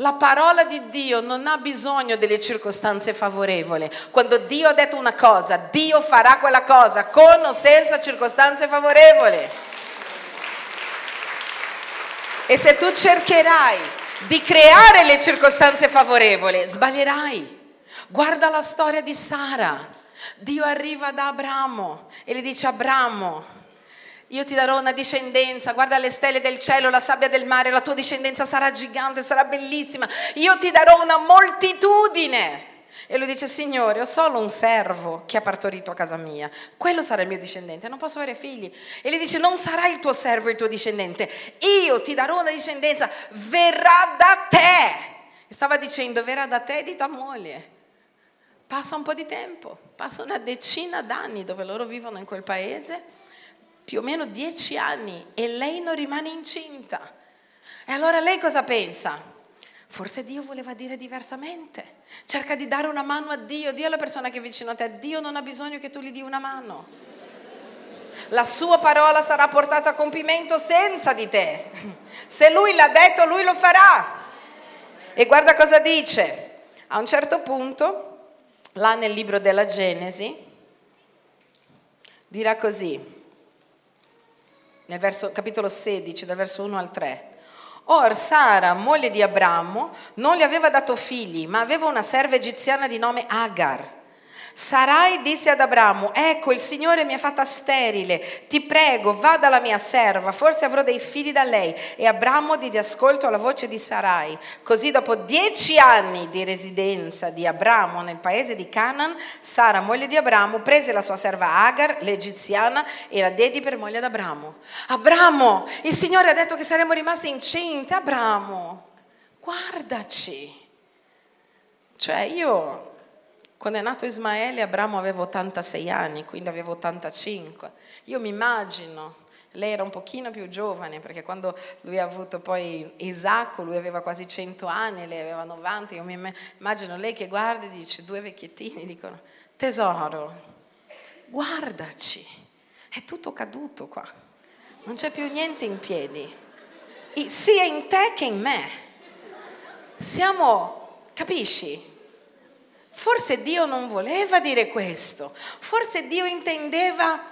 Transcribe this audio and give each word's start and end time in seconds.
La 0.00 0.12
parola 0.12 0.62
di 0.62 0.90
Dio 0.90 1.20
non 1.20 1.48
ha 1.48 1.56
bisogno 1.56 2.14
delle 2.14 2.38
circostanze 2.38 3.12
favorevoli. 3.12 3.90
Quando 4.12 4.38
Dio 4.38 4.68
ha 4.68 4.72
detto 4.72 4.96
una 4.96 5.14
cosa, 5.14 5.56
Dio 5.56 6.00
farà 6.02 6.38
quella 6.38 6.62
cosa 6.62 7.06
con 7.06 7.44
o 7.44 7.52
senza 7.52 7.98
circostanze 7.98 8.68
favorevoli. 8.68 9.50
E 12.46 12.56
se 12.56 12.76
tu 12.76 12.92
cercherai 12.92 13.78
di 14.28 14.40
creare 14.40 15.02
le 15.02 15.20
circostanze 15.20 15.88
favorevoli, 15.88 16.62
sbaglierai. 16.64 17.76
Guarda 18.06 18.50
la 18.50 18.62
storia 18.62 19.00
di 19.00 19.12
Sara. 19.12 19.76
Dio 20.36 20.62
arriva 20.62 21.10
da 21.10 21.26
Abramo 21.26 22.06
e 22.22 22.36
gli 22.36 22.42
dice 22.42 22.68
Abramo, 22.68 23.57
io 24.28 24.44
ti 24.44 24.54
darò 24.54 24.78
una 24.78 24.92
discendenza, 24.92 25.72
guarda 25.72 25.96
le 25.96 26.10
stelle 26.10 26.42
del 26.42 26.58
cielo, 26.58 26.90
la 26.90 27.00
sabbia 27.00 27.28
del 27.28 27.46
mare, 27.46 27.70
la 27.70 27.80
tua 27.80 27.94
discendenza 27.94 28.44
sarà 28.44 28.70
gigante, 28.70 29.22
sarà 29.22 29.44
bellissima. 29.44 30.06
Io 30.34 30.58
ti 30.58 30.70
darò 30.70 31.02
una 31.02 31.16
moltitudine. 31.16 32.76
E 33.06 33.16
lui 33.16 33.26
dice, 33.26 33.46
Signore, 33.46 34.02
ho 34.02 34.04
solo 34.04 34.38
un 34.38 34.50
servo 34.50 35.22
che 35.24 35.38
ha 35.38 35.40
partorito 35.40 35.90
a 35.90 35.94
casa 35.94 36.18
mia, 36.18 36.50
quello 36.76 37.02
sarà 37.02 37.22
il 37.22 37.28
mio 37.28 37.38
discendente, 37.38 37.88
non 37.88 37.96
posso 37.96 38.18
avere 38.18 38.34
figli. 38.34 38.70
E 39.00 39.08
lui 39.08 39.18
dice, 39.18 39.38
non 39.38 39.56
sarà 39.56 39.86
il 39.86 39.98
tuo 39.98 40.12
servo 40.12 40.50
il 40.50 40.56
tuo 40.56 40.66
discendente, 40.66 41.30
io 41.86 42.02
ti 42.02 42.12
darò 42.12 42.40
una 42.40 42.50
discendenza, 42.50 43.08
verrà 43.30 44.14
da 44.18 44.46
te. 44.50 45.16
E 45.48 45.54
stava 45.54 45.78
dicendo, 45.78 46.22
verrà 46.22 46.46
da 46.46 46.60
te 46.60 46.78
e 46.78 46.82
di 46.82 46.96
tua 46.96 47.08
moglie. 47.08 47.76
Passa 48.66 48.94
un 48.96 49.02
po' 49.02 49.14
di 49.14 49.24
tempo, 49.24 49.78
passa 49.96 50.22
una 50.22 50.36
decina 50.36 51.00
d'anni 51.00 51.44
dove 51.44 51.64
loro 51.64 51.86
vivono 51.86 52.18
in 52.18 52.26
quel 52.26 52.42
paese 52.42 53.16
più 53.88 54.00
o 54.00 54.02
meno 54.02 54.26
dieci 54.26 54.76
anni 54.76 55.28
e 55.32 55.48
lei 55.48 55.80
non 55.80 55.94
rimane 55.94 56.28
incinta. 56.28 57.00
E 57.86 57.92
allora 57.94 58.20
lei 58.20 58.38
cosa 58.38 58.62
pensa? 58.62 59.18
Forse 59.86 60.24
Dio 60.24 60.42
voleva 60.42 60.74
dire 60.74 60.98
diversamente. 60.98 62.00
Cerca 62.26 62.54
di 62.54 62.68
dare 62.68 62.88
una 62.88 63.02
mano 63.02 63.30
a 63.30 63.38
Dio. 63.38 63.72
Dio 63.72 63.86
è 63.86 63.88
la 63.88 63.96
persona 63.96 64.28
che 64.28 64.36
è 64.36 64.40
vicino 64.42 64.72
a 64.72 64.74
te. 64.74 64.98
Dio 64.98 65.20
non 65.20 65.36
ha 65.36 65.40
bisogno 65.40 65.78
che 65.78 65.88
tu 65.88 66.00
gli 66.00 66.10
dia 66.10 66.26
una 66.26 66.38
mano. 66.38 66.86
La 68.28 68.44
sua 68.44 68.78
parola 68.78 69.22
sarà 69.22 69.48
portata 69.48 69.88
a 69.88 69.94
compimento 69.94 70.58
senza 70.58 71.14
di 71.14 71.26
te. 71.26 71.70
Se 72.26 72.52
lui 72.52 72.74
l'ha 72.74 72.88
detto, 72.88 73.24
lui 73.24 73.42
lo 73.42 73.54
farà. 73.54 74.26
E 75.14 75.24
guarda 75.24 75.54
cosa 75.54 75.78
dice. 75.78 76.56
A 76.88 76.98
un 76.98 77.06
certo 77.06 77.40
punto, 77.40 78.32
là 78.72 78.96
nel 78.96 79.12
libro 79.12 79.38
della 79.38 79.64
Genesi, 79.64 80.36
dirà 82.28 82.56
così 82.56 83.16
nel 84.88 84.98
verso, 84.98 85.32
capitolo 85.32 85.68
16, 85.68 86.24
dal 86.24 86.36
verso 86.36 86.64
1 86.64 86.78
al 86.78 86.90
3. 86.90 87.28
Or 87.90 88.14
Sara, 88.16 88.72
moglie 88.72 89.10
di 89.10 89.20
Abramo, 89.20 89.90
non 90.14 90.36
gli 90.36 90.42
aveva 90.42 90.70
dato 90.70 90.96
figli, 90.96 91.46
ma 91.46 91.60
aveva 91.60 91.86
una 91.86 92.00
serva 92.00 92.36
egiziana 92.36 92.88
di 92.88 92.98
nome 92.98 93.24
Agar. 93.28 93.96
Sarai 94.60 95.22
disse 95.22 95.50
ad 95.50 95.60
Abramo, 95.60 96.12
ecco 96.12 96.50
il 96.50 96.58
Signore 96.58 97.04
mi 97.04 97.14
ha 97.14 97.18
fatta 97.18 97.44
sterile, 97.44 98.18
ti 98.48 98.60
prego, 98.60 99.16
va 99.16 99.36
dalla 99.36 99.60
mia 99.60 99.78
serva, 99.78 100.32
forse 100.32 100.64
avrò 100.64 100.82
dei 100.82 100.98
figli 100.98 101.30
da 101.30 101.44
lei. 101.44 101.72
E 101.94 102.08
Abramo 102.08 102.56
diede 102.56 102.78
ascolto 102.78 103.28
alla 103.28 103.36
voce 103.38 103.68
di 103.68 103.78
Sarai. 103.78 104.36
Così 104.64 104.90
dopo 104.90 105.14
dieci 105.14 105.78
anni 105.78 106.28
di 106.28 106.42
residenza 106.42 107.30
di 107.30 107.46
Abramo 107.46 108.02
nel 108.02 108.16
paese 108.16 108.56
di 108.56 108.68
Canaan, 108.68 109.16
Sara, 109.38 109.80
moglie 109.80 110.08
di 110.08 110.16
Abramo, 110.16 110.58
prese 110.58 110.90
la 110.90 111.02
sua 111.02 111.16
serva 111.16 111.64
Agar, 111.64 111.98
l'egiziana, 112.00 112.84
e 113.08 113.20
la 113.20 113.30
dedi 113.30 113.60
per 113.60 113.78
moglie 113.78 113.98
ad 113.98 114.04
Abramo. 114.04 114.56
Abramo, 114.88 115.68
il 115.82 115.94
Signore 115.94 116.30
ha 116.30 116.34
detto 116.34 116.56
che 116.56 116.64
saremmo 116.64 116.94
rimasti 116.94 117.28
incinte, 117.28 117.94
Abramo, 117.94 118.88
guardaci. 119.38 120.66
Cioè 121.94 122.22
io 122.22 122.87
quando 123.58 123.80
è 123.80 123.82
nato 123.82 124.06
Ismaele, 124.06 124.62
Abramo 124.62 124.98
aveva 124.98 125.22
86 125.22 125.90
anni, 125.90 126.24
quindi 126.24 126.48
aveva 126.48 126.70
85. 126.70 127.72
Io 128.04 128.20
mi 128.20 128.28
immagino, 128.28 129.16
lei 129.52 129.72
era 129.72 129.82
un 129.82 129.90
pochino 129.90 130.30
più 130.30 130.46
giovane, 130.46 131.00
perché 131.00 131.24
quando 131.24 131.58
lui 131.80 131.98
ha 131.98 132.04
avuto 132.04 132.38
poi 132.38 132.88
Isacco, 132.98 133.64
lui 133.64 133.76
aveva 133.76 134.00
quasi 134.00 134.28
100 134.28 134.64
anni, 134.66 135.08
lei 135.08 135.22
aveva 135.22 135.42
90. 135.42 135.96
Io 135.96 136.04
mi 136.04 136.32
immagino 136.58 136.96
lei 136.96 137.12
che 137.14 137.26
guarda 137.26 137.66
e 137.66 137.70
dice, 137.70 138.04
due 138.04 138.20
vecchiettini 138.20 138.86
dicono, 138.86 139.18
tesoro, 139.56 140.40
guardaci, 141.26 142.24
è 142.90 143.02
tutto 143.02 143.32
caduto 143.32 143.88
qua, 143.88 144.08
non 144.84 144.94
c'è 144.94 145.10
più 145.10 145.26
niente 145.26 145.64
in 145.64 145.80
piedi, 145.80 146.32
sia 147.26 147.64
in 147.64 147.88
te 147.88 148.12
che 148.14 148.24
in 148.24 148.40
me. 148.40 148.86
Siamo, 149.96 151.06
capisci? 151.12 151.96
Forse 152.98 153.42
Dio 153.42 153.64
non 153.64 153.88
voleva 153.88 154.40
dire 154.40 154.66
questo, 154.66 155.32
forse 155.60 156.08
Dio 156.08 156.24
intendeva 156.24 157.22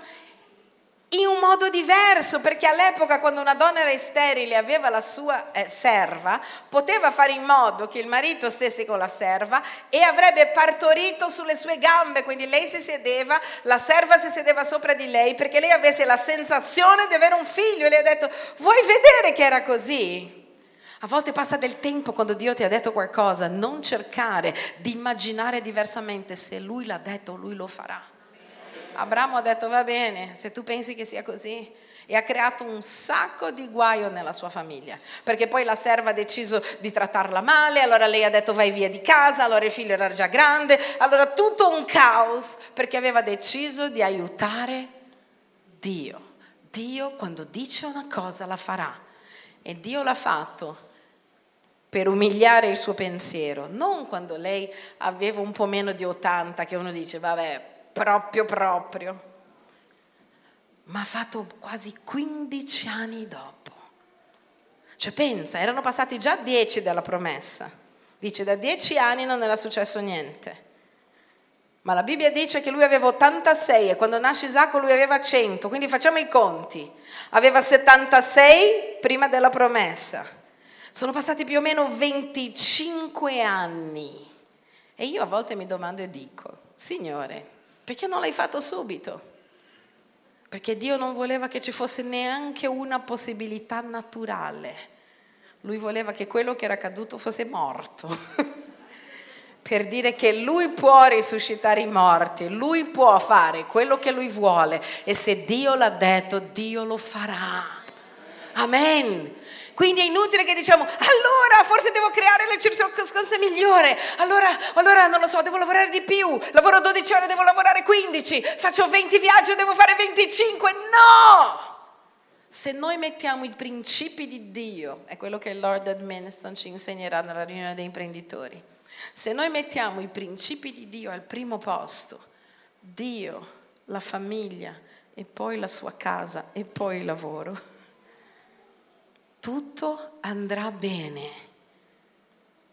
in 1.08 1.26
un 1.26 1.40
modo 1.40 1.68
diverso, 1.70 2.38
perché 2.38 2.68
all'epoca 2.68 3.18
quando 3.18 3.40
una 3.40 3.54
donna 3.54 3.80
era 3.80 3.98
sterile 3.98 4.54
e 4.54 4.58
aveva 4.58 4.90
la 4.90 5.00
sua 5.00 5.50
eh, 5.50 5.68
serva, 5.68 6.40
poteva 6.68 7.10
fare 7.10 7.32
in 7.32 7.42
modo 7.42 7.88
che 7.88 7.98
il 7.98 8.06
marito 8.06 8.48
stesse 8.48 8.84
con 8.84 8.98
la 8.98 9.08
serva 9.08 9.60
e 9.88 10.00
avrebbe 10.02 10.46
partorito 10.54 11.28
sulle 11.28 11.56
sue 11.56 11.78
gambe, 11.78 12.22
quindi 12.22 12.46
lei 12.46 12.68
si 12.68 12.78
sedeva, 12.78 13.40
la 13.62 13.80
serva 13.80 14.18
si 14.18 14.30
sedeva 14.30 14.62
sopra 14.62 14.94
di 14.94 15.10
lei 15.10 15.34
perché 15.34 15.58
lei 15.58 15.72
avesse 15.72 16.04
la 16.04 16.16
sensazione 16.16 17.08
di 17.08 17.14
avere 17.14 17.34
un 17.34 17.44
figlio 17.44 17.86
e 17.86 17.88
lei 17.88 17.98
ha 17.98 18.02
detto, 18.02 18.30
vuoi 18.58 18.80
vedere 18.82 19.32
che 19.32 19.42
era 19.42 19.64
così? 19.64 20.45
A 21.00 21.06
volte 21.06 21.32
passa 21.32 21.58
del 21.58 21.78
tempo 21.78 22.12
quando 22.12 22.32
Dio 22.32 22.54
ti 22.54 22.64
ha 22.64 22.68
detto 22.68 22.92
qualcosa, 22.92 23.48
non 23.48 23.82
cercare 23.82 24.54
di 24.78 24.92
immaginare 24.92 25.60
diversamente, 25.60 26.34
se 26.36 26.58
Lui 26.58 26.86
l'ha 26.86 26.98
detto, 26.98 27.34
Lui 27.34 27.54
lo 27.54 27.66
farà. 27.66 28.02
Abramo 28.94 29.36
ha 29.36 29.42
detto 29.42 29.68
va 29.68 29.84
bene, 29.84 30.32
se 30.36 30.52
tu 30.52 30.64
pensi 30.64 30.94
che 30.94 31.04
sia 31.04 31.22
così, 31.22 31.70
e 32.06 32.14
ha 32.14 32.22
creato 32.22 32.64
un 32.64 32.82
sacco 32.82 33.50
di 33.50 33.68
guaio 33.68 34.08
nella 34.08 34.32
sua 34.32 34.48
famiglia, 34.48 34.98
perché 35.22 35.48
poi 35.48 35.64
la 35.64 35.74
serva 35.74 36.10
ha 36.10 36.14
deciso 36.14 36.64
di 36.78 36.90
trattarla 36.90 37.42
male, 37.42 37.82
allora 37.82 38.06
lei 38.06 38.24
ha 38.24 38.30
detto 38.30 38.54
vai 38.54 38.70
via 38.70 38.88
di 38.88 39.02
casa, 39.02 39.44
allora 39.44 39.64
il 39.64 39.72
figlio 39.72 39.92
era 39.92 40.10
già 40.10 40.28
grande, 40.28 40.78
allora 40.98 41.26
tutto 41.26 41.68
un 41.68 41.84
caos 41.84 42.56
perché 42.72 42.96
aveva 42.96 43.20
deciso 43.20 43.88
di 43.90 44.02
aiutare 44.02 44.88
Dio. 45.78 46.34
Dio 46.70 47.10
quando 47.16 47.44
dice 47.44 47.86
una 47.86 48.06
cosa 48.10 48.46
la 48.46 48.56
farà. 48.56 49.04
E 49.62 49.80
Dio 49.80 50.04
l'ha 50.04 50.14
fatto 50.14 50.85
per 51.96 52.08
umiliare 52.08 52.66
il 52.66 52.76
suo 52.76 52.92
pensiero, 52.92 53.68
non 53.70 54.06
quando 54.06 54.36
lei 54.36 54.70
aveva 54.98 55.40
un 55.40 55.50
po' 55.50 55.64
meno 55.64 55.92
di 55.92 56.04
80 56.04 56.66
che 56.66 56.76
uno 56.76 56.90
dice 56.90 57.18
vabbè, 57.18 57.62
proprio 57.90 58.44
proprio, 58.44 59.22
ma 60.84 61.00
ha 61.00 61.04
fatto 61.06 61.46
quasi 61.58 61.94
15 62.04 62.88
anni 62.88 63.26
dopo. 63.26 63.70
Cioè 64.96 65.10
pensa, 65.12 65.58
erano 65.58 65.80
passati 65.80 66.18
già 66.18 66.36
10 66.36 66.82
dalla 66.82 67.00
promessa. 67.00 67.70
Dice 68.18 68.44
da 68.44 68.56
10 68.56 68.98
anni 68.98 69.24
non 69.24 69.42
era 69.42 69.56
successo 69.56 69.98
niente. 70.00 70.64
Ma 71.80 71.94
la 71.94 72.02
Bibbia 72.02 72.30
dice 72.30 72.60
che 72.60 72.70
lui 72.70 72.82
aveva 72.82 73.06
86 73.06 73.88
e 73.88 73.96
quando 73.96 74.18
nasce 74.18 74.44
Isacco 74.44 74.76
lui 74.76 74.92
aveva 74.92 75.18
100, 75.18 75.66
quindi 75.68 75.88
facciamo 75.88 76.18
i 76.18 76.28
conti. 76.28 76.92
Aveva 77.30 77.62
76 77.62 78.98
prima 79.00 79.28
della 79.28 79.48
promessa. 79.48 80.35
Sono 80.96 81.12
passati 81.12 81.44
più 81.44 81.58
o 81.58 81.60
meno 81.60 81.94
25 81.94 83.42
anni 83.42 84.10
e 84.94 85.04
io 85.04 85.20
a 85.20 85.26
volte 85.26 85.54
mi 85.54 85.66
domando 85.66 86.00
e 86.00 86.08
dico, 86.08 86.50
Signore, 86.74 87.46
perché 87.84 88.06
non 88.06 88.20
l'hai 88.20 88.32
fatto 88.32 88.60
subito? 88.60 89.20
Perché 90.48 90.78
Dio 90.78 90.96
non 90.96 91.12
voleva 91.12 91.48
che 91.48 91.60
ci 91.60 91.70
fosse 91.70 92.00
neanche 92.00 92.66
una 92.66 92.98
possibilità 92.98 93.82
naturale. 93.82 94.74
Lui 95.60 95.76
voleva 95.76 96.12
che 96.12 96.26
quello 96.26 96.56
che 96.56 96.64
era 96.64 96.78
caduto 96.78 97.18
fosse 97.18 97.44
morto. 97.44 98.08
per 99.60 99.88
dire 99.88 100.14
che 100.14 100.32
lui 100.32 100.70
può 100.70 101.08
risuscitare 101.08 101.82
i 101.82 101.86
morti, 101.86 102.48
lui 102.48 102.86
può 102.86 103.18
fare 103.18 103.66
quello 103.66 103.98
che 103.98 104.12
lui 104.12 104.28
vuole 104.28 104.82
e 105.04 105.12
se 105.12 105.44
Dio 105.44 105.74
l'ha 105.74 105.90
detto, 105.90 106.38
Dio 106.38 106.84
lo 106.84 106.96
farà. 106.96 107.84
Amen. 108.54 109.34
Quindi 109.76 110.00
è 110.00 110.04
inutile 110.04 110.42
che 110.44 110.54
diciamo, 110.54 110.84
allora 110.84 111.62
forse 111.66 111.90
devo 111.90 112.08
creare 112.08 112.46
le 112.46 112.58
circostanze 112.58 113.36
migliori, 113.38 113.94
allora, 114.16 114.48
allora 114.72 115.06
non 115.06 115.20
lo 115.20 115.26
so, 115.26 115.42
devo 115.42 115.58
lavorare 115.58 115.90
di 115.90 116.00
più, 116.00 116.40
lavoro 116.52 116.80
12 116.80 117.12
ore, 117.12 117.26
devo 117.26 117.42
lavorare 117.42 117.82
15, 117.82 118.42
faccio 118.56 118.88
20 118.88 119.18
viaggi, 119.18 119.54
devo 119.54 119.74
fare 119.74 119.94
25. 119.94 120.72
No! 120.72 121.74
Se 122.48 122.72
noi 122.72 122.96
mettiamo 122.96 123.44
i 123.44 123.50
principi 123.50 124.26
di 124.26 124.50
Dio, 124.50 125.02
è 125.04 125.18
quello 125.18 125.36
che 125.36 125.50
il 125.50 125.60
Lord 125.60 125.86
Edmonston 125.88 126.54
ci 126.54 126.68
insegnerà 126.68 127.20
nella 127.20 127.44
riunione 127.44 127.74
dei 127.74 127.84
imprenditori, 127.84 128.58
se 129.12 129.34
noi 129.34 129.50
mettiamo 129.50 130.00
i 130.00 130.08
principi 130.08 130.72
di 130.72 130.88
Dio 130.88 131.10
al 131.10 131.20
primo 131.20 131.58
posto, 131.58 132.18
Dio, 132.80 133.46
la 133.84 134.00
famiglia 134.00 134.74
e 135.12 135.26
poi 135.26 135.58
la 135.58 135.68
sua 135.68 135.94
casa 135.98 136.46
e 136.54 136.64
poi 136.64 137.00
il 137.00 137.04
lavoro, 137.04 137.75
tutto 139.46 140.18
andrà 140.22 140.72
bene. 140.72 141.30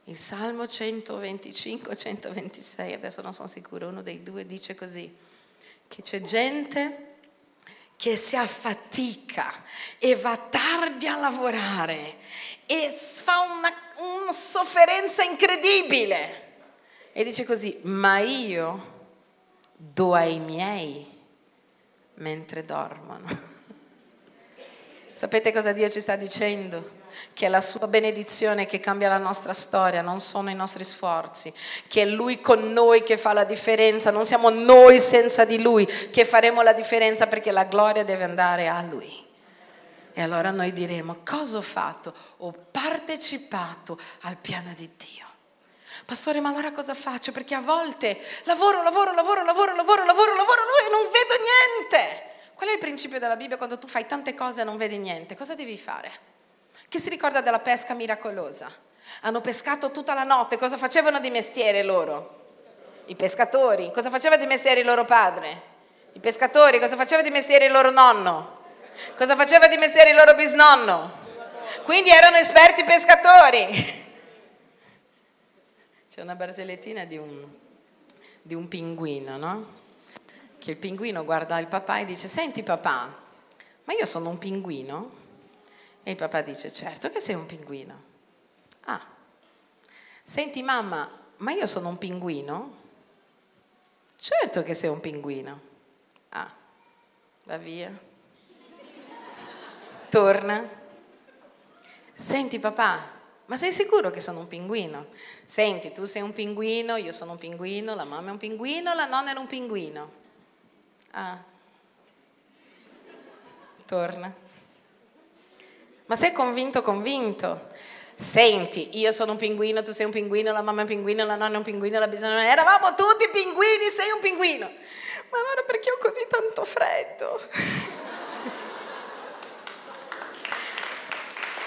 Il 0.05 0.17
Salmo 0.17 0.63
125-126, 0.63 2.93
adesso 2.93 3.21
non 3.21 3.31
sono 3.31 3.47
sicura, 3.47 3.85
uno 3.85 4.01
dei 4.01 4.23
due 4.23 4.47
dice 4.47 4.73
così, 4.73 5.15
che 5.87 6.01
c'è 6.01 6.19
gente 6.23 7.17
che 7.95 8.17
si 8.17 8.35
affatica 8.35 9.53
e 9.99 10.15
va 10.15 10.35
tardi 10.35 11.05
a 11.05 11.17
lavorare 11.17 12.15
e 12.65 12.89
fa 12.89 13.41
una, 13.41 13.71
una 14.21 14.33
sofferenza 14.33 15.21
incredibile. 15.21 16.41
E 17.13 17.23
dice 17.23 17.45
così, 17.45 17.81
ma 17.83 18.17
io 18.17 19.11
do 19.75 20.15
ai 20.15 20.39
miei 20.39 21.05
mentre 22.15 22.65
dormono. 22.65 23.51
Sapete 25.13 25.53
cosa 25.53 25.73
Dio 25.73 25.89
ci 25.89 25.99
sta 25.99 26.15
dicendo? 26.15 27.01
Che 27.33 27.45
è 27.45 27.49
la 27.49 27.61
sua 27.61 27.87
benedizione 27.87 28.65
che 28.65 28.79
cambia 28.79 29.07
la 29.07 29.19
nostra 29.19 29.53
storia, 29.53 30.01
non 30.01 30.19
sono 30.19 30.49
i 30.49 30.55
nostri 30.55 30.83
sforzi, 30.83 31.53
che 31.87 32.01
è 32.01 32.05
Lui 32.05 32.41
con 32.41 32.73
noi 32.73 33.03
che 33.03 33.17
fa 33.17 33.31
la 33.31 33.43
differenza, 33.43 34.09
non 34.09 34.25
siamo 34.25 34.49
noi 34.49 34.99
senza 34.99 35.45
di 35.45 35.61
Lui 35.61 35.85
che 35.85 36.25
faremo 36.25 36.63
la 36.63 36.73
differenza 36.73 37.27
perché 37.27 37.51
la 37.51 37.65
gloria 37.65 38.03
deve 38.03 38.23
andare 38.23 38.67
a 38.67 38.81
Lui. 38.81 39.23
E 40.13 40.21
allora 40.21 40.49
noi 40.49 40.73
diremo, 40.73 41.17
cosa 41.23 41.57
ho 41.57 41.61
fatto? 41.61 42.13
Ho 42.37 42.53
partecipato 42.71 43.99
al 44.21 44.37
piano 44.37 44.71
di 44.75 44.89
Dio. 44.97 45.25
Pastore, 46.05 46.39
ma 46.39 46.49
allora 46.49 46.71
cosa 46.71 46.95
faccio? 46.95 47.31
Perché 47.31 47.53
a 47.53 47.61
volte 47.61 48.19
lavoro, 48.43 48.81
lavoro, 48.81 49.13
lavoro, 49.13 49.43
lavoro, 49.43 49.75
lavoro, 49.75 50.05
lavoro, 50.05 50.35
lavoro, 50.35 50.61
e 50.85 50.89
non 50.91 51.03
vedo 51.11 51.35
niente. 51.89 52.32
Qual 52.55 52.69
è 52.69 52.73
il 52.73 52.79
principio 52.79 53.19
della 53.19 53.35
Bibbia 53.35 53.57
quando 53.57 53.77
tu 53.77 53.87
fai 53.87 54.05
tante 54.05 54.33
cose 54.33 54.61
e 54.61 54.63
non 54.63 54.77
vedi 54.77 54.97
niente? 54.97 55.35
Cosa 55.35 55.55
devi 55.55 55.77
fare? 55.77 56.11
Chi 56.87 56.99
si 56.99 57.09
ricorda 57.09 57.41
della 57.41 57.59
pesca 57.59 57.93
miracolosa? 57.93 58.71
Hanno 59.21 59.41
pescato 59.41 59.91
tutta 59.91 60.13
la 60.13 60.23
notte, 60.23 60.57
cosa 60.57 60.77
facevano 60.77 61.19
di 61.19 61.29
mestiere 61.29 61.83
loro? 61.83 62.41
I 63.05 63.15
pescatori. 63.15 63.91
Cosa 63.91 64.09
faceva 64.09 64.37
di 64.37 64.45
mestiere 64.45 64.79
il 64.79 64.85
loro 64.85 65.03
padre? 65.05 65.71
I 66.13 66.19
pescatori. 66.19 66.79
Cosa 66.79 66.95
faceva 66.95 67.21
di 67.21 67.31
mestiere 67.31 67.65
il 67.65 67.71
loro 67.71 67.89
nonno? 67.89 68.61
Cosa 69.15 69.35
faceva 69.35 69.67
di 69.67 69.77
mestiere 69.77 70.11
il 70.11 70.15
loro 70.15 70.35
bisnonno? 70.35 71.21
Quindi 71.83 72.11
erano 72.11 72.37
esperti 72.37 72.83
pescatori. 72.83 74.01
C'è 76.09 76.21
una 76.21 76.35
barzellettina 76.35 77.05
di 77.05 77.17
un, 77.17 77.45
di 78.41 78.53
un 78.53 78.67
pinguino, 78.67 79.35
no? 79.37 79.81
Che 80.63 80.71
il 80.71 80.77
pinguino 80.77 81.25
guarda 81.25 81.59
il 81.59 81.67
papà 81.67 81.99
e 81.99 82.05
dice, 82.05 82.29
senti 82.29 82.63
papà, 82.63 83.13
ma 83.83 83.93
io 83.93 84.05
sono 84.05 84.29
un 84.29 84.37
pinguino? 84.37 85.11
E 86.03 86.11
il 86.11 86.15
papà 86.15 86.41
dice, 86.41 86.71
certo 86.71 87.11
che 87.11 87.19
sei 87.19 87.35
un 87.35 87.45
pinguino. 87.45 88.01
Ah, 88.85 89.05
senti 90.23 90.63
mamma, 90.63 91.11
ma 91.35 91.51
io 91.51 91.67
sono 91.67 91.89
un 91.89 91.97
pinguino? 91.97 92.77
Certo 94.15 94.63
che 94.63 94.73
sei 94.73 94.89
un 94.89 95.01
pinguino. 95.01 95.61
Ah, 96.29 96.49
va 97.43 97.57
via. 97.57 97.91
Torna. 100.07 100.81
Senti 102.13 102.57
papà, 102.59 103.01
ma 103.47 103.57
sei 103.57 103.73
sicuro 103.73 104.11
che 104.11 104.21
sono 104.21 104.39
un 104.39 104.47
pinguino? 104.47 105.07
Senti, 105.43 105.91
tu 105.91 106.05
sei 106.05 106.21
un 106.21 106.31
pinguino, 106.31 106.95
io 106.95 107.11
sono 107.11 107.33
un 107.33 107.37
pinguino, 107.37 107.95
la 107.95 108.05
mamma 108.05 108.29
è 108.29 108.31
un 108.31 108.37
pinguino, 108.37 108.93
la 108.93 109.07
nonna 109.07 109.31
era 109.31 109.41
un 109.41 109.47
pinguino. 109.47 110.21
Ah. 111.15 111.37
Torna. 113.85 114.33
Ma 116.05 116.15
sei 116.15 116.31
convinto, 116.31 116.81
convinto? 116.81 117.69
Senti, 118.15 118.97
io 118.97 119.11
sono 119.11 119.33
un 119.33 119.37
pinguino, 119.37 119.83
tu 119.83 119.91
sei 119.91 120.05
un 120.05 120.11
pinguino, 120.11 120.51
la 120.51 120.63
mamma 120.63 120.79
è 120.79 120.83
un 120.83 120.89
pinguino, 120.89 121.25
la 121.25 121.35
nonna 121.35 121.53
è 121.55 121.57
un 121.57 121.63
pinguino, 121.63 121.99
la 121.99 122.07
bisogna... 122.07 122.45
Eravamo 122.45 122.95
tutti 122.95 123.29
pinguini, 123.31 123.89
sei 123.89 124.11
un 124.11 124.19
pinguino. 124.21 124.65
Ma 124.65 125.37
allora 125.39 125.61
perché 125.67 125.91
ho 125.91 125.97
così 125.99 126.25
tanto 126.27 126.63
freddo? 126.63 127.41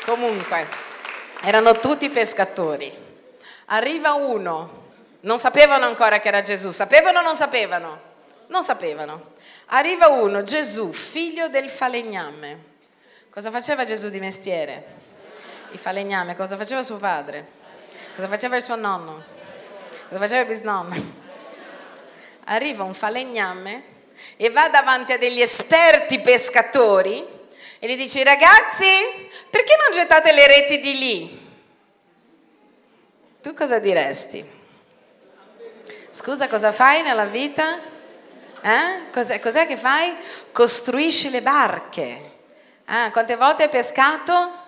Comunque, 0.06 0.66
erano 1.42 1.78
tutti 1.78 2.08
pescatori. 2.10 3.04
Arriva 3.66 4.14
uno, 4.14 4.84
non 5.20 5.38
sapevano 5.38 5.86
ancora 5.86 6.18
che 6.20 6.28
era 6.28 6.40
Gesù, 6.42 6.70
sapevano 6.72 7.20
o 7.20 7.22
non 7.22 7.36
sapevano? 7.36 8.00
Non 8.48 8.62
sapevano. 8.62 9.34
Arriva 9.66 10.08
uno, 10.08 10.42
Gesù, 10.42 10.92
figlio 10.92 11.48
del 11.48 11.68
falegname. 11.68 12.74
Cosa 13.30 13.50
faceva 13.50 13.84
Gesù 13.84 14.08
di 14.08 14.20
mestiere? 14.20 14.94
Il 15.72 15.78
falegname. 15.78 16.36
Cosa 16.36 16.56
faceva 16.56 16.82
suo 16.82 16.96
padre? 16.96 17.54
Cosa 18.14 18.28
faceva 18.28 18.56
il 18.56 18.62
suo 18.62 18.76
nonno? 18.76 19.24
Cosa 20.08 20.20
faceva 20.20 20.40
il 20.40 20.46
bisnonno? 20.46 21.24
Arriva 22.44 22.84
un 22.84 22.94
falegname 22.94 23.94
e 24.36 24.50
va 24.50 24.68
davanti 24.68 25.12
a 25.12 25.18
degli 25.18 25.42
esperti 25.42 26.20
pescatori 26.20 27.26
e 27.78 27.88
gli 27.88 27.96
dice 27.96 28.22
ragazzi 28.22 28.86
perché 29.50 29.74
non 29.82 29.92
gettate 29.92 30.32
le 30.32 30.46
reti 30.46 30.80
di 30.80 30.98
lì? 30.98 31.44
Tu 33.42 33.52
cosa 33.52 33.80
diresti? 33.80 34.48
Scusa 36.10 36.48
cosa 36.48 36.72
fai 36.72 37.02
nella 37.02 37.26
vita? 37.26 37.94
Eh? 38.60 39.10
Cos'è, 39.12 39.40
cos'è, 39.40 39.66
che 39.66 39.76
fai? 39.76 40.16
Costruisci 40.52 41.30
le 41.30 41.42
barche. 41.42 42.32
Eh? 42.86 43.10
Quante 43.10 43.36
volte 43.36 43.64
hai 43.64 43.68
pescato? 43.68 44.64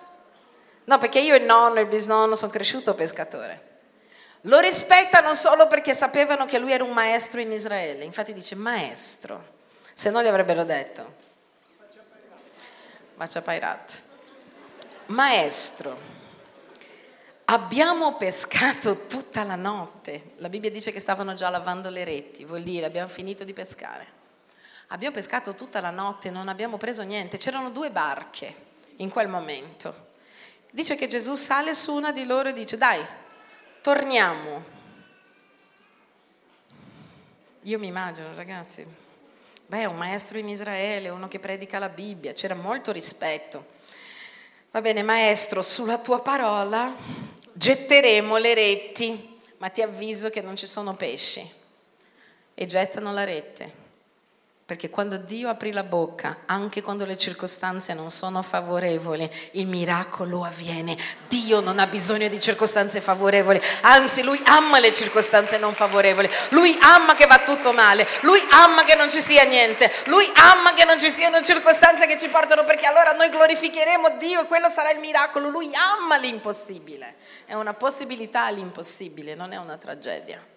No, 0.85 0.97
perché 0.97 1.19
io 1.19 1.35
il 1.35 1.43
nonno 1.43 1.77
e 1.77 1.81
il 1.81 1.87
bisnonno 1.87 2.35
sono 2.35 2.51
cresciuto 2.51 2.95
pescatore. 2.95 3.67
Lo 4.43 4.59
rispettano 4.59 5.35
solo 5.35 5.67
perché 5.67 5.93
sapevano 5.93 6.45
che 6.45 6.59
lui 6.59 6.71
era 6.71 6.83
un 6.83 6.91
maestro 6.91 7.39
in 7.39 7.51
Israele. 7.51 8.05
Infatti 8.05 8.31
dice 8.33 8.55
maestro, 8.55 9.53
se 9.93 10.09
no 10.09 10.23
gli 10.23 10.27
avrebbero 10.27 10.63
detto. 10.63 11.17
Pairat. 13.43 14.01
Maestro. 15.07 16.18
Abbiamo 17.51 18.15
pescato 18.15 19.07
tutta 19.07 19.43
la 19.43 19.55
notte. 19.55 20.33
La 20.37 20.49
Bibbia 20.49 20.69
dice 20.69 20.91
che 20.91 20.99
stavano 20.99 21.33
già 21.33 21.49
lavando 21.49 21.89
le 21.89 22.03
reti, 22.03 22.45
vuol 22.45 22.61
dire 22.61 22.85
abbiamo 22.85 23.07
finito 23.07 23.43
di 23.43 23.53
pescare. 23.53 24.05
Abbiamo 24.89 25.15
pescato 25.15 25.55
tutta 25.55 25.81
la 25.81 25.89
notte, 25.89 26.29
non 26.29 26.47
abbiamo 26.47 26.77
preso 26.77 27.01
niente. 27.01 27.37
C'erano 27.37 27.71
due 27.71 27.89
barche 27.89 28.55
in 28.97 29.09
quel 29.09 29.29
momento. 29.29 30.09
Dice 30.69 30.95
che 30.95 31.07
Gesù 31.07 31.33
sale 31.33 31.73
su 31.73 31.91
una 31.91 32.11
di 32.11 32.23
loro 32.25 32.49
e 32.49 32.53
dice, 32.53 32.77
dai, 32.77 33.03
torniamo. 33.81 34.63
Io 37.63 37.79
mi 37.79 37.87
immagino, 37.87 38.35
ragazzi, 38.35 38.85
beh, 39.65 39.85
un 39.85 39.97
maestro 39.97 40.37
in 40.37 40.49
Israele, 40.49 41.09
uno 41.09 41.27
che 41.27 41.39
predica 41.39 41.79
la 41.79 41.89
Bibbia, 41.89 42.33
c'era 42.33 42.53
molto 42.53 42.91
rispetto. 42.91 43.77
Va 44.69 44.81
bene, 44.81 45.01
maestro, 45.01 45.63
sulla 45.63 45.97
tua 45.97 46.21
parola 46.21 46.93
getteremo 47.59 48.37
le 48.37 48.53
reti, 48.53 49.37
ma 49.57 49.67
ti 49.67 49.81
avviso 49.81 50.29
che 50.29 50.41
non 50.41 50.55
ci 50.55 50.65
sono 50.65 50.95
pesci. 50.95 51.45
E 52.53 52.65
gettano 52.65 53.11
la 53.11 53.25
rete. 53.25 53.78
Perché 54.69 54.91
quando 54.91 55.17
Dio 55.17 55.49
aprì 55.49 55.71
la 55.71 55.81
bocca, 55.81 56.41
anche 56.45 56.83
quando 56.83 57.03
le 57.03 57.17
circostanze 57.17 57.95
non 57.95 58.11
sono 58.11 58.43
favorevoli, 58.43 59.27
il 59.53 59.65
miracolo 59.65 60.43
avviene. 60.43 60.95
Dio 61.27 61.59
non 61.59 61.79
ha 61.79 61.87
bisogno 61.87 62.27
di 62.27 62.39
circostanze 62.39 63.01
favorevoli, 63.01 63.59
anzi 63.81 64.21
lui 64.21 64.39
ama 64.45 64.77
le 64.77 64.93
circostanze 64.93 65.57
non 65.57 65.73
favorevoli. 65.73 66.29
Lui 66.49 66.77
ama 66.81 67.15
che 67.15 67.25
va 67.25 67.39
tutto 67.39 67.73
male, 67.73 68.07
lui 68.21 68.39
ama 68.51 68.83
che 68.83 68.93
non 68.93 69.09
ci 69.09 69.21
sia 69.21 69.43
niente, 69.43 69.91
lui 70.05 70.31
ama 70.35 70.75
che 70.75 70.85
non 70.85 70.99
ci 70.99 71.09
siano 71.09 71.41
circostanze 71.41 72.05
che 72.05 72.19
ci 72.19 72.27
portano 72.27 72.63
perché 72.63 72.85
allora 72.85 73.13
noi 73.13 73.31
glorificheremo 73.31 74.17
Dio 74.19 74.41
e 74.41 74.45
quello 74.45 74.69
sarà 74.69 74.91
il 74.91 74.99
miracolo. 74.99 75.49
Lui 75.49 75.71
ama 75.73 76.17
l'impossibile. 76.17 77.15
È 77.43 77.55
una 77.55 77.73
possibilità 77.73 78.47
l'impossibile, 78.51 79.33
non 79.33 79.51
è 79.51 79.57
una 79.57 79.77
tragedia. 79.77 80.48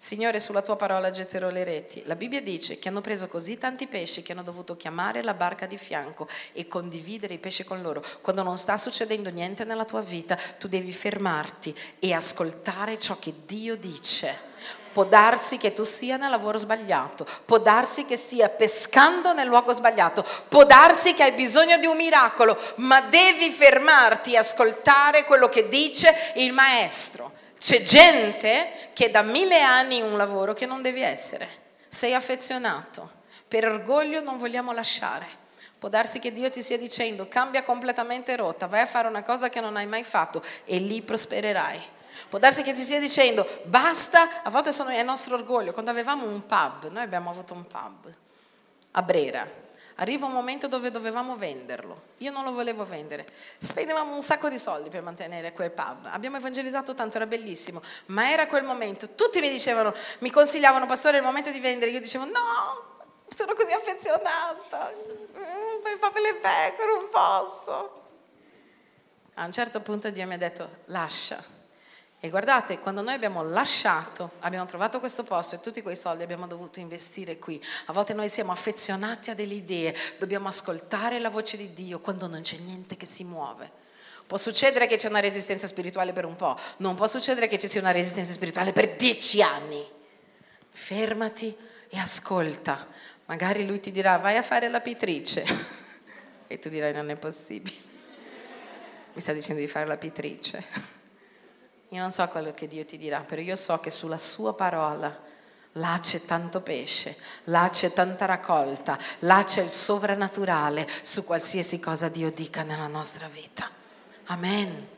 Signore, 0.00 0.38
sulla 0.38 0.62
tua 0.62 0.76
parola 0.76 1.10
getterò 1.10 1.48
le 1.48 1.64
reti. 1.64 2.04
La 2.06 2.14
Bibbia 2.14 2.40
dice 2.40 2.78
che 2.78 2.86
hanno 2.88 3.00
preso 3.00 3.26
così 3.26 3.58
tanti 3.58 3.88
pesci 3.88 4.22
che 4.22 4.30
hanno 4.30 4.44
dovuto 4.44 4.76
chiamare 4.76 5.24
la 5.24 5.34
barca 5.34 5.66
di 5.66 5.76
fianco 5.76 6.28
e 6.52 6.68
condividere 6.68 7.34
i 7.34 7.38
pesci 7.38 7.64
con 7.64 7.82
loro. 7.82 8.04
Quando 8.20 8.44
non 8.44 8.56
sta 8.56 8.76
succedendo 8.76 9.28
niente 9.30 9.64
nella 9.64 9.84
tua 9.84 10.00
vita, 10.00 10.38
tu 10.56 10.68
devi 10.68 10.92
fermarti 10.92 11.74
e 11.98 12.12
ascoltare 12.12 12.96
ciò 12.96 13.18
che 13.18 13.34
Dio 13.44 13.76
dice. 13.76 14.38
Può 14.92 15.04
darsi 15.04 15.58
che 15.58 15.72
tu 15.72 15.82
sia 15.82 16.16
nel 16.16 16.30
lavoro 16.30 16.58
sbagliato, 16.58 17.26
può 17.44 17.58
darsi 17.58 18.04
che 18.04 18.16
stia 18.16 18.48
pescando 18.48 19.32
nel 19.32 19.48
luogo 19.48 19.74
sbagliato, 19.74 20.24
può 20.48 20.64
darsi 20.64 21.12
che 21.12 21.24
hai 21.24 21.32
bisogno 21.32 21.76
di 21.76 21.86
un 21.86 21.96
miracolo, 21.96 22.56
ma 22.76 23.00
devi 23.00 23.50
fermarti 23.50 24.34
e 24.34 24.36
ascoltare 24.36 25.24
quello 25.24 25.48
che 25.48 25.66
dice 25.66 26.14
il 26.36 26.52
maestro. 26.52 27.37
C'è 27.58 27.82
gente 27.82 28.90
che 28.92 29.10
da 29.10 29.22
mille 29.22 29.60
anni 29.60 30.00
un 30.00 30.16
lavoro 30.16 30.54
che 30.54 30.66
non 30.66 30.82
devi 30.82 31.02
essere. 31.02 31.48
Sei 31.88 32.14
affezionato. 32.14 33.16
Per 33.48 33.66
orgoglio 33.66 34.22
non 34.22 34.38
vogliamo 34.38 34.72
lasciare. 34.72 35.26
Può 35.78 35.88
darsi 35.88 36.18
che 36.18 36.32
Dio 36.32 36.50
ti 36.50 36.60
stia 36.60 36.76
dicendo 36.76 37.28
cambia 37.28 37.62
completamente 37.62 38.34
rotta, 38.34 38.66
vai 38.66 38.80
a 38.80 38.86
fare 38.86 39.06
una 39.06 39.22
cosa 39.22 39.48
che 39.48 39.60
non 39.60 39.76
hai 39.76 39.86
mai 39.86 40.02
fatto 40.02 40.42
e 40.64 40.78
lì 40.78 41.02
prospererai. 41.02 41.80
Può 42.28 42.38
darsi 42.40 42.62
che 42.62 42.72
ti 42.72 42.82
stia 42.82 42.98
dicendo 42.98 43.46
basta, 43.64 44.42
a 44.42 44.50
volte 44.50 44.72
sono, 44.72 44.90
è 44.90 44.98
il 44.98 45.04
nostro 45.04 45.36
orgoglio. 45.36 45.72
Quando 45.72 45.92
avevamo 45.92 46.26
un 46.26 46.44
pub, 46.46 46.90
noi 46.90 47.02
abbiamo 47.02 47.30
avuto 47.30 47.54
un 47.54 47.64
pub 47.66 48.12
a 48.92 49.02
Brera, 49.02 49.48
Arriva 50.00 50.26
un 50.26 50.32
momento 50.32 50.68
dove 50.68 50.90
dovevamo 50.90 51.36
venderlo. 51.36 52.02
Io 52.18 52.30
non 52.30 52.44
lo 52.44 52.52
volevo 52.52 52.86
vendere. 52.86 53.26
Spendevamo 53.58 54.14
un 54.14 54.22
sacco 54.22 54.48
di 54.48 54.58
soldi 54.58 54.88
per 54.90 55.02
mantenere 55.02 55.52
quel 55.52 55.72
pub. 55.72 56.06
Abbiamo 56.10 56.36
evangelizzato 56.36 56.94
tanto, 56.94 57.16
era 57.16 57.26
bellissimo. 57.26 57.82
Ma 58.06 58.30
era 58.30 58.46
quel 58.46 58.62
momento. 58.62 59.08
Tutti 59.10 59.40
mi 59.40 59.50
dicevano, 59.50 59.92
mi 60.18 60.30
consigliavano, 60.30 60.86
pastore, 60.86 61.16
è 61.16 61.20
il 61.20 61.26
momento 61.26 61.50
di 61.50 61.58
vendere. 61.58 61.90
Io 61.90 62.00
dicevo, 62.00 62.26
no, 62.26 63.24
sono 63.28 63.54
così 63.54 63.72
affezionata. 63.72 64.92
Mm, 64.92 65.82
per 65.82 65.92
il 65.92 65.98
papele 65.98 66.34
pecore 66.34 66.92
non 66.92 67.08
posso. 67.10 68.02
A 69.34 69.44
un 69.44 69.52
certo 69.52 69.80
punto 69.80 70.10
Dio 70.10 70.26
mi 70.26 70.34
ha 70.34 70.38
detto, 70.38 70.68
lascia 70.86 71.56
e 72.20 72.30
guardate, 72.30 72.80
quando 72.80 73.00
noi 73.00 73.14
abbiamo 73.14 73.44
lasciato, 73.44 74.32
abbiamo 74.40 74.64
trovato 74.64 74.98
questo 74.98 75.22
posto 75.22 75.54
e 75.54 75.60
tutti 75.60 75.82
quei 75.82 75.94
soldi 75.94 76.24
abbiamo 76.24 76.48
dovuto 76.48 76.80
investire 76.80 77.38
qui. 77.38 77.62
A 77.86 77.92
volte 77.92 78.12
noi 78.12 78.28
siamo 78.28 78.50
affezionati 78.50 79.30
a 79.30 79.34
delle 79.34 79.54
idee, 79.54 79.94
dobbiamo 80.18 80.48
ascoltare 80.48 81.20
la 81.20 81.30
voce 81.30 81.56
di 81.56 81.72
Dio 81.72 82.00
quando 82.00 82.26
non 82.26 82.40
c'è 82.40 82.56
niente 82.56 82.96
che 82.96 83.06
si 83.06 83.22
muove. 83.22 83.70
Può 84.26 84.36
succedere 84.36 84.88
che 84.88 84.96
c'è 84.96 85.08
una 85.08 85.20
resistenza 85.20 85.68
spirituale 85.68 86.12
per 86.12 86.24
un 86.24 86.34
po', 86.34 86.58
non 86.78 86.96
può 86.96 87.06
succedere 87.06 87.46
che 87.46 87.56
ci 87.56 87.68
sia 87.68 87.80
una 87.80 87.92
resistenza 87.92 88.32
spirituale 88.32 88.72
per 88.72 88.96
dieci 88.96 89.40
anni. 89.40 89.86
Fermati 90.70 91.56
e 91.88 91.98
ascolta. 91.98 92.84
Magari 93.26 93.64
lui 93.64 93.78
ti 93.78 93.92
dirà 93.92 94.16
vai 94.16 94.36
a 94.36 94.42
fare 94.42 94.68
la 94.68 94.80
pitrice 94.80 95.44
e 96.48 96.58
tu 96.58 96.68
dirai 96.68 96.92
non 96.92 97.10
è 97.10 97.16
possibile. 97.16 97.76
Mi 99.12 99.20
sta 99.20 99.32
dicendo 99.32 99.60
di 99.60 99.68
fare 99.68 99.86
la 99.86 99.96
pitrice. 99.96 100.96
Io 101.90 102.00
non 102.00 102.10
so 102.10 102.26
quello 102.28 102.52
che 102.52 102.68
Dio 102.68 102.84
ti 102.84 102.98
dirà, 102.98 103.20
però 103.20 103.40
io 103.40 103.56
so 103.56 103.78
che 103.78 103.90
sulla 103.90 104.18
sua 104.18 104.54
parola 104.54 105.26
là 105.72 105.98
c'è 106.00 106.22
tanto 106.24 106.60
pesce, 106.60 107.16
là 107.44 107.68
c'è 107.70 107.92
tanta 107.92 108.24
raccolta, 108.24 108.98
là 109.20 109.42
c'è 109.44 109.62
il 109.62 109.70
sovrannaturale 109.70 110.86
su 111.02 111.24
qualsiasi 111.24 111.78
cosa 111.80 112.08
Dio 112.08 112.30
dica 112.30 112.62
nella 112.62 112.88
nostra 112.88 113.28
vita. 113.28 113.70
Amen. 114.26 114.96